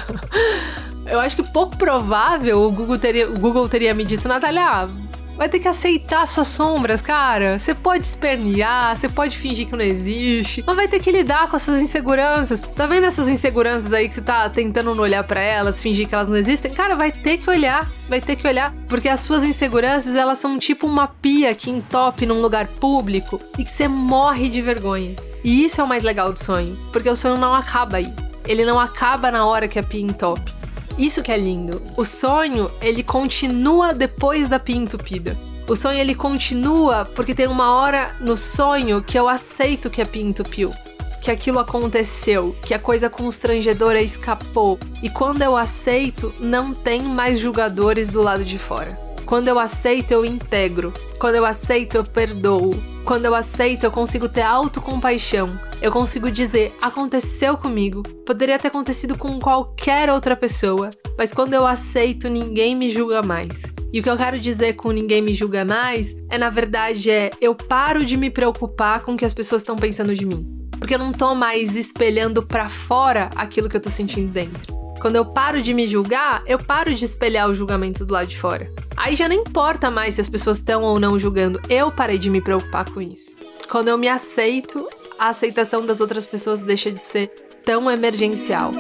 eu 1.06 1.20
acho 1.20 1.36
que 1.36 1.44
pouco 1.44 1.78
provável 1.78 2.62
o 2.64 2.72
Google 2.72 2.98
teria, 2.98 3.30
o 3.30 3.34
Google 3.34 3.70
teria 3.70 3.94
me 3.94 4.04
dito, 4.04 4.28
Natália, 4.28 4.90
vai 5.40 5.48
ter 5.48 5.60
que 5.60 5.70
aceitar 5.70 6.28
suas 6.28 6.50
sombras, 6.50 7.02
cara. 7.02 7.58
Você 7.58 7.74
pode 7.74 8.06
espernear, 8.06 8.98
você 8.98 9.08
pode 9.08 9.38
fingir 9.38 9.66
que 9.68 9.76
não 9.76 9.86
existe, 9.86 10.62
mas 10.68 10.76
vai 10.76 10.86
ter 10.86 11.00
que 11.00 11.10
lidar 11.10 11.48
com 11.48 11.56
essas 11.56 11.82
inseguranças. 11.82 12.60
Tá 12.60 12.86
vendo 12.86 13.06
essas 13.06 13.30
inseguranças 13.30 13.94
aí 13.94 14.10
que 14.10 14.16
você 14.16 14.22
tá 14.22 14.50
tentando 14.50 14.94
não 14.94 15.02
olhar 15.02 15.24
para 15.24 15.40
elas, 15.40 15.82
fingir 15.82 16.10
que 16.10 16.14
elas 16.14 16.28
não 16.28 16.36
existem? 16.36 16.74
Cara, 16.74 16.98
vai 16.98 17.10
ter 17.10 17.38
que 17.38 17.50
olhar, 17.50 17.90
vai 18.10 18.20
ter 18.20 18.36
que 18.36 18.46
olhar, 18.46 18.76
porque 18.90 19.08
as 19.08 19.22
suas 19.22 19.42
inseguranças, 19.46 20.14
elas 20.14 20.40
são 20.40 20.60
tipo 20.60 20.86
uma 20.86 21.08
pia 21.08 21.56
que 21.56 21.72
entope 21.72 22.26
num 22.26 22.42
lugar 22.42 22.68
público 22.68 23.40
e 23.58 23.64
que 23.64 23.72
você 23.72 23.88
morre 23.88 24.50
de 24.50 24.62
vergonha. 24.62 25.16
E 25.42 25.64
isso 25.64 25.80
é 25.80 25.84
o 25.86 25.88
mais 25.88 26.04
legal 26.04 26.34
do 26.34 26.40
sonho, 26.40 26.78
porque 26.92 27.10
o 27.10 27.16
sonho 27.16 27.38
não 27.38 27.54
acaba 27.54 27.96
aí. 27.96 28.14
Ele 28.46 28.66
não 28.66 28.78
acaba 28.78 29.32
na 29.32 29.46
hora 29.46 29.70
que 29.70 29.80
a 29.80 29.84
pia 29.84 30.02
entope. 30.02 30.59
Isso 31.00 31.24
que 31.24 31.32
é 31.32 31.38
lindo. 31.38 31.82
O 31.96 32.04
sonho, 32.04 32.70
ele 32.82 33.02
continua 33.04 33.94
depois 33.94 34.50
da 34.50 34.60
pia 34.60 34.76
entupida. 34.76 35.38
O 35.66 35.74
sonho 35.74 35.98
ele 35.98 36.14
continua 36.14 37.06
porque 37.16 37.34
tem 37.34 37.48
uma 37.48 37.72
hora 37.72 38.14
no 38.20 38.36
sonho 38.36 39.02
que 39.02 39.18
eu 39.18 39.30
aceito 39.30 39.90
que 39.90 40.02
a 40.02 40.06
pia 40.06 40.22
entupiu, 40.22 40.74
que 41.22 41.32
aquilo 41.32 41.58
aconteceu, 41.58 42.54
que 42.66 42.74
a 42.74 42.80
coisa 42.80 43.10
constrangedora 43.10 44.02
escapou. 44.02 44.78
E 45.02 45.10
quando 45.10 45.42
eu 45.42 45.56
aceito, 45.56 46.34
não 46.38 46.74
tem 46.74 47.02
mais 47.02 47.40
julgadores 47.40 48.10
do 48.10 48.22
lado 48.22 48.44
de 48.44 48.60
fora. 48.60 49.00
Quando 49.26 49.48
eu 49.48 49.58
aceito, 49.58 50.12
eu 50.12 50.26
integro. 50.26 50.92
Quando 51.18 51.36
eu 51.36 51.46
aceito, 51.46 51.96
eu 51.96 52.04
perdoo. 52.04 52.78
Quando 53.06 53.24
eu 53.24 53.34
aceito, 53.34 53.86
eu 53.86 53.92
consigo 53.92 54.28
ter 54.28 54.42
autocompaixão 54.42 55.58
eu 55.82 55.92
consigo 55.92 56.30
dizer: 56.30 56.76
aconteceu 56.82 57.58
comigo, 57.58 58.04
poderia 58.26 58.60
ter 58.60 58.68
acontecido 58.68 59.18
com 59.18 59.40
qualquer 59.40 60.10
outra 60.10 60.36
pessoa, 60.36 60.90
mas 61.18 61.34
quando 61.34 61.54
eu 61.54 61.66
aceito, 61.66 62.28
ninguém 62.28 62.76
me 62.76 62.90
julga 62.90 63.22
mais. 63.22 63.64
E 63.92 64.00
o 64.00 64.04
que 64.04 64.10
eu 64.10 64.18
quero 64.18 64.40
dizer 64.40 64.74
com 64.74 64.92
ninguém 64.92 65.22
me 65.22 65.34
julga 65.34 65.66
mais 65.66 66.16
é, 66.30 66.38
na 66.38 66.50
verdade, 66.50 67.10
é 67.10 67.30
eu 67.42 67.56
paro 67.56 68.06
de 68.06 68.16
me 68.16 68.30
preocupar 68.30 69.02
com 69.02 69.14
o 69.14 69.18
que 69.18 69.26
as 69.26 69.34
pessoas 69.34 69.62
estão 69.62 69.76
pensando 69.76 70.14
de 70.14 70.26
mim. 70.26 70.46
Porque 70.78 70.96
eu 70.96 71.00
não 71.00 71.12
tô 71.12 71.34
mais 71.34 71.76
espelhando 71.76 72.46
para 72.46 72.70
fora 72.70 73.30
aquilo 73.36 73.68
que 73.68 73.76
eu 73.76 73.82
tô 73.82 73.90
sentindo 73.90 74.32
dentro. 74.32 74.80
Quando 75.02 75.16
eu 75.16 75.26
paro 75.26 75.62
de 75.62 75.74
me 75.74 75.88
julgar, 75.88 76.44
eu 76.46 76.60
paro 76.60 76.94
de 76.94 77.06
espelhar 77.06 77.50
o 77.50 77.56
julgamento 77.56 78.06
do 78.06 78.14
lado 78.14 78.28
de 78.28 78.38
fora. 78.38 78.70
Aí 78.98 79.16
já 79.16 79.30
não 79.30 79.36
importa 79.36 79.90
mais 79.90 80.16
se 80.16 80.22
as 80.22 80.28
pessoas 80.28 80.58
estão 80.58 80.82
ou 80.82 81.00
não 81.00 81.18
julgando, 81.18 81.60
eu 81.70 81.90
parei 81.90 82.18
de 82.18 82.30
me 82.30 82.42
preocupar 82.42 82.90
com 82.90 83.02
isso. 83.02 83.34
Quando 83.70 83.88
eu 83.88 83.98
me 83.98 84.10
aceito, 84.10 84.86
a 85.20 85.30
aceitação 85.30 85.86
das 85.86 86.00
outras 86.00 86.26
pessoas 86.26 86.64
deixa 86.64 86.90
de 86.90 87.04
ser 87.04 87.28
tão 87.66 87.92
emergencial. 87.92 88.72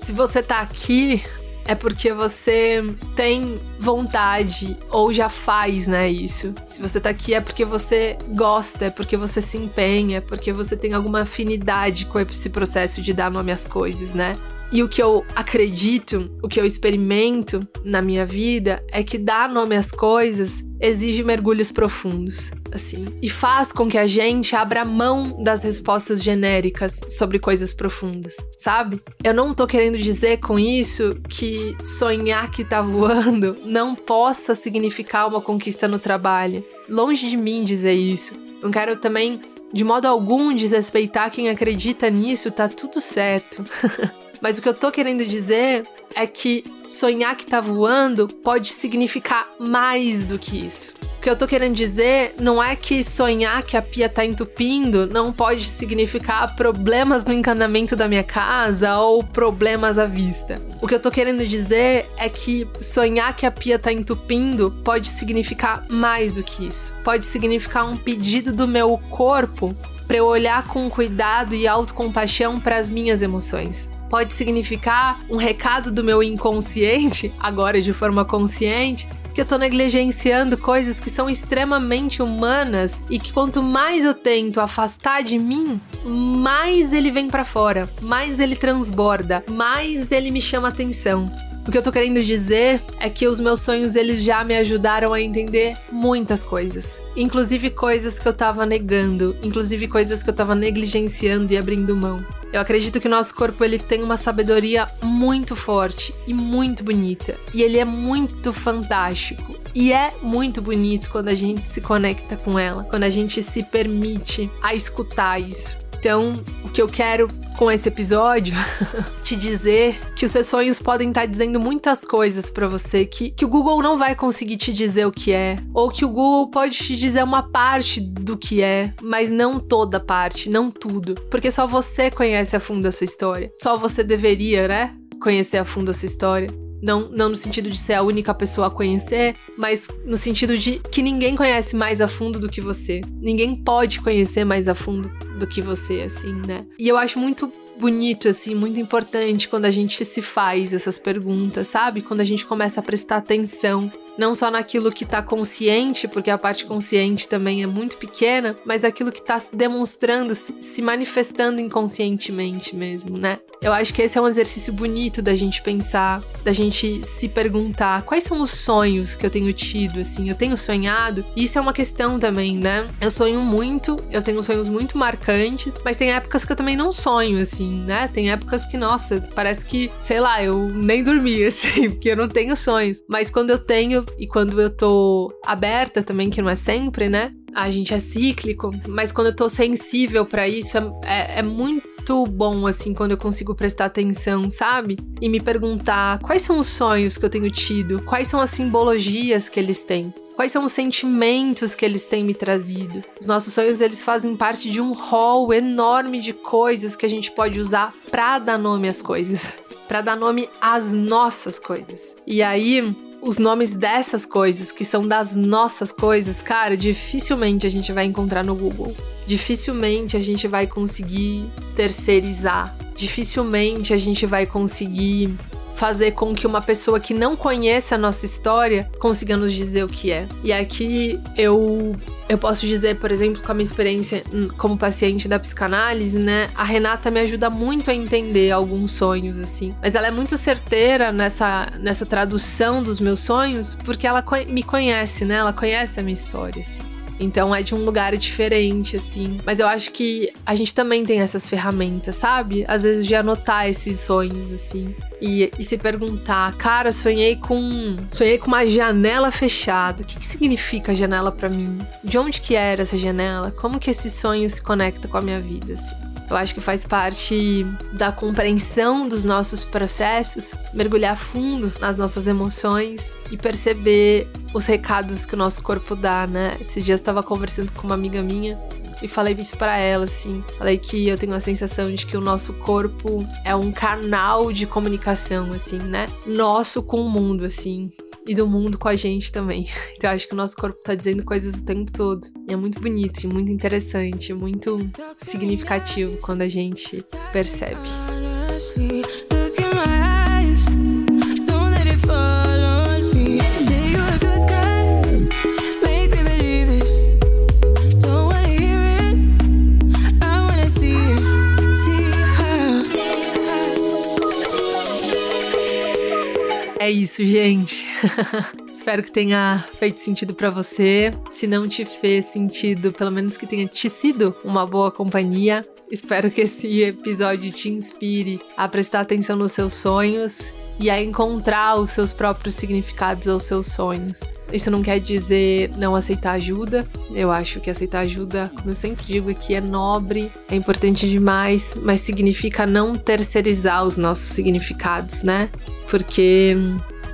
Se 0.00 0.12
você 0.12 0.42
tá 0.42 0.60
aqui 0.60 1.22
é 1.68 1.74
porque 1.74 2.14
você 2.14 2.82
tem 3.14 3.60
vontade 3.78 4.74
ou 4.90 5.12
já 5.12 5.28
faz, 5.28 5.86
né, 5.86 6.08
isso. 6.08 6.54
Se 6.66 6.80
você 6.80 6.98
tá 6.98 7.10
aqui 7.10 7.34
é 7.34 7.42
porque 7.42 7.62
você 7.62 8.16
gosta, 8.30 8.86
é 8.86 8.90
porque 8.90 9.18
você 9.18 9.42
se 9.42 9.58
empenha, 9.58 10.16
é 10.16 10.20
porque 10.22 10.50
você 10.50 10.78
tem 10.78 10.94
alguma 10.94 11.20
afinidade 11.20 12.06
com 12.06 12.18
esse 12.18 12.48
processo 12.48 13.02
de 13.02 13.12
dar 13.12 13.30
nome 13.30 13.52
às 13.52 13.66
coisas, 13.66 14.14
né? 14.14 14.34
E 14.70 14.82
o 14.82 14.88
que 14.88 15.02
eu 15.02 15.24
acredito, 15.34 16.30
o 16.42 16.48
que 16.48 16.60
eu 16.60 16.66
experimento 16.66 17.66
na 17.82 18.02
minha 18.02 18.26
vida 18.26 18.84
é 18.92 19.02
que 19.02 19.16
dar 19.16 19.48
nome 19.48 19.74
às 19.74 19.90
coisas 19.90 20.62
exige 20.80 21.24
mergulhos 21.24 21.72
profundos, 21.72 22.50
assim, 22.70 23.04
e 23.20 23.28
faz 23.28 23.72
com 23.72 23.88
que 23.88 23.98
a 23.98 24.06
gente 24.06 24.54
abra 24.54 24.84
mão 24.84 25.42
das 25.42 25.62
respostas 25.62 26.22
genéricas 26.22 27.00
sobre 27.08 27.38
coisas 27.38 27.72
profundas, 27.72 28.36
sabe? 28.56 29.02
Eu 29.24 29.34
não 29.34 29.54
tô 29.54 29.66
querendo 29.66 29.98
dizer 29.98 30.38
com 30.38 30.58
isso 30.58 31.18
que 31.28 31.76
sonhar 31.82 32.50
que 32.50 32.62
tá 32.62 32.80
voando 32.80 33.56
não 33.64 33.94
possa 33.94 34.54
significar 34.54 35.28
uma 35.28 35.40
conquista 35.40 35.88
no 35.88 35.98
trabalho. 35.98 36.64
Longe 36.88 37.28
de 37.28 37.36
mim 37.36 37.64
dizer 37.64 37.94
isso. 37.94 38.34
Não 38.62 38.70
quero 38.70 38.96
também, 38.96 39.40
de 39.72 39.82
modo 39.82 40.06
algum, 40.06 40.54
desrespeitar 40.54 41.30
quem 41.30 41.48
acredita 41.48 42.10
nisso, 42.10 42.50
tá 42.50 42.68
tudo 42.68 43.00
certo. 43.00 43.64
Mas 44.40 44.58
o 44.58 44.62
que 44.62 44.68
eu 44.68 44.74
tô 44.74 44.90
querendo 44.90 45.24
dizer 45.24 45.84
é 46.14 46.26
que 46.26 46.64
sonhar 46.86 47.36
que 47.36 47.46
tá 47.46 47.60
voando 47.60 48.28
pode 48.28 48.70
significar 48.70 49.48
mais 49.58 50.24
do 50.24 50.38
que 50.38 50.64
isso. 50.64 50.94
O 51.18 51.20
que 51.20 51.28
eu 51.28 51.36
tô 51.36 51.48
querendo 51.48 51.74
dizer 51.74 52.34
não 52.38 52.62
é 52.62 52.76
que 52.76 53.02
sonhar 53.02 53.64
que 53.64 53.76
a 53.76 53.82
pia 53.82 54.08
tá 54.08 54.24
entupindo 54.24 55.04
não 55.04 55.32
pode 55.32 55.64
significar 55.64 56.54
problemas 56.54 57.24
no 57.24 57.32
encanamento 57.32 57.96
da 57.96 58.06
minha 58.06 58.22
casa 58.22 58.96
ou 58.98 59.24
problemas 59.24 59.98
à 59.98 60.06
vista. 60.06 60.62
O 60.80 60.86
que 60.86 60.94
eu 60.94 61.00
tô 61.00 61.10
querendo 61.10 61.44
dizer 61.44 62.06
é 62.16 62.28
que 62.28 62.68
sonhar 62.80 63.34
que 63.34 63.44
a 63.44 63.50
pia 63.50 63.80
tá 63.80 63.92
entupindo 63.92 64.72
pode 64.84 65.08
significar 65.08 65.84
mais 65.88 66.30
do 66.30 66.44
que 66.44 66.68
isso. 66.68 66.94
Pode 67.02 67.26
significar 67.26 67.84
um 67.84 67.96
pedido 67.96 68.52
do 68.52 68.68
meu 68.68 68.96
corpo 69.10 69.74
para 70.06 70.18
eu 70.18 70.24
olhar 70.24 70.68
com 70.68 70.88
cuidado 70.88 71.52
e 71.52 71.66
autocompaixão 71.66 72.60
para 72.60 72.78
as 72.78 72.88
minhas 72.88 73.22
emoções 73.22 73.90
pode 74.08 74.34
significar 74.34 75.20
um 75.28 75.36
recado 75.36 75.90
do 75.90 76.02
meu 76.04 76.22
inconsciente, 76.22 77.32
agora 77.38 77.80
de 77.80 77.92
forma 77.92 78.24
consciente, 78.24 79.08
que 79.34 79.40
eu 79.40 79.46
tô 79.46 79.56
negligenciando 79.56 80.58
coisas 80.58 80.98
que 80.98 81.10
são 81.10 81.30
extremamente 81.30 82.20
humanas 82.20 83.00
e 83.08 83.20
que 83.20 83.32
quanto 83.32 83.62
mais 83.62 84.04
eu 84.04 84.12
tento 84.12 84.60
afastar 84.60 85.22
de 85.22 85.38
mim, 85.38 85.80
mais 86.04 86.92
ele 86.92 87.10
vem 87.10 87.28
para 87.28 87.44
fora, 87.44 87.88
mais 88.02 88.40
ele 88.40 88.56
transborda, 88.56 89.44
mais 89.48 90.10
ele 90.10 90.30
me 90.30 90.40
chama 90.40 90.68
atenção. 90.68 91.30
O 91.68 91.70
que 91.70 91.76
eu 91.76 91.82
tô 91.82 91.92
querendo 91.92 92.22
dizer 92.22 92.80
é 92.98 93.10
que 93.10 93.28
os 93.28 93.38
meus 93.38 93.60
sonhos 93.60 93.94
eles 93.94 94.24
já 94.24 94.42
me 94.42 94.56
ajudaram 94.56 95.12
a 95.12 95.20
entender 95.20 95.76
muitas 95.92 96.42
coisas, 96.42 96.98
inclusive 97.14 97.68
coisas 97.68 98.18
que 98.18 98.26
eu 98.26 98.32
tava 98.32 98.64
negando, 98.64 99.36
inclusive 99.42 99.86
coisas 99.86 100.22
que 100.22 100.30
eu 100.30 100.34
tava 100.34 100.54
negligenciando 100.54 101.52
e 101.52 101.58
abrindo 101.58 101.94
mão. 101.94 102.24
Eu 102.54 102.62
acredito 102.62 102.98
que 102.98 103.06
nosso 103.06 103.34
corpo 103.34 103.62
ele 103.62 103.78
tem 103.78 104.02
uma 104.02 104.16
sabedoria 104.16 104.88
muito 105.02 105.54
forte 105.54 106.14
e 106.26 106.32
muito 106.32 106.82
bonita, 106.82 107.36
e 107.52 107.62
ele 107.62 107.76
é 107.76 107.84
muito 107.84 108.50
fantástico. 108.50 109.54
E 109.74 109.92
é 109.92 110.14
muito 110.22 110.62
bonito 110.62 111.10
quando 111.10 111.28
a 111.28 111.34
gente 111.34 111.68
se 111.68 111.82
conecta 111.82 112.34
com 112.34 112.58
ela, 112.58 112.84
quando 112.84 113.02
a 113.02 113.10
gente 113.10 113.42
se 113.42 113.62
permite 113.62 114.50
a 114.62 114.74
escutar 114.74 115.38
isso. 115.38 115.76
Então, 115.98 116.42
o 116.64 116.68
que 116.68 116.80
eu 116.80 116.86
quero 116.86 117.28
com 117.58 117.72
esse 117.72 117.88
episódio 117.88 118.54
te 119.24 119.34
dizer 119.34 119.98
que 120.14 120.24
os 120.24 120.30
seus 120.30 120.46
sonhos 120.46 120.80
podem 120.80 121.08
estar 121.08 121.26
dizendo 121.26 121.58
muitas 121.58 122.04
coisas 122.04 122.48
para 122.48 122.68
você 122.68 123.04
que, 123.04 123.32
que 123.32 123.44
o 123.44 123.48
Google 123.48 123.82
não 123.82 123.98
vai 123.98 124.14
conseguir 124.14 124.56
te 124.56 124.72
dizer 124.72 125.04
o 125.06 125.10
que 125.10 125.32
é, 125.32 125.56
ou 125.74 125.90
que 125.90 126.04
o 126.04 126.08
Google 126.08 126.48
pode 126.52 126.78
te 126.78 126.96
dizer 126.96 127.24
uma 127.24 127.42
parte 127.42 128.00
do 128.00 128.38
que 128.38 128.62
é, 128.62 128.94
mas 129.02 129.28
não 129.28 129.58
toda 129.58 129.98
parte, 129.98 130.48
não 130.48 130.70
tudo, 130.70 131.16
porque 131.28 131.50
só 131.50 131.66
você 131.66 132.12
conhece 132.12 132.54
a 132.54 132.60
fundo 132.60 132.86
a 132.86 132.92
sua 132.92 133.04
história. 133.04 133.50
Só 133.60 133.76
você 133.76 134.04
deveria, 134.04 134.68
né? 134.68 134.94
Conhecer 135.20 135.56
a 135.56 135.64
fundo 135.64 135.90
a 135.90 135.94
sua 135.94 136.06
história. 136.06 136.67
Não, 136.82 137.08
não 137.10 137.28
no 137.30 137.36
sentido 137.36 137.70
de 137.70 137.78
ser 137.78 137.94
a 137.94 138.02
única 138.02 138.32
pessoa 138.32 138.68
a 138.68 138.70
conhecer, 138.70 139.34
mas 139.56 139.86
no 140.04 140.16
sentido 140.16 140.56
de 140.56 140.80
que 140.90 141.02
ninguém 141.02 141.34
conhece 141.34 141.74
mais 141.74 142.00
a 142.00 142.08
fundo 142.08 142.38
do 142.38 142.48
que 142.48 142.60
você. 142.60 143.00
Ninguém 143.20 143.56
pode 143.56 144.00
conhecer 144.00 144.44
mais 144.44 144.68
a 144.68 144.74
fundo 144.74 145.10
do 145.38 145.46
que 145.46 145.60
você, 145.60 146.02
assim, 146.02 146.40
né? 146.46 146.66
E 146.78 146.88
eu 146.88 146.96
acho 146.96 147.18
muito 147.18 147.52
bonito, 147.78 148.28
assim, 148.28 148.54
muito 148.54 148.80
importante 148.80 149.48
quando 149.48 149.64
a 149.64 149.70
gente 149.70 150.04
se 150.04 150.20
faz 150.20 150.72
essas 150.72 150.98
perguntas, 150.98 151.68
sabe? 151.68 152.02
Quando 152.02 152.20
a 152.20 152.24
gente 152.24 152.44
começa 152.44 152.80
a 152.80 152.82
prestar 152.82 153.18
atenção 153.18 153.90
não 154.18 154.34
só 154.34 154.50
naquilo 154.50 154.90
que 154.90 155.04
está 155.04 155.22
consciente, 155.22 156.08
porque 156.08 156.30
a 156.30 156.36
parte 156.36 156.64
consciente 156.64 157.28
também 157.28 157.62
é 157.62 157.66
muito 157.66 157.96
pequena, 157.96 158.56
mas 158.64 158.84
aquilo 158.84 159.12
que 159.12 159.20
está 159.20 159.38
se 159.38 159.54
demonstrando, 159.54 160.34
se, 160.34 160.82
manifestando 160.82 161.60
inconscientemente 161.60 162.74
mesmo, 162.74 163.16
né? 163.16 163.38
Eu 163.60 163.72
acho 163.72 163.92
que 163.92 164.02
esse 164.02 164.18
é 164.18 164.20
um 164.20 164.28
exercício 164.28 164.72
bonito 164.72 165.20
da 165.22 165.34
gente 165.34 165.62
pensar, 165.62 166.22
da 166.44 166.52
gente 166.52 167.04
se 167.04 167.28
perguntar 167.28 168.02
quais 168.02 168.24
são 168.24 168.40
os 168.40 168.50
sonhos 168.50 169.16
que 169.16 169.24
eu 169.24 169.30
tenho 169.30 169.52
tido, 169.52 170.00
assim, 170.00 170.28
eu 170.28 170.36
tenho 170.36 170.56
sonhado. 170.56 171.24
Isso 171.36 171.58
é 171.58 171.60
uma 171.60 171.72
questão 171.72 172.18
também, 172.18 172.56
né? 172.56 172.88
Eu 173.00 173.10
sonho 173.10 173.40
muito, 173.40 173.96
eu 174.10 174.22
tenho 174.22 174.42
sonhos 174.42 174.68
muito 174.68 174.98
marcantes, 174.98 175.74
mas 175.84 175.96
tem 175.96 176.12
épocas 176.12 176.44
que 176.44 176.52
eu 176.52 176.56
também 176.56 176.76
não 176.76 176.92
sonho, 176.92 177.38
assim, 177.38 177.82
né? 177.82 178.08
Tem 178.08 178.30
épocas 178.30 178.64
que, 178.64 178.76
nossa, 178.76 179.20
parece 179.34 179.64
que, 179.64 179.90
sei 180.00 180.20
lá, 180.20 180.42
eu 180.42 180.68
nem 180.68 181.02
dormi, 181.02 181.42
assim, 181.44 181.90
porque 181.90 182.10
eu 182.10 182.16
não 182.16 182.28
tenho 182.28 182.56
sonhos. 182.56 183.02
Mas 183.08 183.30
quando 183.30 183.50
eu 183.50 183.58
tenho, 183.58 184.04
e 184.18 184.26
quando 184.26 184.60
eu 184.60 184.70
tô 184.70 185.32
aberta 185.44 186.02
também, 186.02 186.30
que 186.30 186.40
não 186.40 186.48
é 186.48 186.54
sempre, 186.54 187.08
né? 187.08 187.32
A 187.54 187.70
gente 187.70 187.92
é 187.94 187.98
cíclico, 187.98 188.70
mas 188.88 189.10
quando 189.10 189.28
eu 189.28 189.36
tô 189.36 189.48
sensível 189.48 190.24
para 190.24 190.48
isso, 190.48 190.76
é, 190.76 190.82
é, 191.04 191.38
é 191.40 191.42
muito 191.42 192.24
bom, 192.26 192.66
assim, 192.66 192.94
quando 192.94 193.12
eu 193.12 193.18
consigo 193.18 193.54
prestar 193.54 193.86
atenção, 193.86 194.50
sabe? 194.50 194.96
E 195.20 195.28
me 195.28 195.40
perguntar 195.40 196.18
quais 196.20 196.42
são 196.42 196.58
os 196.58 196.66
sonhos 196.66 197.16
que 197.16 197.24
eu 197.24 197.30
tenho 197.30 197.50
tido, 197.50 198.02
quais 198.02 198.28
são 198.28 198.40
as 198.40 198.50
simbologias 198.50 199.48
que 199.48 199.58
eles 199.58 199.82
têm. 199.82 200.12
Quais 200.38 200.52
são 200.52 200.64
os 200.64 200.70
sentimentos 200.70 201.74
que 201.74 201.84
eles 201.84 202.04
têm 202.04 202.22
me 202.22 202.32
trazido? 202.32 203.02
Os 203.20 203.26
nossos 203.26 203.52
sonhos, 203.52 203.80
eles 203.80 204.00
fazem 204.00 204.36
parte 204.36 204.70
de 204.70 204.80
um 204.80 204.92
rol 204.92 205.52
enorme 205.52 206.20
de 206.20 206.32
coisas 206.32 206.94
que 206.94 207.04
a 207.04 207.10
gente 207.10 207.32
pode 207.32 207.58
usar 207.58 207.92
para 208.08 208.38
dar 208.38 208.56
nome 208.56 208.88
às 208.88 209.02
coisas, 209.02 209.54
para 209.88 210.00
dar 210.00 210.16
nome 210.16 210.48
às 210.60 210.92
nossas 210.92 211.58
coisas. 211.58 212.14
E 212.24 212.40
aí, 212.40 212.94
os 213.28 213.36
nomes 213.36 213.74
dessas 213.74 214.24
coisas, 214.24 214.72
que 214.72 214.86
são 214.86 215.06
das 215.06 215.34
nossas 215.34 215.92
coisas, 215.92 216.40
cara, 216.40 216.74
dificilmente 216.74 217.66
a 217.66 217.70
gente 217.70 217.92
vai 217.92 218.06
encontrar 218.06 218.42
no 218.42 218.54
Google. 218.54 218.96
Dificilmente 219.26 220.16
a 220.16 220.20
gente 220.20 220.48
vai 220.48 220.66
conseguir 220.66 221.44
terceirizar. 221.76 222.74
Dificilmente 222.96 223.92
a 223.92 223.98
gente 223.98 224.24
vai 224.24 224.46
conseguir 224.46 225.36
fazer 225.78 226.10
com 226.10 226.34
que 226.34 226.44
uma 226.44 226.60
pessoa 226.60 226.98
que 226.98 227.14
não 227.14 227.36
conheça 227.36 227.94
a 227.94 227.98
nossa 227.98 228.26
história 228.26 228.90
consiga 228.98 229.36
nos 229.36 229.52
dizer 229.52 229.84
o 229.84 229.88
que 229.88 230.10
é. 230.10 230.26
E 230.42 230.52
aqui 230.52 231.20
eu 231.36 231.94
eu 232.28 232.36
posso 232.36 232.66
dizer, 232.66 232.98
por 232.98 233.10
exemplo, 233.10 233.40
com 233.40 233.50
a 233.50 233.54
minha 233.54 233.64
experiência 233.64 234.22
como 234.58 234.76
paciente 234.76 235.28
da 235.28 235.38
psicanálise, 235.38 236.18
né? 236.18 236.50
A 236.54 236.64
Renata 236.64 237.10
me 237.10 237.20
ajuda 237.20 237.48
muito 237.48 237.90
a 237.90 237.94
entender 237.94 238.50
alguns 238.50 238.92
sonhos 238.92 239.38
assim, 239.38 239.74
mas 239.80 239.94
ela 239.94 240.08
é 240.08 240.10
muito 240.10 240.36
certeira 240.36 241.12
nessa 241.12 241.68
nessa 241.80 242.04
tradução 242.04 242.82
dos 242.82 242.98
meus 242.98 243.20
sonhos, 243.20 243.76
porque 243.84 244.06
ela 244.06 244.22
me 244.50 244.64
conhece, 244.64 245.24
né? 245.24 245.36
Ela 245.36 245.52
conhece 245.52 246.00
a 246.00 246.02
minha 246.02 246.14
história 246.14 246.60
assim. 246.60 246.97
Então 247.18 247.54
é 247.54 247.62
de 247.62 247.74
um 247.74 247.84
lugar 247.84 248.16
diferente, 248.16 248.96
assim. 248.96 249.40
Mas 249.44 249.58
eu 249.58 249.66
acho 249.66 249.90
que 249.92 250.32
a 250.44 250.54
gente 250.54 250.74
também 250.74 251.04
tem 251.04 251.20
essas 251.20 251.48
ferramentas, 251.48 252.16
sabe? 252.16 252.64
Às 252.68 252.82
vezes 252.82 253.06
de 253.06 253.14
anotar 253.14 253.68
esses 253.68 254.00
sonhos, 254.00 254.52
assim. 254.52 254.94
E, 255.20 255.50
e 255.58 255.64
se 255.64 255.76
perguntar, 255.76 256.54
cara, 256.56 256.92
sonhei 256.92 257.36
com. 257.36 257.96
Sonhei 258.10 258.38
com 258.38 258.46
uma 258.46 258.66
janela 258.66 259.30
fechada. 259.30 260.02
O 260.02 260.04
que, 260.04 260.18
que 260.18 260.26
significa 260.26 260.94
janela 260.94 261.32
para 261.32 261.48
mim? 261.48 261.78
De 262.04 262.18
onde 262.18 262.40
que 262.40 262.54
era 262.54 262.82
essa 262.82 262.96
janela? 262.96 263.50
Como 263.50 263.78
que 263.78 263.90
esse 263.90 264.10
sonho 264.10 264.48
se 264.48 264.62
conecta 264.62 265.08
com 265.08 265.16
a 265.16 265.22
minha 265.22 265.40
vida, 265.40 265.74
assim? 265.74 266.07
Eu 266.30 266.36
acho 266.36 266.54
que 266.54 266.60
faz 266.60 266.84
parte 266.84 267.66
da 267.92 268.12
compreensão 268.12 269.08
dos 269.08 269.24
nossos 269.24 269.64
processos, 269.64 270.52
mergulhar 270.74 271.16
fundo 271.16 271.72
nas 271.80 271.96
nossas 271.96 272.26
emoções 272.26 273.10
e 273.30 273.36
perceber 273.36 274.28
os 274.52 274.66
recados 274.66 275.24
que 275.24 275.34
o 275.34 275.38
nosso 275.38 275.62
corpo 275.62 275.96
dá, 275.96 276.26
né? 276.26 276.56
Esses 276.60 276.84
dias 276.84 277.00
estava 277.00 277.22
conversando 277.22 277.72
com 277.72 277.86
uma 277.86 277.94
amiga 277.94 278.22
minha 278.22 278.58
e 279.02 279.08
falei 279.08 279.34
isso 279.34 279.56
para 279.56 279.78
ela, 279.78 280.04
assim. 280.04 280.44
Falei 280.58 280.76
que 280.76 281.08
eu 281.08 281.16
tenho 281.16 281.32
a 281.32 281.40
sensação 281.40 281.92
de 281.94 282.04
que 282.04 282.16
o 282.16 282.20
nosso 282.20 282.52
corpo 282.54 283.26
é 283.44 283.54
um 283.54 283.72
canal 283.72 284.52
de 284.52 284.66
comunicação, 284.66 285.52
assim, 285.52 285.78
né? 285.78 286.08
Nosso 286.26 286.82
com 286.82 287.00
o 287.00 287.08
mundo, 287.10 287.44
assim 287.44 287.90
e 288.28 288.34
do 288.34 288.46
mundo 288.46 288.78
com 288.78 288.88
a 288.88 288.94
gente 288.94 289.32
também. 289.32 289.66
Então 289.96 290.10
eu 290.10 290.14
acho 290.14 290.28
que 290.28 290.34
o 290.34 290.36
nosso 290.36 290.54
corpo 290.54 290.80
tá 290.80 290.94
dizendo 290.94 291.24
coisas 291.24 291.54
o 291.54 291.64
tempo 291.64 291.90
todo. 291.90 292.28
E 292.48 292.52
é 292.52 292.56
muito 292.56 292.80
bonito, 292.80 293.26
muito 293.26 293.50
interessante, 293.50 294.32
muito 294.32 294.78
significativo 295.16 296.18
quando 296.18 296.42
a 296.42 296.48
gente 296.48 297.04
percebe. 297.32 297.80
É 316.80 316.90
isso, 316.90 317.26
gente. 317.26 317.87
Espero 318.72 319.02
que 319.02 319.10
tenha 319.10 319.64
feito 319.78 320.00
sentido 320.00 320.34
para 320.34 320.50
você. 320.50 321.12
Se 321.30 321.46
não 321.46 321.68
te 321.68 321.84
fez 321.84 322.26
sentido, 322.26 322.92
pelo 322.92 323.10
menos 323.10 323.36
que 323.36 323.46
tenha 323.46 323.66
te 323.66 323.88
sido 323.88 324.34
uma 324.44 324.66
boa 324.66 324.90
companhia. 324.90 325.66
Espero 325.90 326.30
que 326.30 326.42
esse 326.42 326.82
episódio 326.82 327.50
te 327.50 327.70
inspire 327.70 328.40
a 328.56 328.68
prestar 328.68 329.00
atenção 329.00 329.36
nos 329.36 329.52
seus 329.52 329.72
sonhos 329.72 330.52
e 330.78 330.90
a 330.90 331.02
encontrar 331.02 331.76
os 331.76 331.90
seus 331.90 332.12
próprios 332.12 332.54
significados 332.54 333.26
aos 333.26 333.44
seus 333.44 333.66
sonhos. 333.66 334.20
Isso 334.52 334.70
não 334.70 334.82
quer 334.82 335.00
dizer 335.00 335.70
não 335.76 335.96
aceitar 335.96 336.32
ajuda. 336.32 336.86
Eu 337.10 337.30
acho 337.30 337.58
que 337.60 337.70
aceitar 337.70 338.00
ajuda, 338.00 338.50
como 338.54 338.70
eu 338.70 338.74
sempre 338.74 339.04
digo 339.04 339.30
aqui, 339.30 339.54
é 339.54 339.60
nobre, 339.60 340.30
é 340.50 340.54
importante 340.54 341.08
demais, 341.08 341.72
mas 341.76 342.00
significa 342.00 342.66
não 342.66 342.94
terceirizar 342.94 343.84
os 343.84 343.96
nossos 343.96 344.28
significados, 344.28 345.22
né? 345.22 345.50
Porque 345.90 346.56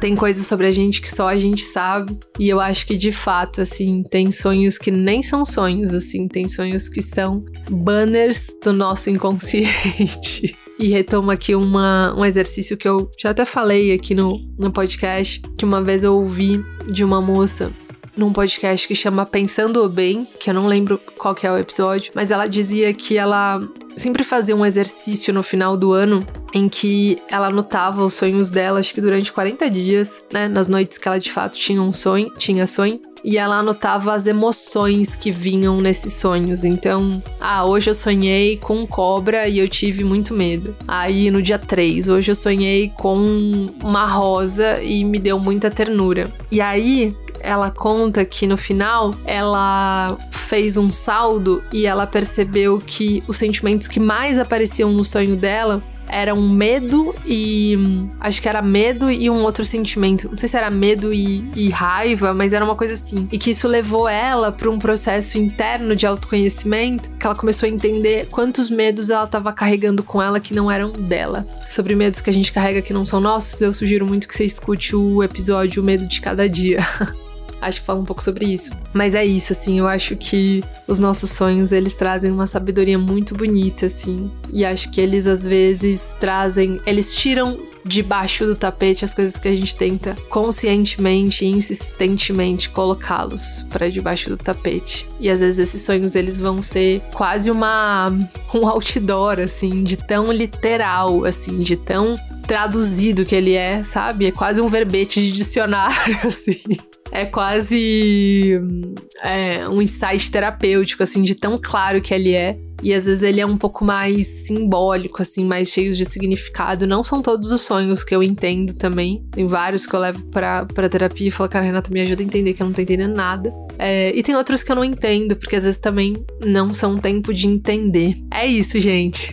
tem 0.01 0.15
coisas 0.15 0.47
sobre 0.47 0.67
a 0.67 0.71
gente 0.71 1.01
que 1.01 1.11
só 1.11 1.29
a 1.29 1.37
gente 1.37 1.63
sabe. 1.63 2.19
E 2.39 2.49
eu 2.49 2.61
acho 2.61 2.87
que 2.87 2.97
de 2.97 3.13
fato, 3.13 3.61
assim, 3.61 4.03
tem 4.03 4.31
sonhos 4.31 4.79
que 4.79 4.91
nem 4.91 5.23
são 5.23 5.45
sonhos, 5.45 5.93
assim, 5.93 6.29
tem 6.29 6.49
sonhos 6.49 6.89
que 6.89 7.03
são 7.03 7.45
banners 7.71 8.47
do 8.63 8.73
nosso 8.73 9.11
inconsciente. 9.11 10.57
e 10.79 10.89
retomo 10.89 11.31
aqui 11.31 11.55
uma, 11.55 12.15
um 12.17 12.25
exercício 12.25 12.77
que 12.77 12.89
eu 12.89 13.11
já 13.19 13.31
até 13.31 13.45
falei 13.45 13.93
aqui 13.93 14.15
no, 14.15 14.41
no 14.59 14.71
podcast, 14.73 15.41
que 15.57 15.65
uma 15.65 15.83
vez 15.83 16.03
eu 16.03 16.15
ouvi 16.15 16.65
de 16.87 17.05
uma 17.05 17.21
moça 17.21 17.73
num 18.17 18.33
podcast 18.33 18.87
que 18.87 18.95
chama 18.95 19.27
Pensando 19.27 19.89
Bem, 19.89 20.27
que 20.39 20.51
eu 20.51 20.55
não 20.55 20.67
lembro 20.67 21.01
qual 21.19 21.35
que 21.35 21.47
é 21.47 21.53
o 21.53 21.59
episódio, 21.59 22.13
mas 22.15 22.31
ela 22.31 22.47
dizia 22.47 22.93
que 22.95 23.17
ela 23.17 23.61
sempre 23.97 24.23
fazia 24.23 24.57
um 24.57 24.65
exercício 24.65 25.33
no 25.33 25.43
final 25.43 25.77
do 25.77 25.93
ano 25.93 26.27
em 26.53 26.69
que 26.69 27.19
ela 27.29 27.49
anotava 27.49 28.05
os 28.05 28.15
sonhos 28.15 28.49
dela, 28.51 28.79
acho 28.79 28.95
que 28.95 29.01
durante 29.01 29.33
40 29.33 29.69
dias, 29.71 30.25
né, 30.33 30.47
nas 30.47 30.69
noites 30.69 30.99
que 30.99 31.09
ela 31.09 31.19
de 31.19 31.31
fato 31.31 31.59
tinha 31.59 31.83
um 31.83 31.93
sonho, 31.93 32.31
tinha 32.39 32.67
sonho, 32.67 33.01
e 33.25 33.39
ela 33.39 33.59
anotava 33.59 34.13
as 34.13 34.27
emoções 34.27 35.17
que 35.17 35.31
vinham 35.31 35.81
nesses 35.81 36.13
sonhos. 36.13 36.63
Então, 36.63 37.23
ah, 37.41 37.65
hoje 37.65 37.89
eu 37.89 37.95
sonhei 37.95 38.59
com 38.59 38.87
cobra 38.87 39.49
e 39.49 39.59
eu 39.59 39.69
tive 39.69 40.05
muito 40.05 40.35
medo. 40.35 40.77
Aí 40.87 41.31
no 41.31 41.41
dia 41.41 41.59
3, 41.59 42.07
hoje 42.07 42.31
eu 42.31 42.37
sonhei 42.37 42.93
com 42.99 43.67
uma 43.83 44.07
rosa 44.07 44.83
e 44.83 45.03
me 45.03 45.19
deu 45.19 45.39
muita 45.39 45.71
ternura. 45.71 46.31
E 46.51 46.61
aí, 46.61 47.17
ela 47.45 47.71
conta 47.71 48.25
que 48.25 48.47
no 48.47 48.57
final 48.57 49.15
ela 49.27 50.17
fez 50.31 50.77
um 50.77 50.91
saldo 50.91 51.63
e 51.73 51.87
ela 51.87 52.07
percebeu 52.07 52.79
que 52.79 53.23
os 53.27 53.37
sentimentos 53.37 53.84
que 53.89 54.01
mais 54.01 54.39
apareciam 54.39 54.93
no 54.93 55.05
sonho 55.05 55.37
dela 55.37 55.83
era 56.09 56.35
um 56.35 56.49
medo 56.49 57.15
e. 57.27 57.77
Acho 58.21 58.41
que 58.41 58.49
era 58.49 58.63
medo 58.63 59.11
e 59.11 59.29
um 59.29 59.43
outro 59.43 59.65
sentimento. 59.65 60.29
Não 60.31 60.39
sei 60.39 60.49
se 60.49 60.57
era 60.57 60.71
medo 60.71 61.13
e, 61.13 61.45
e 61.55 61.71
raiva, 61.71 62.35
mas 62.35 62.53
era 62.53 62.65
uma 62.65 62.75
coisa 62.75 62.95
assim. 62.95 63.29
E 63.33 63.39
que 63.39 63.51
isso 63.51 63.67
levou 63.67 64.09
ela 64.09 64.53
para 64.53 64.71
um 64.71 64.79
processo 64.79 65.39
interno 65.39 65.97
de 65.97 66.07
autoconhecimento, 66.07 67.11
que 67.19 67.27
ela 67.27 67.35
começou 67.35 67.67
a 67.67 67.71
entender 67.71 68.29
quantos 68.31 68.71
medos 68.71 69.11
ela 69.11 69.25
estava 69.25 69.53
carregando 69.53 70.03
com 70.03 70.23
ela 70.23 70.41
que 70.41 70.55
não 70.55 70.71
eram 70.71 70.93
dela. 70.93 71.47
Sobre 71.69 71.95
medos 71.95 72.21
que 72.21 72.31
a 72.31 72.35
gente 72.35 72.53
carrega 72.53 72.83
que 72.83 72.93
não 72.93 73.05
são 73.05 73.21
nossos, 73.21 73.61
eu 73.61 73.73
sugiro 73.73 74.07
muito 74.07 74.29
que 74.29 74.35
você 74.35 74.45
escute 74.45 74.95
o 74.95 75.23
episódio 75.23 75.83
O 75.83 75.85
Medo 75.85 76.07
de 76.07 76.21
Cada 76.21 76.49
Dia. 76.49 76.81
acho 77.67 77.81
que 77.81 77.87
fala 77.87 78.01
um 78.01 78.05
pouco 78.05 78.23
sobre 78.23 78.47
isso. 78.47 78.71
Mas 78.93 79.15
é 79.15 79.25
isso, 79.25 79.53
assim, 79.53 79.79
eu 79.79 79.87
acho 79.87 80.17
que 80.17 80.63
os 80.87 80.99
nossos 80.99 81.31
sonhos, 81.31 81.73
eles 81.73 81.95
trazem 81.95 82.31
uma 82.31 82.47
sabedoria 82.47 82.99
muito 82.99 83.35
bonita, 83.35 83.87
assim. 83.87 84.31
E 84.53 84.65
acho 84.65 84.91
que 84.91 85.01
eles, 85.01 85.27
às 85.27 85.43
vezes, 85.43 86.05
trazem... 86.21 86.81
Eles 86.87 87.15
tiram 87.15 87.59
debaixo 87.85 88.47
do 88.47 88.57
tapete 88.57 89.05
as 89.05 89.13
coisas 89.13 89.37
que 89.37 89.47
a 89.47 89.55
gente 89.55 89.77
tenta 89.77 90.17
conscientemente 90.31 91.45
e 91.45 91.49
insistentemente 91.49 92.71
colocá-los 92.71 93.65
para 93.69 93.91
debaixo 93.91 94.31
do 94.31 94.37
tapete. 94.37 95.07
E 95.21 95.29
às 95.29 95.41
vezes 95.41 95.59
esses 95.59 95.83
sonhos 95.83 96.15
eles 96.15 96.39
vão 96.39 96.63
ser 96.63 97.03
quase 97.13 97.51
uma 97.51 98.11
um 98.55 98.67
outdoor 98.67 99.39
assim, 99.41 99.85
de 99.85 99.97
tão 99.97 100.33
literal, 100.33 101.25
assim, 101.25 101.61
de 101.61 101.77
tão 101.77 102.19
traduzido 102.47 103.25
que 103.25 103.35
ele 103.35 103.55
é, 103.55 103.85
sabe? 103.85 104.27
É 104.27 104.33
quase 104.33 104.61
um 104.61 104.69
verbete 104.69 105.21
de 105.21 105.33
dicionário 105.33 106.19
assim 106.25 106.63
é 107.11 107.25
quase 107.25 108.61
é, 109.23 109.69
um 109.69 109.81
insight 109.81 110.31
terapêutico, 110.31 111.03
assim, 111.03 111.23
de 111.23 111.35
tão 111.35 111.59
claro 111.63 112.01
que 112.01 112.13
ele 112.13 112.33
é. 112.33 112.59
E 112.83 112.93
às 112.93 113.07
vezes 113.07 113.23
ele 113.23 113.41
é 113.41 113.47
um 113.47 113.57
pouco 113.57 113.83
mais 113.83 114.27
simbólico, 114.27 115.23
assim, 115.23 115.43
mais 115.43 115.69
cheio 115.71 115.95
de 115.95 116.05
significado. 116.05 116.87
Não 116.87 117.03
são 117.03 117.23
todos 117.23 117.51
os 117.51 117.63
sonhos 117.63 118.05
que 118.05 118.15
eu 118.15 118.23
entendo 118.23 118.75
também. 118.75 119.25
Tem 119.31 119.47
vários 119.47 119.87
que 119.87 119.95
eu 119.95 120.01
levo 120.01 120.23
pra, 120.25 120.67
pra 120.67 120.89
terapia 120.89 121.29
e 121.29 121.31
falo, 121.31 121.49
cara, 121.49 121.65
Renata, 121.65 121.91
me 121.91 122.03
ajuda 122.03 122.23
a 122.23 122.27
entender 122.27 122.53
que 122.53 122.63
eu 122.63 122.67
não 122.67 122.75
tô 122.75 122.83
entendendo 122.83 123.15
nada. 123.15 123.51
É, 123.79 124.13
e 124.15 124.23
tem 124.23 124.37
outros 124.37 124.63
que 124.63 124.71
eu 124.71 124.77
não 124.77 124.85
entendo, 124.85 125.35
porque 125.35 125.57
às 125.57 125.63
vezes 125.63 125.79
também 125.79 126.15
não 126.45 126.75
são 126.75 126.99
tempo 126.99 127.33
de 127.33 127.47
entender. 127.47 128.17
É 128.31 128.47
isso, 128.47 128.79
gente. 128.79 129.33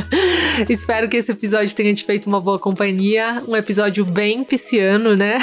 Espero 0.68 1.10
que 1.10 1.18
esse 1.18 1.30
episódio 1.30 1.74
tenha 1.74 1.92
te 1.94 2.04
feito 2.04 2.26
uma 2.26 2.40
boa 2.40 2.58
companhia. 2.58 3.42
Um 3.46 3.54
episódio 3.54 4.04
bem 4.04 4.44
pisciano, 4.44 5.14
né? 5.14 5.36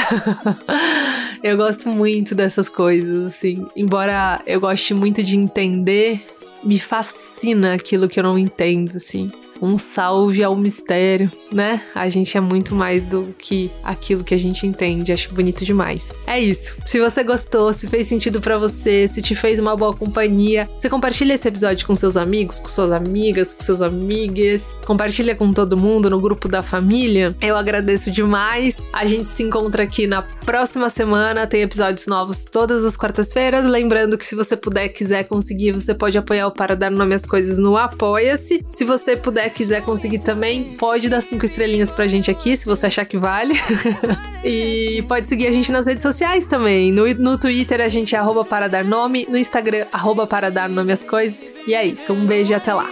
eu 1.44 1.58
gosto 1.58 1.90
muito 1.90 2.36
dessas 2.36 2.70
coisas, 2.70 3.26
assim. 3.26 3.66
Embora 3.76 4.42
eu 4.46 4.60
goste 4.60 4.94
muito 4.94 5.24
de 5.24 5.36
entender, 5.36 6.26
me 6.64 6.80
fascina 6.80 7.74
aquilo 7.74 8.08
que 8.08 8.20
eu 8.20 8.24
não 8.24 8.38
entendo, 8.38 8.96
assim 8.96 9.32
um 9.62 9.78
salve 9.78 10.44
ao 10.44 10.56
mistério, 10.56 11.32
né? 11.52 11.82
A 11.94 12.08
gente 12.10 12.38
é 12.38 12.42
muito 12.42 12.76
mais 12.76 13.04
do 13.04 13.34
que 13.38 13.70
aquilo 13.84 14.24
que 14.24 14.34
a 14.34 14.40
gente 14.40 14.66
entende. 14.66 15.12
Acho 15.12 15.34
bonito 15.34 15.66
demais. 15.66 16.14
É 16.26 16.40
isso. 16.40 16.78
Se 16.86 17.00
você 17.00 17.24
gostou, 17.24 17.72
se 17.74 17.88
fez 17.88 18.08
sentido 18.08 18.40
para 18.42 18.58
você, 18.58 19.08
se 19.08 19.22
te 19.22 19.36
fez 19.36 19.60
uma 19.60 19.76
boa 19.76 19.94
companhia, 19.94 20.70
você 20.78 20.90
compartilha 20.90 21.34
esse 21.34 21.48
episódio 21.48 21.86
com 21.86 21.96
seus 21.96 22.16
amigos, 22.16 22.60
com 22.60 22.68
suas 22.68 22.92
amigas, 22.92 23.54
com 23.54 23.62
seus 23.62 23.82
amigues, 23.82 24.64
compartilha 24.86 25.36
com 25.36 25.52
todo 25.54 25.78
mundo 25.78 26.10
no 26.10 26.20
grupo 26.20 26.48
da 26.48 26.64
família. 26.64 27.36
Eu 27.42 27.56
agradeço 27.56 28.12
demais. 28.12 28.78
A 28.94 29.06
gente 29.06 29.28
se 29.28 29.44
encontra 29.44 29.84
aqui 29.84 30.08
na 30.08 30.22
próxima 30.22 30.90
semana. 30.90 31.48
Tem 31.48 31.62
episódios 31.62 32.08
novos 32.08 32.46
todas 32.46 32.84
as 32.86 32.96
quartas-feiras. 32.96 33.66
Lembrando 33.66 34.18
que 34.18 34.26
se 34.26 34.36
você 34.36 34.56
puder, 34.56 34.90
quiser 34.90 35.24
conseguir, 35.26 35.72
você 35.72 35.94
pode 35.94 36.18
apoiar 36.18 36.48
o 36.48 36.52
Para 36.52 36.76
Dar 36.76 36.92
Nome 36.92 37.16
às 37.16 37.26
Coisas 37.26 37.58
no 37.58 37.76
Apoia-se. 37.76 38.64
Se 38.70 38.84
você 38.84 39.16
puder 39.16 39.49
quiser 39.50 39.82
conseguir 39.82 40.20
também, 40.20 40.76
pode 40.76 41.10
dar 41.10 41.22
cinco 41.22 41.46
estrelinhas 41.46 41.92
pra 41.92 42.08
gente 42.08 42.30
aqui, 42.30 42.56
se 42.56 42.66
você 42.66 42.86
achar 42.86 43.06
que 43.06 43.18
vale. 43.18 43.54
e 44.44 45.04
pode 45.08 45.28
seguir 45.28 45.48
a 45.48 45.52
gente 45.52 45.72
nas 45.72 45.86
redes 45.86 46.04
sociais 46.04 46.46
também. 46.46 46.92
No, 46.92 47.06
no 47.16 47.38
Twitter 47.38 47.82
a 47.82 47.88
gente 47.88 48.16
é 48.16 48.20
arroba 48.20 48.46
para 48.46 48.68
dar 48.68 48.84
nome, 48.84 49.26
no 49.30 49.38
Instagram 49.38 49.86
arroba 49.92 50.28
para 50.28 50.50
dar 50.50 50.70
nome 50.70 50.92
às 50.92 51.04
coisas. 51.04 51.44
E 51.68 51.74
é 51.74 51.86
isso, 51.86 52.14
um 52.14 52.26
beijo 52.26 52.52
e 52.52 52.56
até 52.56 52.74
lá. 52.74 52.88